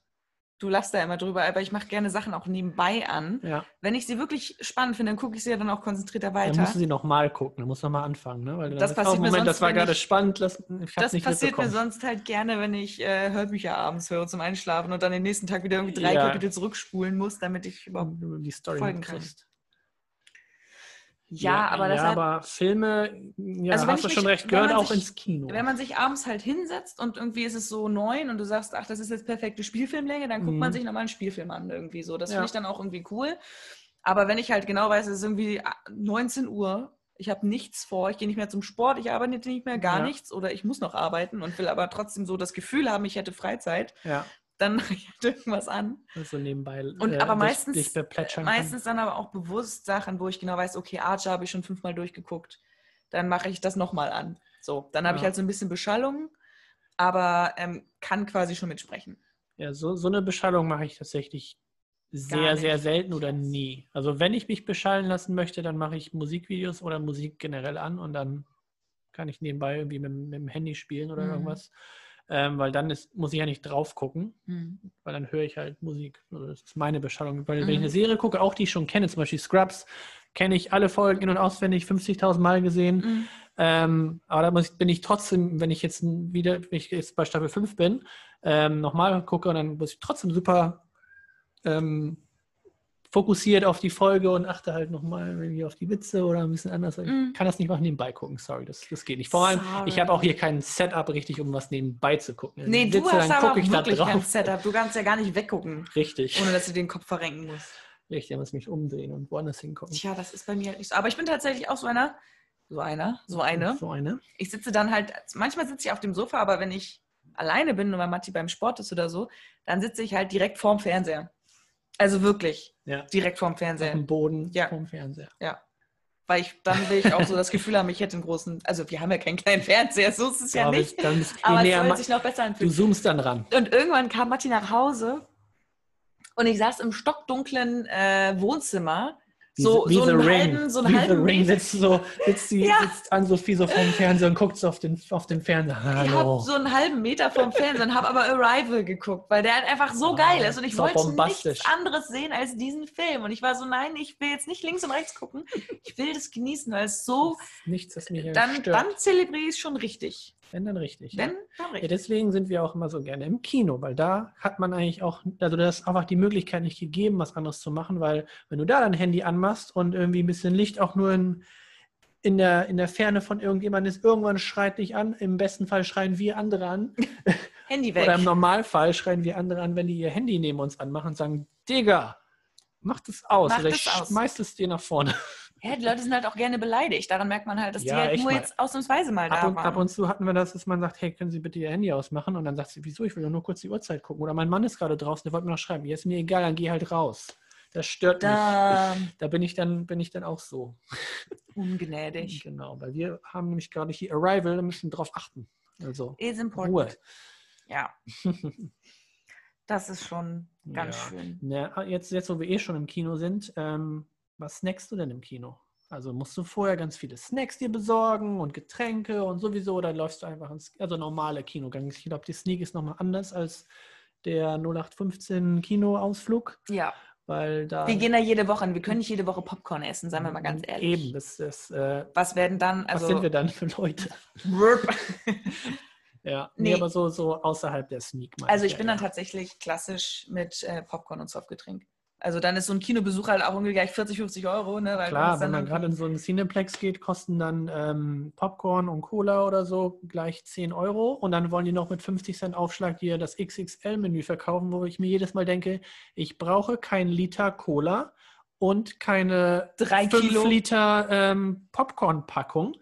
du 0.59 0.67
lachst 0.69 0.93
da 0.93 1.01
immer 1.01 1.15
drüber, 1.17 1.45
aber 1.45 1.61
ich 1.61 1.71
mache 1.71 1.87
gerne 1.87 2.09
Sachen 2.09 2.33
auch 2.33 2.45
nebenbei 2.45 3.07
an. 3.07 3.39
Ja, 3.43 3.63
Wenn 3.81 3.95
ich 3.95 4.05
sie 4.05 4.17
wirklich 4.19 4.57
spannend 4.59 4.97
finde, 4.97 5.11
dann 5.11 5.17
gucke 5.17 5.37
ich 5.37 5.43
sie 5.43 5.51
ja 5.51 5.57
dann 5.57 5.69
auch 5.69 5.81
konzentrierter 5.81 6.27
dann 6.31 6.35
weiter. 6.35 6.59
musst 6.61 6.75
du 6.75 6.79
sie 6.79 6.87
nochmal 6.87 7.29
gucken, 7.31 7.57
dann 7.59 7.67
musst 7.67 7.81
du 7.81 7.87
nochmal 7.87 8.03
anfangen. 8.03 8.43
Ne? 8.43 8.57
Weil 8.57 8.71
Das 8.75 8.93
dann 8.93 9.05
passiert 9.05 9.19
oh, 9.19 9.21
mir 9.21 9.27
Moment, 9.29 9.35
sonst, 9.45 9.47
das 9.47 9.61
war 9.61 9.71
gerade 9.73 9.91
ich- 9.93 10.01
spannend, 10.01 10.39
lass, 10.39 10.61
ich 10.83 10.93
Das 10.95 11.19
passiert 11.21 11.57
mir 11.57 11.69
sonst 11.69 12.03
halt 12.03 12.25
gerne, 12.25 12.59
wenn 12.59 12.73
ich 12.73 12.99
äh, 13.01 13.31
Hörbücher 13.31 13.77
abends 13.77 14.09
höre 14.09 14.27
zum 14.27 14.41
Einschlafen 14.41 14.91
und 14.91 15.01
dann 15.01 15.11
den 15.13 15.23
nächsten 15.23 15.47
Tag 15.47 15.63
wieder 15.63 15.77
irgendwie 15.77 15.99
drei 16.01 16.13
Ja. 16.13 16.27
Kapitel 16.27 16.51
zurückspulen 16.51 17.15
muss, 17.17 17.39
damit 17.39 17.65
ich 17.65 17.87
überhaupt. 17.87 18.15
Die 18.19 18.51
Story 18.51 18.79
folgen 18.79 19.01
kann. 19.01 19.15
mitkriegst. 19.15 19.47
Ja, 21.31 21.67
aber 21.67 21.87
ja, 21.87 21.93
deshalb, 21.93 22.17
aber 22.17 22.41
Filme, 22.41 23.31
ja, 23.37 23.73
Also 23.73 23.85
hast 23.87 24.03
du 24.03 24.09
schon 24.09 24.25
recht, 24.25 24.51
man 24.51 24.71
auch 24.73 24.87
sich- 24.87 24.97
ins 24.97 25.15
Kino. 25.15 25.47
wenn 25.51 25.63
man 25.63 25.77
sich 25.77 25.95
abends 25.97 26.25
halt 26.25 26.41
hinsetzt 26.41 26.99
und 26.99 27.17
irgendwie 27.17 27.43
ist 27.43 27.53
es 27.53 27.69
so 27.69 27.87
neun 27.87 28.29
und 28.31 28.37
du 28.39 28.45
sagst, 28.45 28.73
ach, 28.75 28.87
das 28.87 28.99
ist 28.99 29.11
jetzt 29.11 29.25
perfekte 29.27 29.63
Spielfilmlänge, 29.63 30.27
dann 30.27 30.43
guckt 30.45 30.57
man 30.57 30.69
Mhm. 30.69 30.73
sich 30.73 30.83
nochmal 30.83 31.01
einen 31.01 31.07
Spielfilm 31.09 31.51
an 31.51 31.69
irgendwie 31.69 32.01
so. 32.03 32.17
Das 32.17 32.31
Ja. 32.31 32.37
finde 32.37 32.45
ich 32.47 32.51
dann 32.51 32.65
auch 32.65 32.79
irgendwie 32.79 33.05
cool. 33.11 33.37
Aber 34.01 34.27
wenn 34.27 34.37
ich 34.39 34.51
halt 34.51 34.65
genau 34.65 34.89
weiß, 34.89 35.05
es 35.07 35.17
ist 35.17 35.23
irgendwie 35.23 35.61
ah, 35.63 35.75
19 35.91 36.47
Uhr, 36.47 36.97
ich 37.15 37.29
habe 37.29 37.45
nichts 37.45 37.83
vor, 37.83 38.09
ich 38.09 38.17
gehe 38.17 38.27
nicht 38.27 38.37
mehr 38.37 38.49
zum 38.49 38.61
Sport, 38.63 38.97
ich 38.97 39.11
arbeite 39.11 39.31
nicht 39.49 39.65
mehr, 39.65 39.77
gar 39.77 39.99
Ja. 39.99 40.05
nichts 40.05 40.31
oder 40.31 40.51
ich 40.53 40.63
muss 40.63 40.79
noch 40.79 40.95
arbeiten 40.95 41.41
und 41.43 41.57
will 41.59 41.67
aber 41.67 41.89
trotzdem 41.89 42.25
so 42.25 42.37
das 42.37 42.53
Gefühl 42.53 42.89
haben, 42.89 43.05
ich 43.05 43.17
hätte 43.17 43.33
Freizeit, 43.33 43.93
ja, 44.03 44.25
dann 44.59 44.75
mache 44.77 44.93
ich 44.93 45.07
halt 45.09 45.23
irgendwas 45.23 45.67
an. 45.67 45.97
also 46.15 46.37
nebenbei. 46.37 46.81
Und 46.81 47.13
äh, 47.13 47.17
aber 47.19 47.33
dich- 47.33 47.39
meistens, 47.39 47.75
dich 47.77 47.93
beplätschern 47.93 48.45
meistens 48.45 48.83
dann 48.83 48.99
aber 48.99 49.15
auch 49.17 49.31
bewusst 49.31 49.85
Sachen, 49.85 50.19
wo 50.19 50.27
ich 50.27 50.39
genau 50.39 50.57
weiß, 50.57 50.75
okay, 50.77 50.99
Archer 50.99 51.31
habe 51.31 51.43
ich 51.45 51.51
schon 51.51 51.63
fünfmal 51.63 51.93
durchgeguckt. 51.93 52.59
Dann 53.09 53.27
mache 53.27 53.49
ich 53.49 53.59
das 53.61 53.75
nochmal 53.75 54.11
an. 54.11 54.39
So, 54.61 54.89
dann 54.93 55.07
habe 55.07 55.15
ich 55.17 55.21
Ja. 55.21 55.25
halt 55.25 55.35
so 55.35 55.41
ein 55.41 55.47
bisschen 55.47 55.69
Beschallung, 55.69 56.29
aber 56.97 57.53
ähm, 57.57 57.85
kann 58.01 58.25
quasi 58.25 58.55
schon 58.55 58.69
mitsprechen. 58.69 59.17
Ja, 59.57 59.73
so, 59.73 59.95
so 59.95 60.07
eine 60.07 60.21
Beschallung 60.21 60.67
mache 60.67 60.85
ich 60.85 60.97
tatsächlich 60.97 61.57
sehr, 62.11 62.57
sehr 62.57 62.77
selten 62.79 63.13
oder 63.13 63.31
nie. 63.31 63.87
Also 63.93 64.19
wenn 64.19 64.33
ich 64.33 64.47
mich 64.47 64.65
beschallen 64.65 65.05
lassen 65.05 65.35
möchte, 65.35 65.61
dann 65.61 65.77
mache 65.77 65.95
ich 65.95 66.13
Musikvideos 66.13 66.81
oder 66.81 66.99
Musik 66.99 67.39
generell 67.39 67.77
an 67.77 67.99
und 67.99 68.13
dann 68.13 68.45
kann 69.11 69.27
ich 69.27 69.41
nebenbei 69.41 69.77
irgendwie 69.77 69.99
mit, 69.99 70.11
mit 70.11 70.33
dem 70.39 70.47
Handy 70.47 70.75
spielen 70.75 71.11
oder 71.11 71.25
Mhm. 71.25 71.31
irgendwas. 71.31 71.71
Ähm, 72.31 72.57
weil 72.59 72.71
dann 72.71 72.89
ist, 72.91 73.15
muss 73.15 73.33
ich 73.33 73.39
ja 73.39 73.45
nicht 73.45 73.61
drauf 73.63 73.95
gucken. 73.95 74.33
Hm. 74.45 74.79
weil 75.03 75.13
dann 75.13 75.31
höre 75.31 75.43
ich 75.43 75.57
halt 75.57 75.81
Musik. 75.81 76.21
Also 76.31 76.45
das 76.47 76.61
ist 76.61 76.77
meine 76.77 76.99
Beschallung. 76.99 77.47
Weil 77.47 77.61
wenn 77.61 77.69
ich 77.69 77.77
Mhm. 77.77 77.83
eine 77.83 77.89
Serie 77.89 78.17
gucke, 78.17 78.39
auch 78.39 78.53
die 78.53 78.63
ich 78.63 78.71
schon 78.71 78.85
kenne, 78.87 79.07
zum 79.09 79.21
Beispiel 79.21 79.39
Scrubs, 79.39 79.85
kenne 80.35 80.55
ich 80.55 80.71
alle 80.71 80.89
Folgen 80.89 81.23
in- 81.23 81.29
und 81.29 81.37
auswendig, 81.37 81.85
50.000 81.85 82.39
Mal 82.43 82.61
gesehen. 82.61 83.01
Hm. 83.03 83.27
Ähm, 83.57 84.21
aber 84.27 84.43
da 84.43 84.51
muss 84.51 84.69
ich, 84.71 84.77
bin 84.77 84.87
ich 84.89 85.01
trotzdem, 85.01 85.59
wenn 85.59 85.71
ich 85.71 85.81
jetzt 85.81 86.01
wieder, 86.03 86.61
wenn 86.61 86.77
ich 86.77 86.91
jetzt 86.91 87.15
bei 87.15 87.25
Staffel 87.25 87.49
5 87.49 87.75
bin, 87.75 88.03
ähm, 88.43 88.79
nochmal 88.79 89.25
gucke, 89.25 89.51
dann 89.53 89.77
muss 89.77 89.93
ich 89.93 89.99
trotzdem 89.99 90.31
super 90.31 90.85
ähm, 91.65 92.17
fokussiert 93.11 93.65
auf 93.65 93.79
die 93.79 93.89
Folge 93.89 94.29
und 94.29 94.45
achte 94.45 94.73
halt 94.73 94.91
nochmal 94.91 95.29
irgendwie 95.29 95.65
auf 95.65 95.73
die 95.75 95.89
Witze 95.89 96.23
oder 96.25 96.43
ein 96.43 96.51
bisschen 96.51 96.71
anders. 96.71 96.97
Ich 96.99 97.07
Mm. 97.07 97.33
kann 97.33 97.47
das 97.47 97.57
nicht 97.57 97.67
machen, 97.67 97.81
nebenbei 97.81 98.11
gucken. 98.11 98.37
Sorry, 98.37 98.65
das, 98.65 98.85
das 98.89 99.03
geht 99.03 99.17
nicht. 99.17 99.31
Vor 99.31 99.47
allem, 99.47 99.59
ich 99.85 99.99
habe 99.99 100.11
auch 100.11 100.21
hier 100.21 100.35
kein 100.35 100.61
Setup 100.61 101.09
richtig, 101.09 101.41
um 101.41 101.51
was 101.51 101.71
nebenbei 101.71 102.17
zu 102.17 102.35
gucken. 102.35 102.65
Nee, 102.67 102.85
du 102.85 102.99
sitze, 102.99 103.11
hast 103.13 103.31
aber 103.31 103.57
ich 103.57 103.69
da 103.69 103.85
wirklich 103.85 103.99
kein. 103.99 104.21
Setup. 104.21 104.61
Du 104.61 104.71
kannst 104.71 104.95
ja 104.95 105.01
gar 105.01 105.15
nicht 105.15 105.33
weggucken, 105.33 105.85
Richtig. 105.95 106.39
ohne 106.41 106.51
dass 106.51 106.67
du 106.67 106.73
den 106.73 106.87
Kopf 106.87 107.05
verrenken 107.05 107.47
musst. 107.47 107.71
Richtig, 108.11 108.29
da 108.29 108.37
muss 108.37 108.49
ich 108.49 108.53
mich 108.53 108.67
umdrehen 108.69 109.11
und 109.11 109.29
woanders 109.31 109.59
hingucken. 109.59 109.95
Tja, 109.95 110.13
das 110.15 110.33
ist 110.33 110.45
bei 110.45 110.55
mir 110.55 110.67
halt 110.69 110.77
nicht 110.77 110.89
so. 110.89 110.95
Aber 110.95 111.07
ich 111.07 111.17
bin 111.17 111.25
tatsächlich 111.25 111.67
auch 111.69 111.77
so 111.77 111.87
einer, 111.87 112.15
so 112.69 112.79
einer, 112.79 113.19
so 113.27 113.41
eine. 113.41 113.75
So 113.79 113.89
eine. 113.91 114.19
Ich 114.37 114.51
sitze 114.51 114.71
dann 114.71 114.91
halt, 114.91 115.13
manchmal 115.33 115.67
sitze 115.67 115.87
ich 115.87 115.91
auf 115.91 115.99
dem 115.99 116.13
Sofa, 116.13 116.37
aber 116.39 116.59
wenn 116.59 116.71
ich 116.71 117.01
alleine 117.33 117.73
bin 117.73 117.91
und 117.91 117.97
mein 117.97 118.09
Matti 118.09 118.31
beim 118.31 118.49
Sport 118.49 118.79
ist 118.79 118.91
oder 118.91 119.09
so, 119.09 119.29
dann 119.65 119.81
sitze 119.81 120.03
ich 120.03 120.13
halt 120.13 120.31
direkt 120.31 120.57
vorm 120.59 120.79
Fernseher. 120.79 121.31
Also 121.99 122.21
wirklich, 122.23 122.73
Ja. 122.85 123.03
direkt 123.03 123.37
vorm 123.37 123.53
Auf 123.53 123.59
Fernseher. 123.59 123.91
dem 123.91 124.07
Boden 124.07 124.49
Ja. 124.53 124.69
vom 124.69 124.87
Fernseher. 124.87 125.29
Weil 126.27 126.41
ich, 126.41 126.61
dann 126.63 126.89
will 126.89 126.99
ich 126.99 127.11
auch 127.13 127.23
so 127.25 127.35
das 127.35 127.49
Gefühl 127.49 127.75
haben, 127.77 127.89
ich 127.89 127.99
hätte 127.99 128.15
einen 128.15 128.23
großen, 128.23 128.59
also 128.63 128.89
wir 128.89 128.99
haben 129.01 129.11
ja 129.11 129.17
keinen 129.17 129.37
kleinen 129.37 129.63
Fernseher, 129.63 130.11
so 130.11 130.29
ist 130.29 130.41
es 130.41 130.53
ja 130.53 130.67
Aber 130.67 130.77
nicht. 130.77 131.03
Dann 131.03 131.17
bist, 131.17 131.35
je 131.37 131.43
Aber 131.43 131.63
es 131.63 131.75
soll 131.75 131.97
sich 131.97 132.09
noch 132.09 132.21
besser 132.21 132.43
du 132.43 132.47
anfühlen. 132.49 132.71
zoomst 132.71 133.03
dann 133.05 133.19
ran. 133.19 133.45
Und 133.53 133.73
irgendwann 133.73 134.09
kam 134.09 134.29
Matti 134.29 134.47
nach 134.47 134.69
Hause 134.69 135.27
und 136.35 136.45
ich 136.47 136.57
saß 136.57 136.79
im 136.79 136.91
stockdunklen 136.91 137.85
äh, 137.87 138.35
Wohnzimmer. 138.39 139.18
Wie, 139.59 139.63
So, 139.63 139.85
wie 139.89 139.95
so 139.95 140.05
The 140.05 140.11
einen 140.11 140.21
Ring. 140.21 140.39
halben, 140.53 140.69
so 140.69 140.79
einen 140.79 140.93
wie 140.93 140.97
halben 140.97 141.23
Ring 141.23 141.39
Meter. 141.41 141.59
sitzt, 141.59 141.71
so, 141.73 141.99
sitzt, 142.25 142.49
die, 142.51 142.59
Ja. 142.61 142.75
sitzt 142.81 143.11
Ann-Sophie 143.11 143.55
so 143.55 143.67
vorm 143.67 143.87
Fernseher 143.89 144.29
und 144.29 144.35
guckt 144.35 144.55
so 144.55 144.69
auf 144.69 144.79
den, 144.79 144.97
auf 145.09 145.27
den 145.27 145.41
Fernseher. 145.41 145.77
Ich 145.77 145.83
Hallo. 145.83 146.17
habe 146.17 146.41
so 146.43 146.53
einen 146.53 146.73
halben 146.73 147.01
Meter 147.01 147.29
vom 147.29 147.51
Fernseher 147.51 147.83
und 147.87 147.93
habe 147.93 148.07
aber 148.07 148.21
Arrival 148.23 148.85
geguckt, 148.85 149.29
weil 149.29 149.43
der 149.43 149.55
halt 149.55 149.65
einfach 149.67 149.93
so 149.93 150.13
Ah, 150.13 150.15
geil 150.15 150.45
ist 150.49 150.57
und 150.57 150.63
ich 150.63 150.77
wollte 150.77 151.11
nichts 151.11 151.65
anderes 151.65 152.07
sehen 152.07 152.31
als 152.31 152.55
diesen 152.55 152.87
Film. 152.87 153.23
Und 153.23 153.31
ich 153.31 153.41
war 153.41 153.53
so, 153.55 153.65
nein, 153.65 153.97
ich 153.97 154.17
will 154.21 154.29
jetzt 154.29 154.47
nicht 154.47 154.63
links 154.63 154.85
und 154.85 154.91
rechts 154.91 155.13
gucken. 155.13 155.43
Ich 155.83 155.97
will 155.97 156.13
das 156.13 156.31
genießen, 156.31 156.71
weil 156.71 156.85
es 156.85 157.03
so, 157.05 157.35
Nichts, 157.65 157.95
das 157.95 158.09
mich 158.09 158.31
dann, 158.31 158.55
stört. 158.55 158.67
dann 158.75 158.85
zelebriere 158.95 159.43
ich 159.43 159.49
es 159.49 159.59
schon 159.59 159.75
richtig. 159.75 160.35
Wenn 160.51 160.65
dann 160.65 160.77
richtig. 160.77 161.13
ja. 161.13 161.23
Wenn, 161.23 161.29
dann 161.57 161.67
Ja, 161.67 161.71
richtig. 161.73 161.89
deswegen 161.89 162.31
sind 162.31 162.49
wir 162.49 162.63
auch 162.63 162.75
immer 162.75 162.89
so 162.89 163.01
gerne 163.01 163.25
im 163.25 163.41
Kino, 163.41 163.81
weil 163.81 163.95
da 163.95 164.33
hat 164.39 164.59
man 164.59 164.73
eigentlich 164.73 165.01
auch, 165.03 165.23
also 165.39 165.55
da 165.57 165.69
ist 165.69 165.87
einfach 165.87 166.05
die 166.05 166.15
Möglichkeit 166.15 166.63
nicht 166.63 166.79
gegeben, 166.79 167.19
was 167.19 167.35
anderes 167.35 167.59
zu 167.59 167.71
machen, 167.71 167.99
weil 167.99 168.25
wenn 168.49 168.59
du 168.59 168.65
da 168.65 168.81
dein 168.81 168.93
Handy 168.93 169.23
anmachst 169.23 169.75
und 169.75 169.93
irgendwie 169.95 170.23
ein 170.23 170.27
bisschen 170.27 170.53
Licht 170.55 170.79
auch 170.79 170.95
nur 170.95 171.11
in, 171.13 171.43
in, 172.21 172.37
der, 172.37 172.67
in 172.67 172.77
der 172.77 172.87
Ferne 172.87 173.21
von 173.21 173.39
irgendjemandem 173.39 173.89
ist, 173.89 174.03
irgendwann 174.03 174.37
schreit 174.39 174.77
dich 174.77 174.95
an, 174.95 175.13
im 175.13 175.37
besten 175.37 175.67
Fall 175.67 175.83
schreien 175.83 176.17
wir 176.17 176.37
andere 176.37 176.67
an 176.67 176.95
Handy 177.67 177.93
weg. 177.95 178.03
oder 178.03 178.15
im 178.15 178.23
Normalfall 178.23 178.93
schreien 178.93 179.23
wir 179.23 179.37
andere 179.37 179.61
an, 179.61 179.75
wenn 179.75 179.87
die 179.87 179.97
ihr 179.97 180.09
Handy 180.09 180.39
neben 180.39 180.59
uns 180.59 180.79
anmachen 180.79 181.09
und 181.09 181.17
sagen, 181.17 181.47
Digga, 181.67 182.17
mach 182.81 182.99
das 183.01 183.23
aus 183.25 183.51
Mach 183.51 183.59
oder 183.59 183.69
das 183.69 183.79
ich 183.79 183.91
aus. 183.91 184.07
schmeiß 184.09 184.39
es 184.39 184.55
dir 184.55 184.67
nach 184.67 184.81
vorne. 184.81 185.13
Ja, 185.61 185.75
die 185.75 185.83
Leute 185.85 186.01
sind 186.01 186.13
halt 186.13 186.25
auch 186.25 186.35
gerne 186.35 186.57
beleidigt. 186.57 187.09
Daran 187.11 187.27
merkt 187.27 187.45
man 187.45 187.59
halt, 187.61 187.75
dass 187.75 187.83
Ja, 187.83 187.95
die 187.95 188.01
halt 188.01 188.17
nur 188.19 188.31
mal. 188.31 188.35
jetzt 188.35 188.57
ausnahmsweise 188.57 189.11
mal 189.11 189.29
da 189.29 189.35
Ab 189.35 189.47
und, 189.49 189.55
waren. 189.55 189.65
ab 189.65 189.75
und 189.77 189.89
zu 189.89 190.07
hatten 190.07 190.23
wir 190.25 190.33
das, 190.33 190.53
dass 190.53 190.65
man 190.65 190.79
sagt, 190.79 191.01
hey, 191.01 191.11
können 191.13 191.31
Sie 191.31 191.39
bitte 191.39 191.59
Ihr 191.59 191.69
Handy 191.71 191.91
ausmachen? 191.91 192.35
Und 192.35 192.45
dann 192.45 192.55
sagt 192.55 192.69
sie, 192.71 192.83
wieso? 192.85 193.03
Ich 193.03 193.15
will 193.15 193.23
doch 193.23 193.29
nur 193.29 193.43
kurz 193.43 193.61
die 193.61 193.69
Uhrzeit 193.69 194.01
gucken. 194.03 194.21
Oder 194.23 194.33
mein 194.33 194.49
Mann 194.49 194.63
ist 194.63 194.77
gerade 194.77 194.95
draußen, 194.95 195.23
der 195.23 195.33
wollte 195.33 195.45
mir 195.45 195.51
noch 195.51 195.57
schreiben. 195.57 195.85
Ja, 195.85 195.93
ist 195.95 196.05
mir 196.05 196.17
egal, 196.17 196.41
dann 196.43 196.55
geh 196.55 196.69
halt 196.69 196.91
raus. 196.91 197.37
Das 197.73 197.85
stört 197.85 198.23
mich. 198.23 198.31
da, 198.31 198.95
Da 199.19 199.27
bin 199.27 199.41
ich 199.41 199.53
dann, 199.53 199.85
bin 199.85 199.99
ich 199.99 200.09
dann 200.11 200.23
auch 200.23 200.39
so. 200.39 200.75
ungnädig. 201.55 202.41
Genau, 202.43 202.79
weil 202.81 202.93
wir 202.93 203.19
haben 203.23 203.49
nämlich 203.49 203.69
gerade 203.69 203.91
hier 203.91 204.13
Arrival, 204.13 204.55
da 204.55 204.61
müssen 204.61 204.87
wir 204.89 204.95
drauf 204.95 205.11
achten. 205.13 205.47
Also 205.83 206.15
Is 206.17 206.39
important. 206.39 206.73
Ruhe. 206.73 206.87
Ja. 207.67 207.93
Das 209.67 209.87
ist 209.87 210.07
schon 210.07 210.47
ganz 210.73 210.95
Ja. 210.95 211.09
schön. 211.09 211.37
Na, 211.43 211.83
jetzt, 211.83 212.11
jetzt, 212.11 212.27
wo 212.31 212.39
wir 212.39 212.49
eh 212.49 212.57
schon 212.57 212.75
im 212.75 212.87
Kino 212.87 213.17
sind, 213.17 213.53
ähm, 213.55 214.07
was 214.39 214.57
snackst 214.57 214.91
du 214.91 214.95
denn 214.95 215.11
im 215.11 215.21
Kino? 215.21 215.59
Also 215.89 216.13
musst 216.13 216.37
du 216.37 216.43
vorher 216.43 216.77
ganz 216.77 216.97
viele 216.97 217.17
Snacks 217.17 217.57
dir 217.57 217.71
besorgen 217.71 218.39
und 218.39 218.53
Getränke 218.53 219.23
und 219.23 219.39
sowieso, 219.39 219.75
oder 219.75 219.91
läufst 219.91 220.21
du 220.21 220.27
einfach 220.27 220.51
ins, 220.51 220.73
also 220.79 220.97
normale 220.97 221.43
Kinogang. 221.43 221.87
Ich 221.87 222.03
glaube, 222.03 222.25
die 222.25 222.33
Sneak 222.33 222.61
ist 222.61 222.75
nochmal 222.75 222.95
anders 222.99 223.33
als 223.33 223.65
der 224.25 224.57
0815 224.59 225.61
Kinoausflug, 225.63 226.59
Ja. 226.69 226.93
weil 227.25 227.67
da 227.67 227.87
Wir 227.87 227.95
gehen 227.95 228.11
da 228.11 228.19
jede 228.19 228.47
Woche 228.47 228.65
hin. 228.65 228.75
Wir 228.75 228.81
können 228.83 228.99
nicht 228.99 229.09
jede 229.09 229.25
Woche 229.25 229.41
Popcorn 229.41 229.81
essen, 229.81 230.09
seien 230.11 230.23
wir 230.23 230.31
mal 230.31 230.41
ganz 230.41 230.61
ehrlich. 230.67 231.01
Eben, 231.05 231.13
das 231.13 231.39
ist, 231.39 231.71
äh, 231.71 232.05
Was 232.13 232.35
werden 232.35 232.59
dann, 232.59 232.83
was 232.85 232.95
also. 232.95 233.07
sind 233.07 233.21
wir 233.23 233.29
dann 233.31 233.49
für 233.49 233.65
Leute? 233.65 234.09
Ja, 236.23 236.51
nee, 236.57 236.71
Nee. 236.71 236.75
aber 236.75 236.89
so, 236.89 237.07
so 237.07 237.41
außerhalb 237.41 237.87
der 237.87 238.01
Sneak. 238.01 238.35
Also 238.45 238.65
ich 238.65 238.73
ja, 238.73 238.77
bin 238.77 238.87
ja. 238.87 238.93
dann 238.93 239.01
tatsächlich 239.01 239.57
klassisch 239.57 240.27
mit 240.29 240.63
äh, 240.63 240.83
Popcorn 240.83 241.21
und 241.21 241.29
Softgetränk. 241.29 241.87
Also 242.21 242.41
dann 242.41 242.57
ist 242.57 242.65
so 242.65 242.73
ein 242.73 242.79
Kinobesuch 242.79 243.29
halt 243.29 243.43
auch 243.43 243.53
irgendwie 243.53 243.71
gleich 243.71 243.91
40, 243.91 244.17
50 244.17 244.47
Euro, 244.47 244.81
ne? 244.81 244.97
Weil 244.97 245.07
Klar, 245.07 245.39
wenn 245.39 245.51
man 245.51 245.65
gerade 245.65 245.85
in 245.85 245.93
so 245.93 246.03
einen 246.03 246.17
Cineplex 246.17 246.77
geht, 246.77 246.99
kosten 246.99 247.39
dann 247.39 247.71
ähm, 247.73 248.33
Popcorn 248.35 248.89
und 248.89 249.01
Cola 249.01 249.45
oder 249.45 249.65
so 249.65 250.01
gleich 250.05 250.43
10 250.43 250.73
Euro. 250.73 251.13
Und 251.13 251.31
dann 251.31 251.49
wollen 251.49 251.63
die 251.63 251.71
noch 251.71 251.89
mit 251.89 252.01
50 252.01 252.37
Cent 252.37 252.55
Aufschlag 252.55 252.99
dir 252.99 253.17
das 253.17 253.37
XXL-Menü 253.37 254.21
verkaufen, 254.23 254.71
wo 254.73 254.83
ich 254.83 254.99
mir 254.99 255.07
jedes 255.07 255.33
Mal 255.33 255.45
denke, 255.45 255.79
ich 256.13 256.37
brauche 256.37 256.77
kein 256.77 257.07
Liter 257.07 257.51
Cola 257.51 258.11
und 258.57 258.99
keine 258.99 259.69
Drei 259.77 260.09
5 260.09 260.27
Kilo. 260.27 260.45
Liter 260.45 261.07
ähm, 261.09 261.69
Popcorn-Packung. 261.71 262.75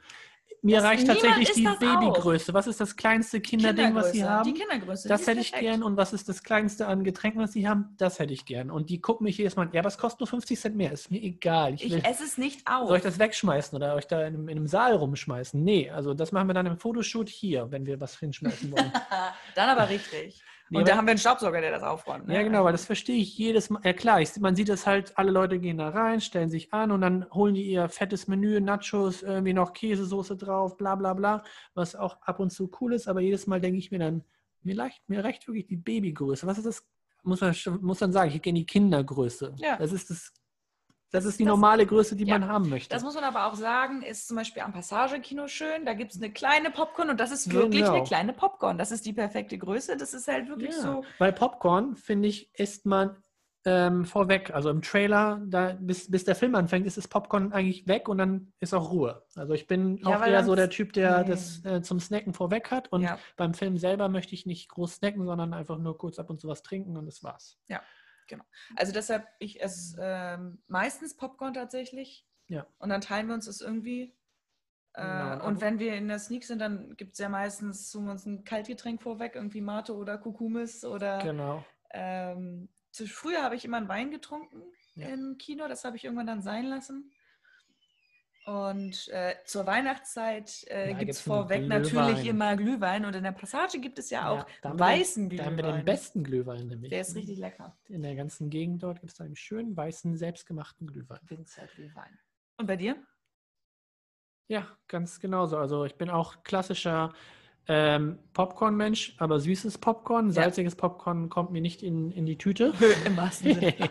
Mir 0.63 0.77
Das- 0.77 0.85
reicht 0.85 1.07
tatsächlich 1.07 1.51
die. 1.53 1.63
Babygröße. 1.63 2.53
Was 2.53 2.65
ist 2.67 2.79
das 2.81 2.95
kleinste 2.95 3.39
Kinderding, 3.39 3.93
was 3.93 4.11
sie 4.11 4.23
haben? 4.23 4.43
Die 4.51 4.59
Kindergröße. 4.59 5.03
die 5.03 5.09
Das 5.09 5.21
ist 5.21 5.27
hätte 5.27 5.39
ich 5.39 5.53
gern. 5.53 5.83
Und 5.83 5.97
was 5.97 6.13
ist 6.13 6.27
das 6.27 6.41
kleinste 6.43 6.87
an 6.87 7.03
Getränken, 7.03 7.41
was 7.41 7.53
sie 7.53 7.67
haben? 7.67 7.93
Das 7.97 8.17
hätte 8.19 8.33
ich 8.33 8.45
gern. 8.45 8.71
Und 8.71 8.89
die 8.89 8.99
gucken 8.99 9.25
mich 9.25 9.37
jedes 9.37 9.55
Mal 9.55 9.63
an. 9.67 9.69
Ja, 9.73 9.85
es 9.85 9.97
kostet 9.97 10.21
nur 10.21 10.27
50 10.27 10.59
Cent 10.59 10.75
mehr. 10.75 10.91
Ist 10.91 11.11
mir 11.11 11.21
egal. 11.21 11.75
Ich 11.75 11.89
will, 11.89 11.99
Ich 11.99 12.05
esse 12.05 12.23
es 12.23 12.37
nicht 12.37 12.67
auf. 12.67 12.87
soll 12.87 12.97
ich 12.97 13.03
das 13.03 13.19
wegschmeißen 13.19 13.75
oder 13.75 13.93
euch 13.93 14.07
da 14.07 14.21
in 14.21 14.33
einem, 14.33 14.49
in 14.49 14.57
einem 14.57 14.67
Saal 14.67 14.93
rumschmeißen? 14.95 15.63
Nee, 15.63 15.89
also 15.91 16.13
das 16.15 16.31
machen 16.31 16.47
wir 16.47 16.53
dann 16.55 16.65
im 16.65 16.77
Fotoshoot 16.79 17.29
hier, 17.29 17.71
wenn 17.71 17.85
wir 17.85 18.01
was 18.01 18.17
hinschmeißen 18.17 18.71
wollen. 18.71 18.91
dann 19.55 19.69
aber 19.69 19.89
richtig. 19.89 20.41
Nee, 20.69 20.79
Und 20.79 20.87
da 20.87 20.97
haben 20.97 21.05
wir 21.05 21.11
einen 21.11 21.19
Staubsauger, 21.19 21.61
der 21.61 21.71
das 21.71 21.83
aufräumt. 21.83 22.27
Ne? 22.27 22.35
ja, 22.35 22.43
genau, 22.43 22.63
weil 22.65 22.73
das 22.73 22.85
verstehe 22.85 23.17
ich 23.17 23.37
jedes 23.37 23.69
Mal. 23.69 23.81
Ja, 23.85 23.93
klar, 23.93 24.21
ich, 24.21 24.35
man 24.37 24.55
sieht 24.55 24.69
es 24.69 24.85
halt, 24.85 25.17
alle 25.17 25.31
Leute 25.31 25.59
gehen 25.59 25.77
da 25.77 25.89
rein, 25.89 26.19
stellen 26.19 26.49
sich 26.49 26.73
an 26.73 26.91
und 26.91 27.01
dann 27.01 27.25
holen 27.31 27.55
die 27.55 27.63
ihr 27.63 27.87
fettes 27.89 28.27
Menü, 28.27 28.59
Nachos, 28.59 29.23
irgendwie 29.23 29.53
noch 29.53 29.73
Käsesoße 29.73 30.35
drauf, 30.35 30.77
bla 30.77 30.95
bla 30.95 31.13
bla, 31.13 31.43
was 31.73 31.95
auch 31.95 32.21
ab 32.21 32.39
und 32.39 32.51
zu 32.51 32.69
cool 32.81 32.93
ist, 32.93 33.07
aber 33.07 33.21
jedes 33.21 33.47
Mal 33.47 33.61
denke 33.61 33.79
ich 33.79 33.91
mir 33.91 33.99
dann, 33.99 34.23
mir 34.63 34.77
reicht, 34.77 35.07
mir 35.07 35.23
reicht 35.23 35.47
wirklich 35.47 35.67
die 35.67 35.77
Babygröße. 35.77 36.45
Was 36.45 36.57
ist 36.57 36.67
das? 36.67 36.85
Muss 37.23 37.41
man 37.41 37.55
muss 37.81 37.99
dann 37.99 38.13
sagen, 38.13 38.31
ich 38.33 38.41
gehe 38.41 38.51
in 38.51 38.55
die 38.55 38.65
Kindergröße. 38.65 39.55
Ja. 39.57 39.77
Das 39.77 39.91
ist 39.91 40.09
das. 40.09 40.33
Das 41.11 41.23
ist 41.25 41.39
die 41.39 41.45
Das- 41.45 41.51
normale 41.51 41.85
Größe, 41.85 42.15
die 42.15 42.25
ja, 42.25 42.37
man 42.37 42.49
haben 42.49 42.69
möchte. 42.69 42.93
Das 42.93 43.03
muss 43.03 43.15
man 43.15 43.23
aber 43.23 43.45
auch 43.45 43.55
sagen, 43.55 44.01
ist 44.01 44.27
zum 44.27 44.35
Beispiel 44.37 44.61
am 44.63 44.73
Passagekino 44.73 45.47
schön. 45.47 45.85
Da 45.85 45.93
gibt 45.93 46.11
es 46.13 46.21
eine 46.21 46.31
kleine 46.31 46.69
Popcorn 46.69 47.09
und 47.09 47.19
das 47.19 47.31
ist 47.31 47.51
wirklich 47.53 47.81
Genau. 47.83 47.95
eine 47.95 48.03
kleine 48.03 48.33
Popcorn. 48.33 48.77
Das 48.77 48.91
ist 48.91 49.05
die 49.05 49.13
perfekte 49.13 49.57
Größe. 49.57 49.95
Das 49.97 50.13
ist 50.13 50.27
halt 50.27 50.49
wirklich 50.49 50.71
Ja, 50.75 50.81
so. 50.81 51.03
Bei 51.17 51.31
Popcorn, 51.31 51.95
finde 51.95 52.27
ich, 52.27 52.53
isst 52.59 52.85
man 52.85 53.15
ähm, 53.69 54.05
vorweg. 54.05 54.51
Also 54.53 54.69
im 54.69 54.81
Trailer, 54.81 55.41
da, 55.45 55.75
bis, 55.77 56.09
bis 56.09 56.23
der 56.23 56.35
Film 56.35 56.55
anfängt, 56.55 56.85
ist 56.87 56.95
das 56.95 57.09
Popcorn 57.09 57.51
eigentlich 57.51 57.85
weg 57.85 58.07
und 58.07 58.17
dann 58.17 58.53
ist 58.61 58.73
auch 58.73 58.91
Ruhe. 58.91 59.25
Also 59.35 59.53
ich 59.53 59.67
bin 59.67 59.97
Ja, 59.97 60.07
auch 60.15 60.21
weil 60.21 60.31
eher 60.31 60.45
so 60.45 60.55
der 60.55 60.69
Typ, 60.69 60.93
der 60.93 61.23
Nee. 61.23 61.29
das 61.31 61.65
äh, 61.65 61.81
zum 61.81 61.99
Snacken 61.99 62.33
vorweg 62.33 62.71
hat. 62.71 62.89
Und 62.93 63.01
Ja. 63.01 63.17
beim 63.35 63.53
Film 63.53 63.77
selber 63.77 64.07
möchte 64.07 64.35
ich 64.35 64.45
nicht 64.45 64.69
groß 64.69 64.95
snacken, 64.95 65.25
sondern 65.25 65.53
einfach 65.53 65.77
nur 65.79 65.97
kurz 65.97 66.17
ab 66.17 66.29
und 66.29 66.39
zu 66.39 66.47
was 66.47 66.61
trinken 66.63 66.95
und 66.95 67.07
das 67.07 67.23
war's. 67.23 67.57
Also 68.75 68.91
deshalb, 68.93 69.27
ich 69.39 69.61
esse 69.61 69.97
ähm, 70.01 70.61
meistens 70.67 71.15
Popcorn 71.15 71.53
tatsächlich. 71.53 72.25
Ja. 72.47 72.65
Und 72.79 72.89
dann 72.89 73.01
teilen 73.01 73.27
wir 73.27 73.33
uns 73.35 73.45
das 73.45 73.61
irgendwie. 73.61 74.13
Äh, 74.93 75.01
Genau, 75.01 75.45
und 75.45 75.61
wenn 75.61 75.77
wir 75.79 75.93
in 75.95 76.07
der 76.07 76.17
Sneak 76.19 76.43
sind, 76.43 76.59
dann 76.59 76.95
gibt 76.97 77.13
es 77.13 77.19
ja 77.19 77.29
meistens 77.29 77.91
tun 77.91 78.05
wir 78.05 78.11
uns 78.11 78.25
ein 78.25 78.43
Kaltgetränk 78.43 79.01
vorweg, 79.01 79.35
irgendwie 79.35 79.61
Mate 79.61 79.95
oder 79.95 80.17
Kukumis 80.17 80.83
oder 80.83 81.19
Genau. 81.19 81.63
ähm, 81.91 82.69
zu, 82.91 83.05
früher 83.05 83.43
habe 83.43 83.55
ich 83.55 83.63
immer 83.63 83.77
einen 83.77 83.89
Wein 83.89 84.09
getrunken 84.11 84.63
Ja. 84.95 85.09
im 85.09 85.37
Kino, 85.37 85.67
das 85.67 85.83
habe 85.83 85.97
ich 85.97 86.05
irgendwann 86.05 86.25
dann 86.25 86.41
sein 86.41 86.65
lassen. 86.65 87.11
Und 88.47 89.09
äh, 89.09 89.35
zur 89.43 89.67
Weihnachtszeit 89.67 90.63
äh, 90.67 90.93
gibt 90.93 91.11
es 91.11 91.19
vorweg 91.19 91.63
Glühwein. 91.63 91.81
natürlich 91.81 92.25
immer 92.25 92.55
Glühwein. 92.55 93.03
Und 93.03 93.13
in 93.13 93.23
der 93.23 93.33
Passage 93.33 93.77
gibt 93.79 93.99
es 93.99 94.09
ja 94.09 94.29
auch 94.29 94.45
den- 94.63 94.79
weißen 94.79 95.29
Da 95.29 95.43
haben 95.43 95.57
wir 95.57 95.63
den 95.63 95.71
Glühwein. 95.71 95.85
besten 95.85 96.23
Glühwein 96.23 96.67
nämlich. 96.67 96.89
Der 96.89 97.01
ist 97.01 97.13
richtig 97.13 97.39
lecker. 97.39 97.75
In 97.89 98.03
der 98.03 98.15
ganzen 98.15 98.49
Gegend 98.49 98.81
dort 98.83 99.01
gibt 99.01 99.11
es 99.11 99.19
einen 99.19 99.35
schönen, 99.35 99.75
weißen, 99.75 100.15
selbstgemachten 100.15 100.87
Glühwein. 100.87 101.19
Winzerglühwein. 101.23 102.17
Und 102.55 102.67
bei 102.67 102.77
dir? 102.77 102.95
Ja, 104.47 104.65
ganz 104.87 105.19
genauso. 105.19 105.57
Also 105.57 105.83
ich 105.83 105.95
bin 105.95 106.09
auch 106.09 106.41
klassischer 106.43 107.13
ähm, 107.67 108.17
Popcorn-Mensch, 108.31 109.15
aber 109.17 109.41
süßes 109.41 109.77
Popcorn, 109.77 110.31
salziges 110.31 110.77
Popcorn 110.77 111.27
kommt 111.27 111.51
mir 111.51 111.59
nicht 111.59 111.83
in, 111.83 112.11
in 112.11 112.25
die 112.25 112.37
Tüte. 112.37 112.73
Im 113.05 113.17
wahrsten 113.17 113.55
Sinne. 113.55 113.73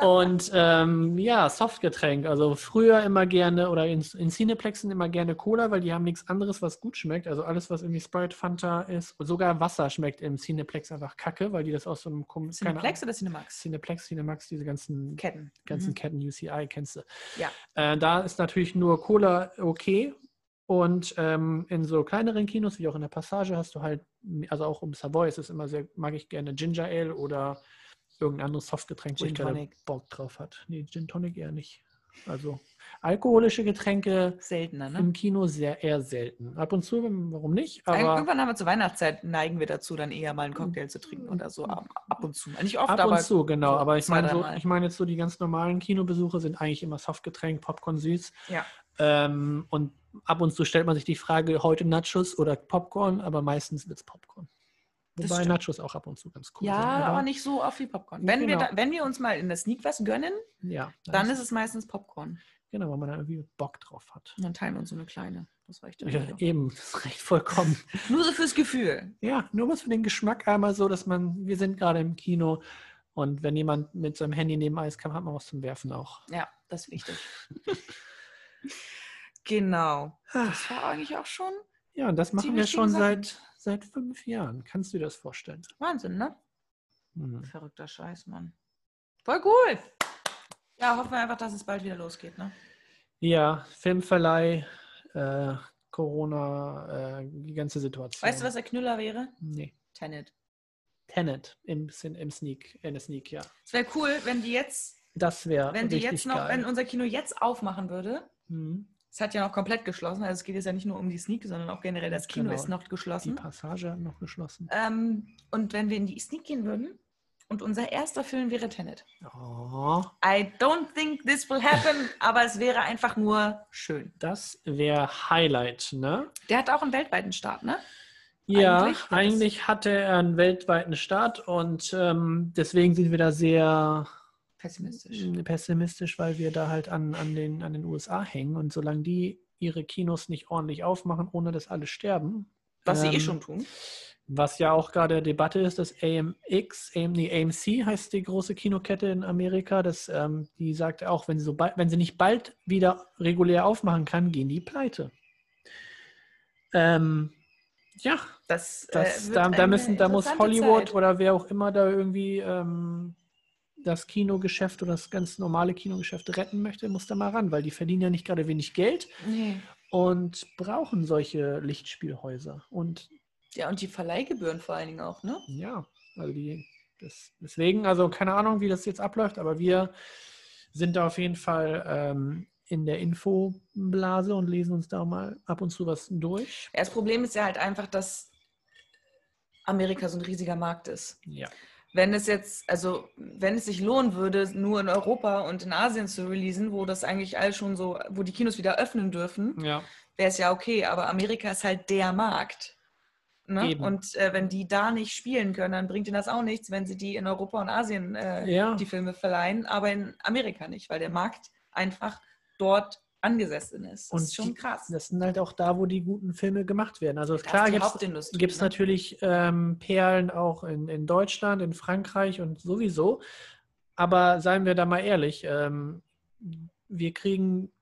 Und 0.00 0.52
ähm, 0.54 1.18
ja, 1.18 1.48
Softgetränk. 1.48 2.24
Also 2.26 2.54
früher 2.54 3.02
immer 3.02 3.26
gerne 3.26 3.68
oder 3.68 3.86
in, 3.86 4.04
in 4.16 4.30
Cineplexen 4.30 4.90
immer 4.92 5.08
gerne 5.08 5.34
Cola, 5.34 5.72
weil 5.72 5.80
die 5.80 5.92
haben 5.92 6.04
nichts 6.04 6.28
anderes, 6.28 6.62
was 6.62 6.78
gut 6.78 6.96
schmeckt. 6.96 7.26
Also 7.26 7.42
alles, 7.42 7.68
was 7.68 7.82
irgendwie 7.82 8.00
Sprite, 8.00 8.36
Fanta 8.36 8.82
ist. 8.82 9.18
Und 9.18 9.26
sogar 9.26 9.58
Wasser 9.58 9.90
schmeckt 9.90 10.20
im 10.20 10.36
Cineplex 10.36 10.92
einfach 10.92 11.16
kacke, 11.16 11.52
weil 11.52 11.64
die 11.64 11.72
das 11.72 11.88
aus 11.88 12.02
so 12.02 12.10
einem 12.10 12.22
Kom- 12.24 12.42
keine 12.42 12.52
Cineplex 12.52 13.02
oder 13.02 13.12
Cinemax? 13.12 13.60
Cineplex, 13.60 14.06
Cinemax, 14.06 14.48
diese 14.48 14.64
ganzen 14.64 15.16
Ketten. 15.16 15.50
ganzen 15.66 15.90
Mhm. 15.90 15.94
Ketten 15.94 16.18
UCI 16.18 16.68
kennst 16.68 16.94
du. 16.96 17.00
Ja. 17.36 17.50
Äh, 17.74 17.98
da 17.98 18.20
ist 18.20 18.38
natürlich 18.38 18.76
nur 18.76 19.00
Cola 19.02 19.50
okay. 19.58 20.14
Und 20.66 21.14
ähm, 21.16 21.64
in 21.70 21.82
so 21.84 22.04
kleineren 22.04 22.46
Kinos, 22.46 22.78
wie 22.78 22.86
auch 22.88 22.94
in 22.94 23.00
der 23.00 23.08
Passage, 23.08 23.56
hast 23.56 23.74
du 23.74 23.80
halt, 23.80 24.02
also 24.50 24.64
auch 24.64 24.82
um 24.82 24.92
Savoy 24.92 25.26
ist 25.26 25.38
es 25.38 25.48
immer 25.50 25.66
sehr, 25.66 25.88
mag 25.96 26.14
ich 26.14 26.28
gerne 26.28 26.54
Ginger 26.54 26.84
Ale 26.84 27.14
oder 27.14 27.60
irgendein 28.20 28.46
anderes 28.46 28.66
Softgetränk, 28.66 29.18
wo 29.20 29.24
Gin 29.24 29.28
ich 29.28 29.34
gerade 29.34 29.54
Tonic. 29.54 29.84
Bock 29.84 30.08
drauf 30.08 30.38
hat. 30.38 30.64
Nee, 30.68 30.84
Gin 30.84 31.08
Tonic 31.08 31.36
eher 31.36 31.52
nicht. 31.52 31.82
Also 32.26 32.58
alkoholische 33.00 33.64
Getränke 33.64 34.36
Seltener, 34.40 34.90
ne? 34.90 34.98
im 34.98 35.12
Kino 35.12 35.46
sehr 35.46 35.82
eher 35.84 36.00
selten. 36.02 36.56
Ab 36.56 36.72
und 36.72 36.82
zu, 36.84 37.02
warum 37.02 37.54
nicht? 37.54 37.86
Aber 37.86 37.98
Irgendwann 37.98 38.40
haben 38.40 38.48
wir 38.48 38.56
zur 38.56 38.66
Weihnachtszeit 38.66 39.24
neigen 39.24 39.60
wir 39.60 39.66
dazu, 39.66 39.94
dann 39.94 40.10
eher 40.10 40.34
mal 40.34 40.44
einen 40.44 40.54
Cocktail 40.54 40.88
zu 40.88 41.00
trinken 41.00 41.28
oder 41.28 41.50
so 41.50 41.64
ab, 41.66 41.88
ab 42.08 42.24
und 42.24 42.34
zu. 42.34 42.50
Nicht 42.62 42.78
oft, 42.78 42.90
ab 42.90 43.00
aber 43.00 43.12
und 43.12 43.20
zu, 43.20 43.44
genau. 43.44 43.74
so 43.74 43.78
aber 43.78 43.98
ich 43.98 44.08
meine, 44.08 44.30
so, 44.30 44.44
ich 44.56 44.64
meine 44.64 44.86
jetzt 44.86 44.96
so 44.96 45.04
die 45.04 45.16
ganz 45.16 45.38
normalen 45.38 45.78
Kinobesuche 45.78 46.40
sind 46.40 46.60
eigentlich 46.60 46.82
immer 46.82 46.98
Softgetränk, 46.98 47.60
Popcorn 47.60 47.98
süß. 47.98 48.32
Ja. 48.48 48.64
Ähm, 48.98 49.66
und 49.70 49.92
ab 50.24 50.40
und 50.40 50.52
zu 50.52 50.64
stellt 50.64 50.86
man 50.86 50.96
sich 50.96 51.04
die 51.04 51.14
Frage, 51.14 51.62
heute 51.62 51.84
Nachos 51.84 52.36
oder 52.38 52.56
Popcorn, 52.56 53.20
aber 53.20 53.42
meistens 53.42 53.88
wird 53.88 54.00
es 54.00 54.04
Popcorn. 54.04 54.48
Wobei. 55.18 55.44
Nachos 55.44 55.80
auch 55.80 55.94
ab 55.94 56.06
und 56.06 56.18
zu 56.18 56.30
ganz 56.30 56.52
cool 56.60 56.66
ja, 56.68 56.74
sind. 56.80 56.84
aber 57.02 57.22
nicht 57.22 57.42
so 57.42 57.62
oft 57.62 57.78
wie 57.80 57.86
Popcorn. 57.86 58.26
Wenn, 58.26 58.40
wir 58.40 58.46
Genau. 58.46 58.60
da, 58.60 58.76
wenn 58.76 58.90
wir 58.90 59.04
uns 59.04 59.18
mal 59.18 59.38
in 59.38 59.48
der 59.48 59.56
Sneak 59.56 59.84
was 59.84 60.02
gönnen, 60.04 60.32
Ja, 60.62 60.92
dann 61.06 61.28
ist 61.30 61.38
es 61.38 61.50
meistens 61.50 61.86
Popcorn. 61.86 62.38
Genau, 62.70 62.90
weil 62.90 62.98
man 62.98 63.08
da 63.08 63.14
irgendwie 63.16 63.46
Bock 63.56 63.80
drauf 63.80 64.04
hat. 64.14 64.34
Und 64.36 64.44
dann 64.44 64.52
teilen 64.54 64.74
wir 64.74 64.80
uns 64.80 64.90
so 64.90 64.94
eine 64.96 65.06
kleine. 65.06 65.46
Das 65.66 65.82
reicht. 65.82 66.00
Ja, 66.02 66.08
wieder. 66.08 66.34
eben, 66.38 66.68
das 66.76 67.04
reicht 67.04 67.20
vollkommen. 67.20 67.78
Nur 68.08 68.24
so 68.24 68.32
fürs 68.32 68.54
Gefühl. 68.54 69.14
Ja, 69.20 69.48
nur 69.52 69.68
was 69.68 69.82
für 69.82 69.90
den 69.90 70.02
Geschmack 70.02 70.46
einmal 70.48 70.74
so, 70.74 70.88
dass 70.88 71.06
man, 71.06 71.46
wir 71.46 71.56
sind 71.56 71.78
gerade 71.78 72.00
im 72.00 72.16
Kino 72.16 72.62
und 73.14 73.42
wenn 73.42 73.56
jemand 73.56 73.94
mit 73.94 74.16
seinem 74.16 74.32
Handy 74.32 74.56
neben 74.56 74.78
Eis 74.78 74.98
kam, 74.98 75.12
hat 75.12 75.24
man 75.24 75.34
was 75.34 75.46
zum 75.46 75.62
Werfen 75.62 75.92
auch. 75.92 76.20
Ja, 76.30 76.46
das 76.68 76.82
ist 76.86 76.90
wichtig. 76.92 77.16
genau. 79.44 80.18
Das 80.32 80.70
war 80.70 80.84
eigentlich 80.84 81.16
auch 81.16 81.26
schon 81.26 81.52
Ja, 81.94 82.08
und 82.08 82.16
das 82.16 82.32
machen 82.32 82.54
wir 82.54 82.66
schon 82.66 82.90
Sachen. 82.90 83.22
seit, 83.22 83.42
seit 83.68 83.84
fünf 83.84 84.26
Jahren. 84.26 84.64
Kannst 84.64 84.94
du 84.94 84.98
dir 84.98 85.04
das 85.04 85.16
vorstellen? 85.16 85.60
Wahnsinn, 85.78 86.16
ne? 86.16 86.34
Mhm. 87.12 87.44
Verrückter 87.44 87.86
Scheiß, 87.86 88.26
Mann. 88.26 88.54
Voll 89.24 89.42
cool. 89.44 89.78
Ja, 90.78 90.96
hoffen 90.96 91.10
wir 91.10 91.18
einfach, 91.18 91.36
dass 91.36 91.52
es 91.52 91.64
bald 91.64 91.84
wieder 91.84 91.96
losgeht, 91.96 92.38
ne? 92.38 92.50
Ja, 93.20 93.66
Filmverleih, 93.76 94.66
äh, 95.12 95.54
Corona, 95.90 97.20
äh, 97.20 97.28
die 97.30 97.52
ganze 97.52 97.78
Situation. 97.80 98.26
Weißt 98.26 98.40
du, 98.40 98.46
was 98.46 98.54
der 98.54 98.62
Knüller 98.62 98.96
wäre? 98.96 99.28
Nee. 99.40 99.74
Tenet. 99.92 100.32
Tenet 101.06 101.58
im, 101.64 101.90
im 102.02 102.30
Sneak, 102.30 102.78
in 102.82 102.94
der 102.94 103.00
Sneak, 103.00 103.30
ja. 103.30 103.42
Es 103.66 103.72
wäre 103.74 103.86
cool, 103.94 104.16
wenn 104.24 104.40
die 104.40 104.52
jetzt, 104.52 105.02
Das 105.14 105.46
wäre 105.46 105.74
wenn 105.74 105.88
die 105.90 105.98
jetzt 105.98 106.24
noch, 106.24 106.36
geil. 106.36 106.48
wenn 106.56 106.64
unser 106.64 106.84
Kino 106.86 107.04
jetzt 107.04 107.42
aufmachen 107.42 107.90
würde. 107.90 108.30
Mhm. 108.46 108.88
Es 109.18 109.20
hat 109.20 109.34
ja 109.34 109.44
noch 109.44 109.50
komplett 109.52 109.84
geschlossen, 109.84 110.22
also 110.22 110.34
es 110.38 110.44
geht 110.44 110.54
jetzt 110.54 110.66
ja 110.66 110.72
nicht 110.72 110.86
nur 110.86 110.96
um 110.96 111.10
die 111.10 111.18
Sneak, 111.18 111.42
sondern 111.44 111.68
auch 111.70 111.80
generell 111.80 112.08
das 112.08 112.28
Kino 112.28 112.44
Genau. 112.44 112.54
ist 112.54 112.68
noch 112.68 112.84
Die 112.84 112.88
geschlossen. 112.88 113.34
Passage 113.34 113.90
hat 113.90 113.98
noch 113.98 114.20
geschlossen. 114.20 114.68
Ähm, 114.70 115.26
und 115.50 115.72
wenn 115.72 115.90
wir 115.90 115.96
in 115.96 116.06
die 116.06 116.20
Sneak 116.20 116.44
gehen 116.44 116.64
würden 116.64 116.96
und 117.48 117.60
unser 117.60 117.90
erster 117.90 118.22
Film 118.22 118.52
wäre 118.52 118.68
Tenet. 118.68 119.04
Oh, 119.34 120.04
I 120.24 120.52
don't 120.60 120.94
think 120.94 121.24
this 121.24 121.50
will 121.50 121.60
happen, 121.60 122.08
aber 122.20 122.44
es 122.44 122.60
wäre 122.60 122.78
einfach 122.82 123.16
nur 123.16 123.60
schön. 123.72 124.12
das 124.20 124.60
wäre 124.64 125.08
Highlight, 125.30 125.88
ne? 125.94 126.30
Der 126.48 126.58
hat 126.58 126.70
auch 126.70 126.82
einen 126.82 126.92
weltweiten 126.92 127.32
Start, 127.32 127.64
ne? 127.64 127.76
Ja, 128.46 128.84
Eigentlich 128.84 129.04
eigentlich, 129.10 129.66
hatte 129.66 129.90
er 129.90 130.18
einen 130.18 130.36
weltweiten 130.36 130.94
Start 130.94 131.40
und 131.40 131.92
ähm, 131.92 132.52
deswegen 132.56 132.94
sind 132.94 133.10
wir 133.10 133.18
da 133.18 133.32
sehr 133.32 134.06
Pessimistisch. 134.58 135.24
Pessimistisch, 135.44 136.18
weil 136.18 136.38
wir 136.38 136.50
da 136.50 136.68
halt 136.68 136.88
an, 136.88 137.14
an, 137.14 137.34
den, 137.34 137.62
an 137.62 137.72
den 137.72 137.84
USA 137.84 138.22
hängen 138.22 138.56
und 138.56 138.72
solange 138.72 139.02
die 139.02 139.40
ihre 139.58 139.84
Kinos 139.84 140.28
nicht 140.28 140.50
ordentlich 140.50 140.84
aufmachen, 140.84 141.28
ohne 141.30 141.52
dass 141.52 141.68
alle 141.68 141.86
sterben. 141.86 142.50
Was 142.84 143.00
sie 143.00 143.08
eh 143.08 143.14
ähm, 143.14 143.20
schon 143.20 143.40
tun. 143.40 143.66
Was 144.26 144.58
ja 144.58 144.72
auch 144.72 144.92
gerade 144.92 145.22
Debatte 145.22 145.60
ist, 145.60 145.78
dass 145.78 145.94
AMX, 146.02 146.92
AM, 146.94 147.12
nee, 147.12 147.32
AMC 147.32 147.86
heißt 147.86 148.12
die 148.12 148.22
große 148.22 148.54
Kinokette 148.54 149.06
in 149.06 149.24
Amerika, 149.24 149.82
dass 149.82 150.08
ähm, 150.08 150.48
die 150.58 150.74
sagt 150.74 151.02
auch, 151.04 151.28
wenn 151.28 151.38
sie, 151.38 151.44
so 151.44 151.54
bald, 151.54 151.76
wenn 151.76 151.88
sie 151.88 151.96
nicht 151.96 152.18
bald 152.18 152.56
wieder 152.66 153.06
regulär 153.18 153.64
aufmachen 153.64 154.04
kann, 154.04 154.30
gehen 154.30 154.48
die 154.48 154.60
pleite. 154.60 155.10
Ähm, 156.74 157.32
ja, 158.00 158.18
Das, 158.48 158.86
das, 158.92 159.24
äh, 159.24 159.26
wird 159.28 159.36
da, 159.36 159.48
da, 159.48 159.56
eine 159.56 159.66
müssen, 159.66 159.96
da 159.96 160.08
muss 160.08 160.38
Hollywood 160.38 160.88
Zeit. 160.88 160.94
oder 160.94 161.18
wer 161.18 161.34
auch 161.34 161.46
immer 161.46 161.72
da 161.72 161.88
irgendwie 161.88 162.38
ähm, 162.38 163.14
das 163.88 164.06
Kinogeschäft 164.06 164.82
oder 164.82 164.92
das 164.92 165.10
ganz 165.10 165.38
normale 165.38 165.74
Kinogeschäft 165.74 166.36
retten 166.36 166.62
möchte, 166.62 166.88
muss 166.88 167.06
da 167.06 167.14
mal 167.14 167.30
ran, 167.30 167.50
weil 167.50 167.62
die 167.62 167.70
verdienen 167.72 168.02
ja 168.02 168.10
nicht 168.10 168.26
gerade 168.26 168.46
wenig 168.46 168.74
Geld 168.74 169.08
Nee. 169.26 169.56
und 169.90 170.46
brauchen 170.56 171.04
solche 171.04 171.58
Lichtspielhäuser. 171.58 172.64
Und 172.70 173.08
Ja, 173.54 173.68
und 173.68 173.80
die 173.80 173.88
Verleihgebühren 173.88 174.60
vor 174.60 174.76
allen 174.76 174.88
Dingen 174.88 175.00
auch, 175.00 175.22
ne? 175.24 175.40
ja, 175.48 175.86
also 176.16 176.32
die, 176.32 176.64
das, 177.00 177.32
deswegen, 177.40 177.86
also 177.86 178.08
keine 178.08 178.34
Ahnung, 178.34 178.60
wie 178.60 178.68
das 178.68 178.84
jetzt 178.84 179.00
abläuft, 179.00 179.38
aber 179.38 179.58
wir 179.58 179.92
sind 180.72 180.94
da 180.96 181.06
auf 181.06 181.18
jeden 181.18 181.36
Fall 181.36 181.82
ähm, 181.86 182.46
in 182.66 182.84
der 182.84 182.98
Infoblase 182.98 184.34
und 184.34 184.46
lesen 184.48 184.74
uns 184.74 184.88
da 184.88 185.04
mal 185.04 185.40
ab 185.46 185.62
und 185.62 185.70
zu 185.70 185.86
was 185.86 186.08
durch. 186.10 186.68
Ja, 186.74 186.80
das 186.80 186.90
Problem 186.90 187.24
ist 187.24 187.34
ja 187.34 187.44
halt 187.44 187.56
einfach, 187.58 187.86
dass 187.86 188.30
Amerika 189.64 190.08
so 190.08 190.18
ein 190.18 190.24
riesiger 190.24 190.56
Markt 190.56 190.88
ist. 190.88 191.20
Ja. 191.26 191.48
Wenn 191.94 192.12
es 192.12 192.26
jetzt, 192.26 192.68
also 192.68 193.08
wenn 193.16 193.54
es 193.56 193.64
sich 193.64 193.80
lohnen 193.80 194.14
würde, 194.14 194.50
nur 194.58 194.80
in 194.80 194.88
Europa 194.88 195.40
und 195.40 195.62
in 195.62 195.72
Asien 195.72 196.06
zu 196.06 196.28
releasen, 196.28 196.70
wo 196.72 196.84
das 196.84 197.02
eigentlich 197.02 197.38
all 197.38 197.52
schon 197.52 197.76
so, 197.76 197.98
wo 198.10 198.22
die 198.22 198.32
Kinos 198.32 198.58
wieder 198.58 198.78
öffnen 198.78 199.10
dürfen, 199.10 199.58
Ja. 199.64 199.82
wäre 200.16 200.28
es 200.28 200.38
ja 200.38 200.52
okay. 200.52 200.84
Aber 200.84 201.08
Amerika 201.08 201.50
ist 201.50 201.64
halt 201.64 201.88
der 201.90 202.12
Markt. 202.12 202.76
Ne? 203.46 203.78
Und 203.78 204.14
äh, 204.16 204.34
wenn 204.34 204.50
die 204.50 204.68
da 204.68 204.90
nicht 204.90 205.12
spielen 205.14 205.54
können, 205.54 205.72
dann 205.72 205.88
bringt 205.88 206.06
ihnen 206.06 206.14
das 206.16 206.28
auch 206.28 206.42
nichts, 206.42 206.70
wenn 206.70 206.86
sie 206.86 206.98
die 206.98 207.16
in 207.16 207.26
Europa 207.26 207.58
und 207.62 207.70
Asien 207.70 208.14
äh, 208.14 208.46
Ja. 208.46 208.74
die 208.74 208.84
Filme 208.84 209.14
verleihen, 209.14 209.64
aber 209.64 209.90
in 209.90 210.14
Amerika 210.22 210.68
nicht, 210.68 210.90
weil 210.90 210.98
der 210.98 211.08
Markt 211.08 211.46
einfach 211.70 212.20
dort 212.58 213.00
angesessen 213.20 213.84
ist. 213.84 214.12
Das 214.12 214.20
Und 214.20 214.24
ist 214.24 214.34
schon 214.34 214.46
die- 214.46 214.54
krass. 214.54 214.86
Das 214.90 215.08
sind 215.08 215.22
halt 215.22 215.38
auch 215.38 215.52
da, 215.52 215.76
wo 215.78 215.86
die 215.86 216.02
guten 216.02 216.32
Filme 216.34 216.64
gemacht 216.64 217.00
werden. 217.00 217.18
Also 217.18 217.34
Das 217.34 217.42
klar 217.42 217.66
die 217.66 217.72
gibt 217.72 217.84
es 217.84 217.90
Hauptindustrie, 217.92 218.38
gibt 218.38 218.52
es 218.52 218.58
ne? 218.58 218.64
natürlich 218.64 219.18
ähm, 219.22 219.76
Perlen 219.78 220.30
auch 220.30 220.64
in, 220.64 220.88
in 220.88 221.06
Deutschland, 221.06 221.62
in 221.62 221.72
Frankreich 221.72 222.40
und 222.40 222.60
sowieso. 222.60 223.20
Aber 223.96 224.40
seien 224.40 224.64
wir 224.64 224.74
da 224.74 224.84
mal 224.84 225.00
ehrlich, 225.00 225.44
ähm, 225.44 226.02
wir 226.88 227.12
kriegen 227.12 227.72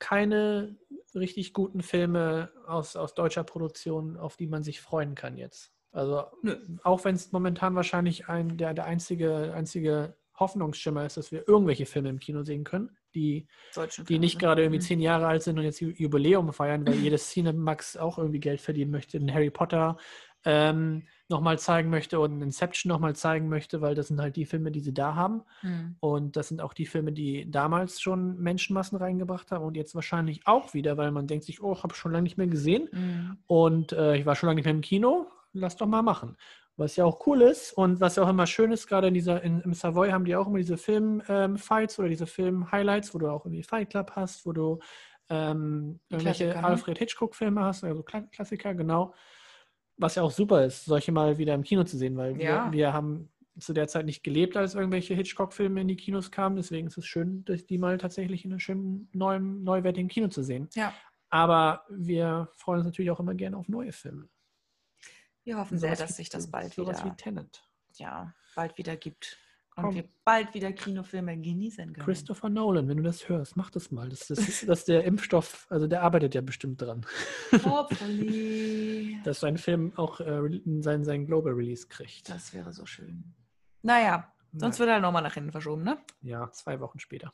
keine 0.00 0.76
richtig 1.14 1.52
guten 1.52 1.82
Filme 1.82 2.50
aus, 2.66 2.96
aus 2.96 3.14
deutscher 3.14 3.44
Produktion, 3.44 4.16
auf 4.16 4.36
die 4.36 4.46
man 4.46 4.62
sich 4.62 4.80
freuen 4.80 5.14
kann 5.14 5.36
jetzt. 5.36 5.72
Also 5.92 6.24
Nö. 6.42 6.56
auch 6.82 7.04
wenn 7.04 7.14
es 7.14 7.32
momentan 7.32 7.74
wahrscheinlich 7.74 8.28
ein, 8.28 8.56
der, 8.56 8.74
der 8.74 8.84
einzige, 8.86 9.52
einzige 9.54 10.16
Hoffnungsschimmer 10.38 11.04
ist, 11.04 11.16
dass 11.16 11.32
wir 11.32 11.46
irgendwelche 11.48 11.86
Filme 11.86 12.08
im 12.08 12.18
Kino 12.20 12.42
sehen 12.44 12.64
können, 12.64 12.96
die 13.14 13.46
Deutschen 13.74 14.04
die 14.06 14.18
nicht 14.18 14.36
ne? 14.36 14.40
gerade 14.40 14.62
irgendwie 14.62 14.78
Mhm. 14.78 14.84
zehn 14.84 15.00
Jahre 15.00 15.26
alt 15.26 15.42
sind 15.42 15.58
und 15.58 15.64
jetzt 15.64 15.80
Ju- 15.80 15.94
Jubiläum 15.96 16.52
feiern, 16.52 16.86
weil 16.86 16.94
jedes 16.94 17.30
Cinemax 17.30 17.96
auch 17.96 18.18
irgendwie 18.18 18.40
Geld 18.40 18.60
verdienen 18.60 18.90
möchte, 18.90 19.18
einen 19.18 19.32
Harry 19.32 19.50
Potter 19.50 19.96
ähm, 20.44 21.02
nochmal 21.28 21.58
zeigen 21.58 21.90
möchte 21.90 22.18
und 22.18 22.32
einen 22.32 22.42
Inception 22.42 22.88
nochmal 22.88 23.14
zeigen 23.14 23.50
möchte, 23.50 23.82
weil 23.82 23.94
das 23.94 24.08
sind 24.08 24.20
halt 24.22 24.36
die 24.36 24.46
Filme, 24.46 24.70
die 24.72 24.80
sie 24.80 24.94
da 24.94 25.14
haben. 25.14 25.42
Mhm. 25.62 25.96
Und 26.00 26.36
das 26.36 26.48
sind 26.48 26.62
auch 26.62 26.72
die 26.72 26.86
Filme, 26.86 27.12
die 27.12 27.50
damals 27.50 28.00
schon 28.00 28.38
Menschenmassen 28.38 28.96
reingebracht 28.96 29.50
haben 29.50 29.64
und 29.64 29.76
jetzt 29.76 29.94
wahrscheinlich 29.94 30.46
auch 30.46 30.72
wieder, 30.72 30.96
weil 30.96 31.10
man 31.10 31.26
denkt 31.26 31.44
sich, 31.44 31.62
oh, 31.62 31.74
ich 31.74 31.82
habe 31.82 31.94
schon 31.94 32.12
lange 32.12 32.22
nicht 32.22 32.38
mehr 32.38 32.46
gesehen 32.46 32.88
Mhm. 32.90 33.36
und 33.46 33.92
äh, 33.92 34.16
ich 34.16 34.24
war 34.24 34.34
schon 34.34 34.46
lange 34.46 34.56
nicht 34.56 34.64
mehr 34.64 34.74
im 34.74 34.80
Kino, 34.80 35.26
lass 35.52 35.76
doch 35.76 35.86
mal 35.86 36.02
machen. 36.02 36.36
Was 36.80 36.96
ja 36.96 37.04
auch 37.04 37.26
cool 37.26 37.42
ist 37.42 37.72
und 37.74 38.00
was 38.00 38.16
ja 38.16 38.22
auch 38.22 38.28
immer 38.28 38.46
schön 38.46 38.72
ist, 38.72 38.86
gerade 38.86 39.08
in 39.08 39.14
dieser, 39.14 39.42
in, 39.42 39.60
im 39.60 39.74
Savoy 39.74 40.10
haben 40.10 40.24
die 40.24 40.34
auch 40.34 40.46
immer 40.46 40.56
diese 40.58 40.78
Film-Fights 40.78 41.98
oder 41.98 42.08
diese 42.08 42.26
Film-Highlights, 42.26 43.14
wo 43.14 43.18
du 43.18 43.28
auch 43.28 43.44
irgendwie 43.44 43.62
Fight 43.62 43.90
Club 43.90 44.12
hast, 44.16 44.46
wo 44.46 44.52
du 44.52 44.78
ähm, 45.28 46.00
irgendwelche 46.08 46.44
Klassiker, 46.46 46.62
ne? 46.62 46.66
Alfred 46.66 46.98
Hitchcock-Filme 46.98 47.62
hast, 47.62 47.84
also 47.84 48.02
Kla 48.02 48.22
Klassiker, 48.22 48.74
genau. 48.74 49.14
Was 49.98 50.14
ja 50.14 50.22
auch 50.22 50.30
super 50.30 50.64
ist, 50.64 50.86
solche 50.86 51.12
mal 51.12 51.36
wieder 51.36 51.54
im 51.54 51.62
Kino 51.62 51.84
zu 51.84 51.98
sehen, 51.98 52.16
weil 52.16 52.40
Ja. 52.40 52.64
wir, 52.66 52.72
wir 52.72 52.92
haben 52.94 53.30
zu 53.58 53.74
der 53.74 53.86
Zeit 53.86 54.06
nicht 54.06 54.24
gelebt, 54.24 54.56
als 54.56 54.74
irgendwelche 54.74 55.14
Hitchcock-Filme 55.14 55.82
in 55.82 55.88
die 55.88 55.96
Kinos 55.96 56.30
kamen. 56.30 56.56
Deswegen 56.56 56.86
ist 56.86 56.96
es 56.96 57.04
schön, 57.04 57.44
dass 57.44 57.66
die 57.66 57.76
mal 57.76 57.98
tatsächlich 57.98 58.44
in 58.46 58.52
einem 58.52 58.60
schönen, 58.60 59.08
neuen, 59.12 59.62
neuwertigen 59.64 60.08
Kino 60.08 60.28
zu 60.28 60.42
sehen. 60.42 60.68
Ja. 60.74 60.94
Aber 61.28 61.84
wir 61.90 62.48
freuen 62.54 62.78
uns 62.78 62.86
natürlich 62.86 63.10
auch 63.10 63.20
immer 63.20 63.34
gerne 63.34 63.58
auf 63.58 63.68
neue 63.68 63.92
Filme. 63.92 64.28
Wir 65.44 65.56
hoffen 65.58 65.78
sehr, 65.78 65.96
dass 65.96 66.16
sich 66.16 66.28
das 66.28 66.50
bald 66.50 66.74
sowas 66.74 67.02
wieder, 67.04 67.12
wie 67.12 67.16
Tenet. 67.16 67.62
ja, 67.96 68.34
bald 68.54 68.76
wieder 68.78 68.96
gibt. 68.96 69.38
Und 69.76 69.84
Komm. 69.84 69.94
wir 69.94 70.08
bald 70.24 70.52
wieder 70.52 70.72
Kinofilme 70.72 71.38
genießen 71.38 71.92
können. 71.92 72.04
Christopher 72.04 72.50
Nolan, 72.50 72.88
wenn 72.88 72.98
du 72.98 73.02
das 73.04 73.28
hörst, 73.28 73.56
mach 73.56 73.70
das 73.70 73.90
mal. 73.90 74.08
Das, 74.08 74.26
das, 74.26 74.64
das 74.66 74.84
der 74.84 75.04
Impfstoff, 75.04 75.66
also 75.70 75.86
der 75.86 76.02
arbeitet 76.02 76.34
ja 76.34 76.40
bestimmt 76.40 76.82
dran, 76.82 77.06
Hopefully. 77.64 79.18
dass 79.24 79.40
sein 79.40 79.56
Film 79.56 79.92
auch 79.96 80.20
äh, 80.20 80.60
sein, 80.80 81.04
sein 81.04 81.24
Global 81.24 81.52
Release 81.52 81.86
kriegt. 81.86 82.28
Das 82.28 82.52
wäre 82.52 82.72
so 82.72 82.84
schön. 82.84 83.32
Naja, 83.82 84.30
sonst 84.52 84.80
wird 84.80 84.90
er 84.90 85.00
nochmal 85.00 85.22
nach 85.22 85.34
hinten 85.34 85.52
verschoben, 85.52 85.84
ne? 85.84 85.98
Ja, 86.20 86.50
zwei 86.50 86.80
Wochen 86.80 86.98
später. 86.98 87.32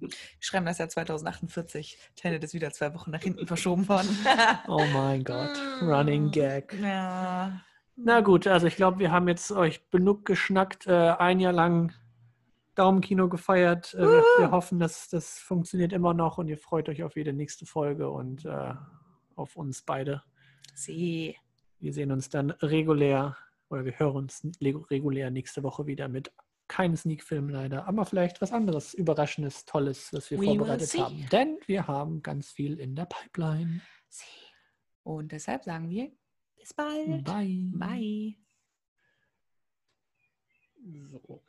Wir 0.00 0.08
schreiben 0.40 0.66
das 0.66 0.78
Jahr 0.78 0.88
2048. 0.88 1.98
Tenet 2.16 2.44
ist 2.44 2.54
wieder 2.54 2.70
zwei 2.72 2.94
Wochen 2.94 3.10
nach 3.10 3.22
hinten 3.22 3.46
verschoben 3.46 3.88
worden. 3.88 4.08
Oh 4.68 4.84
mein 4.92 5.24
Gott, 5.24 5.58
Running 5.82 6.30
Gag. 6.30 6.74
Ja. 6.80 7.60
Na 7.96 8.20
gut, 8.20 8.46
also 8.46 8.66
ich 8.66 8.76
glaube, 8.76 8.98
wir 8.98 9.12
haben 9.12 9.28
jetzt 9.28 9.52
euch 9.52 9.88
genug 9.90 10.24
geschnackt, 10.24 10.86
äh, 10.86 11.10
ein 11.10 11.40
Jahr 11.40 11.52
lang 11.52 11.92
Daumenkino 12.74 13.28
gefeiert. 13.28 13.94
Äh, 13.94 14.00
wir, 14.00 14.24
wir 14.38 14.50
hoffen, 14.50 14.78
dass 14.78 15.08
das 15.08 15.38
funktioniert 15.38 15.92
immer 15.92 16.14
noch 16.14 16.38
und 16.38 16.48
ihr 16.48 16.58
freut 16.58 16.88
euch 16.88 17.02
auf 17.02 17.16
jede 17.16 17.32
nächste 17.32 17.66
Folge 17.66 18.10
und 18.10 18.44
äh, 18.44 18.74
auf 19.36 19.56
uns 19.56 19.82
beide. 19.82 20.22
See. 20.74 21.36
Wir 21.78 21.94
sehen 21.94 22.12
uns 22.12 22.28
dann 22.28 22.50
regulär 22.50 23.38
oder 23.70 23.86
wir 23.86 23.98
hören 23.98 24.16
uns 24.16 24.46
regulär 24.60 25.30
nächste 25.30 25.62
Woche 25.62 25.86
wieder 25.86 26.08
mit 26.08 26.30
keinem 26.70 26.96
Sneak-Film 26.96 27.48
leider, 27.50 27.86
aber 27.86 28.06
vielleicht 28.06 28.40
was 28.40 28.52
anderes 28.52 28.94
Überraschendes, 28.94 29.64
Tolles, 29.64 30.12
was 30.12 30.30
wir 30.30 30.38
We 30.38 30.44
vorbereitet 30.44 30.94
haben. 30.98 31.28
Denn 31.30 31.58
wir 31.66 31.86
haben 31.88 32.22
ganz 32.22 32.52
viel 32.52 32.78
in 32.78 32.94
der 32.94 33.06
Pipeline. 33.06 33.82
See. 34.08 34.24
Und 35.02 35.32
deshalb 35.32 35.64
sagen 35.64 35.90
wir 35.90 36.12
bis 36.56 36.72
bald. 36.72 37.24
Bye. 37.24 37.70
Bye. 37.74 38.36
So. 41.08 41.42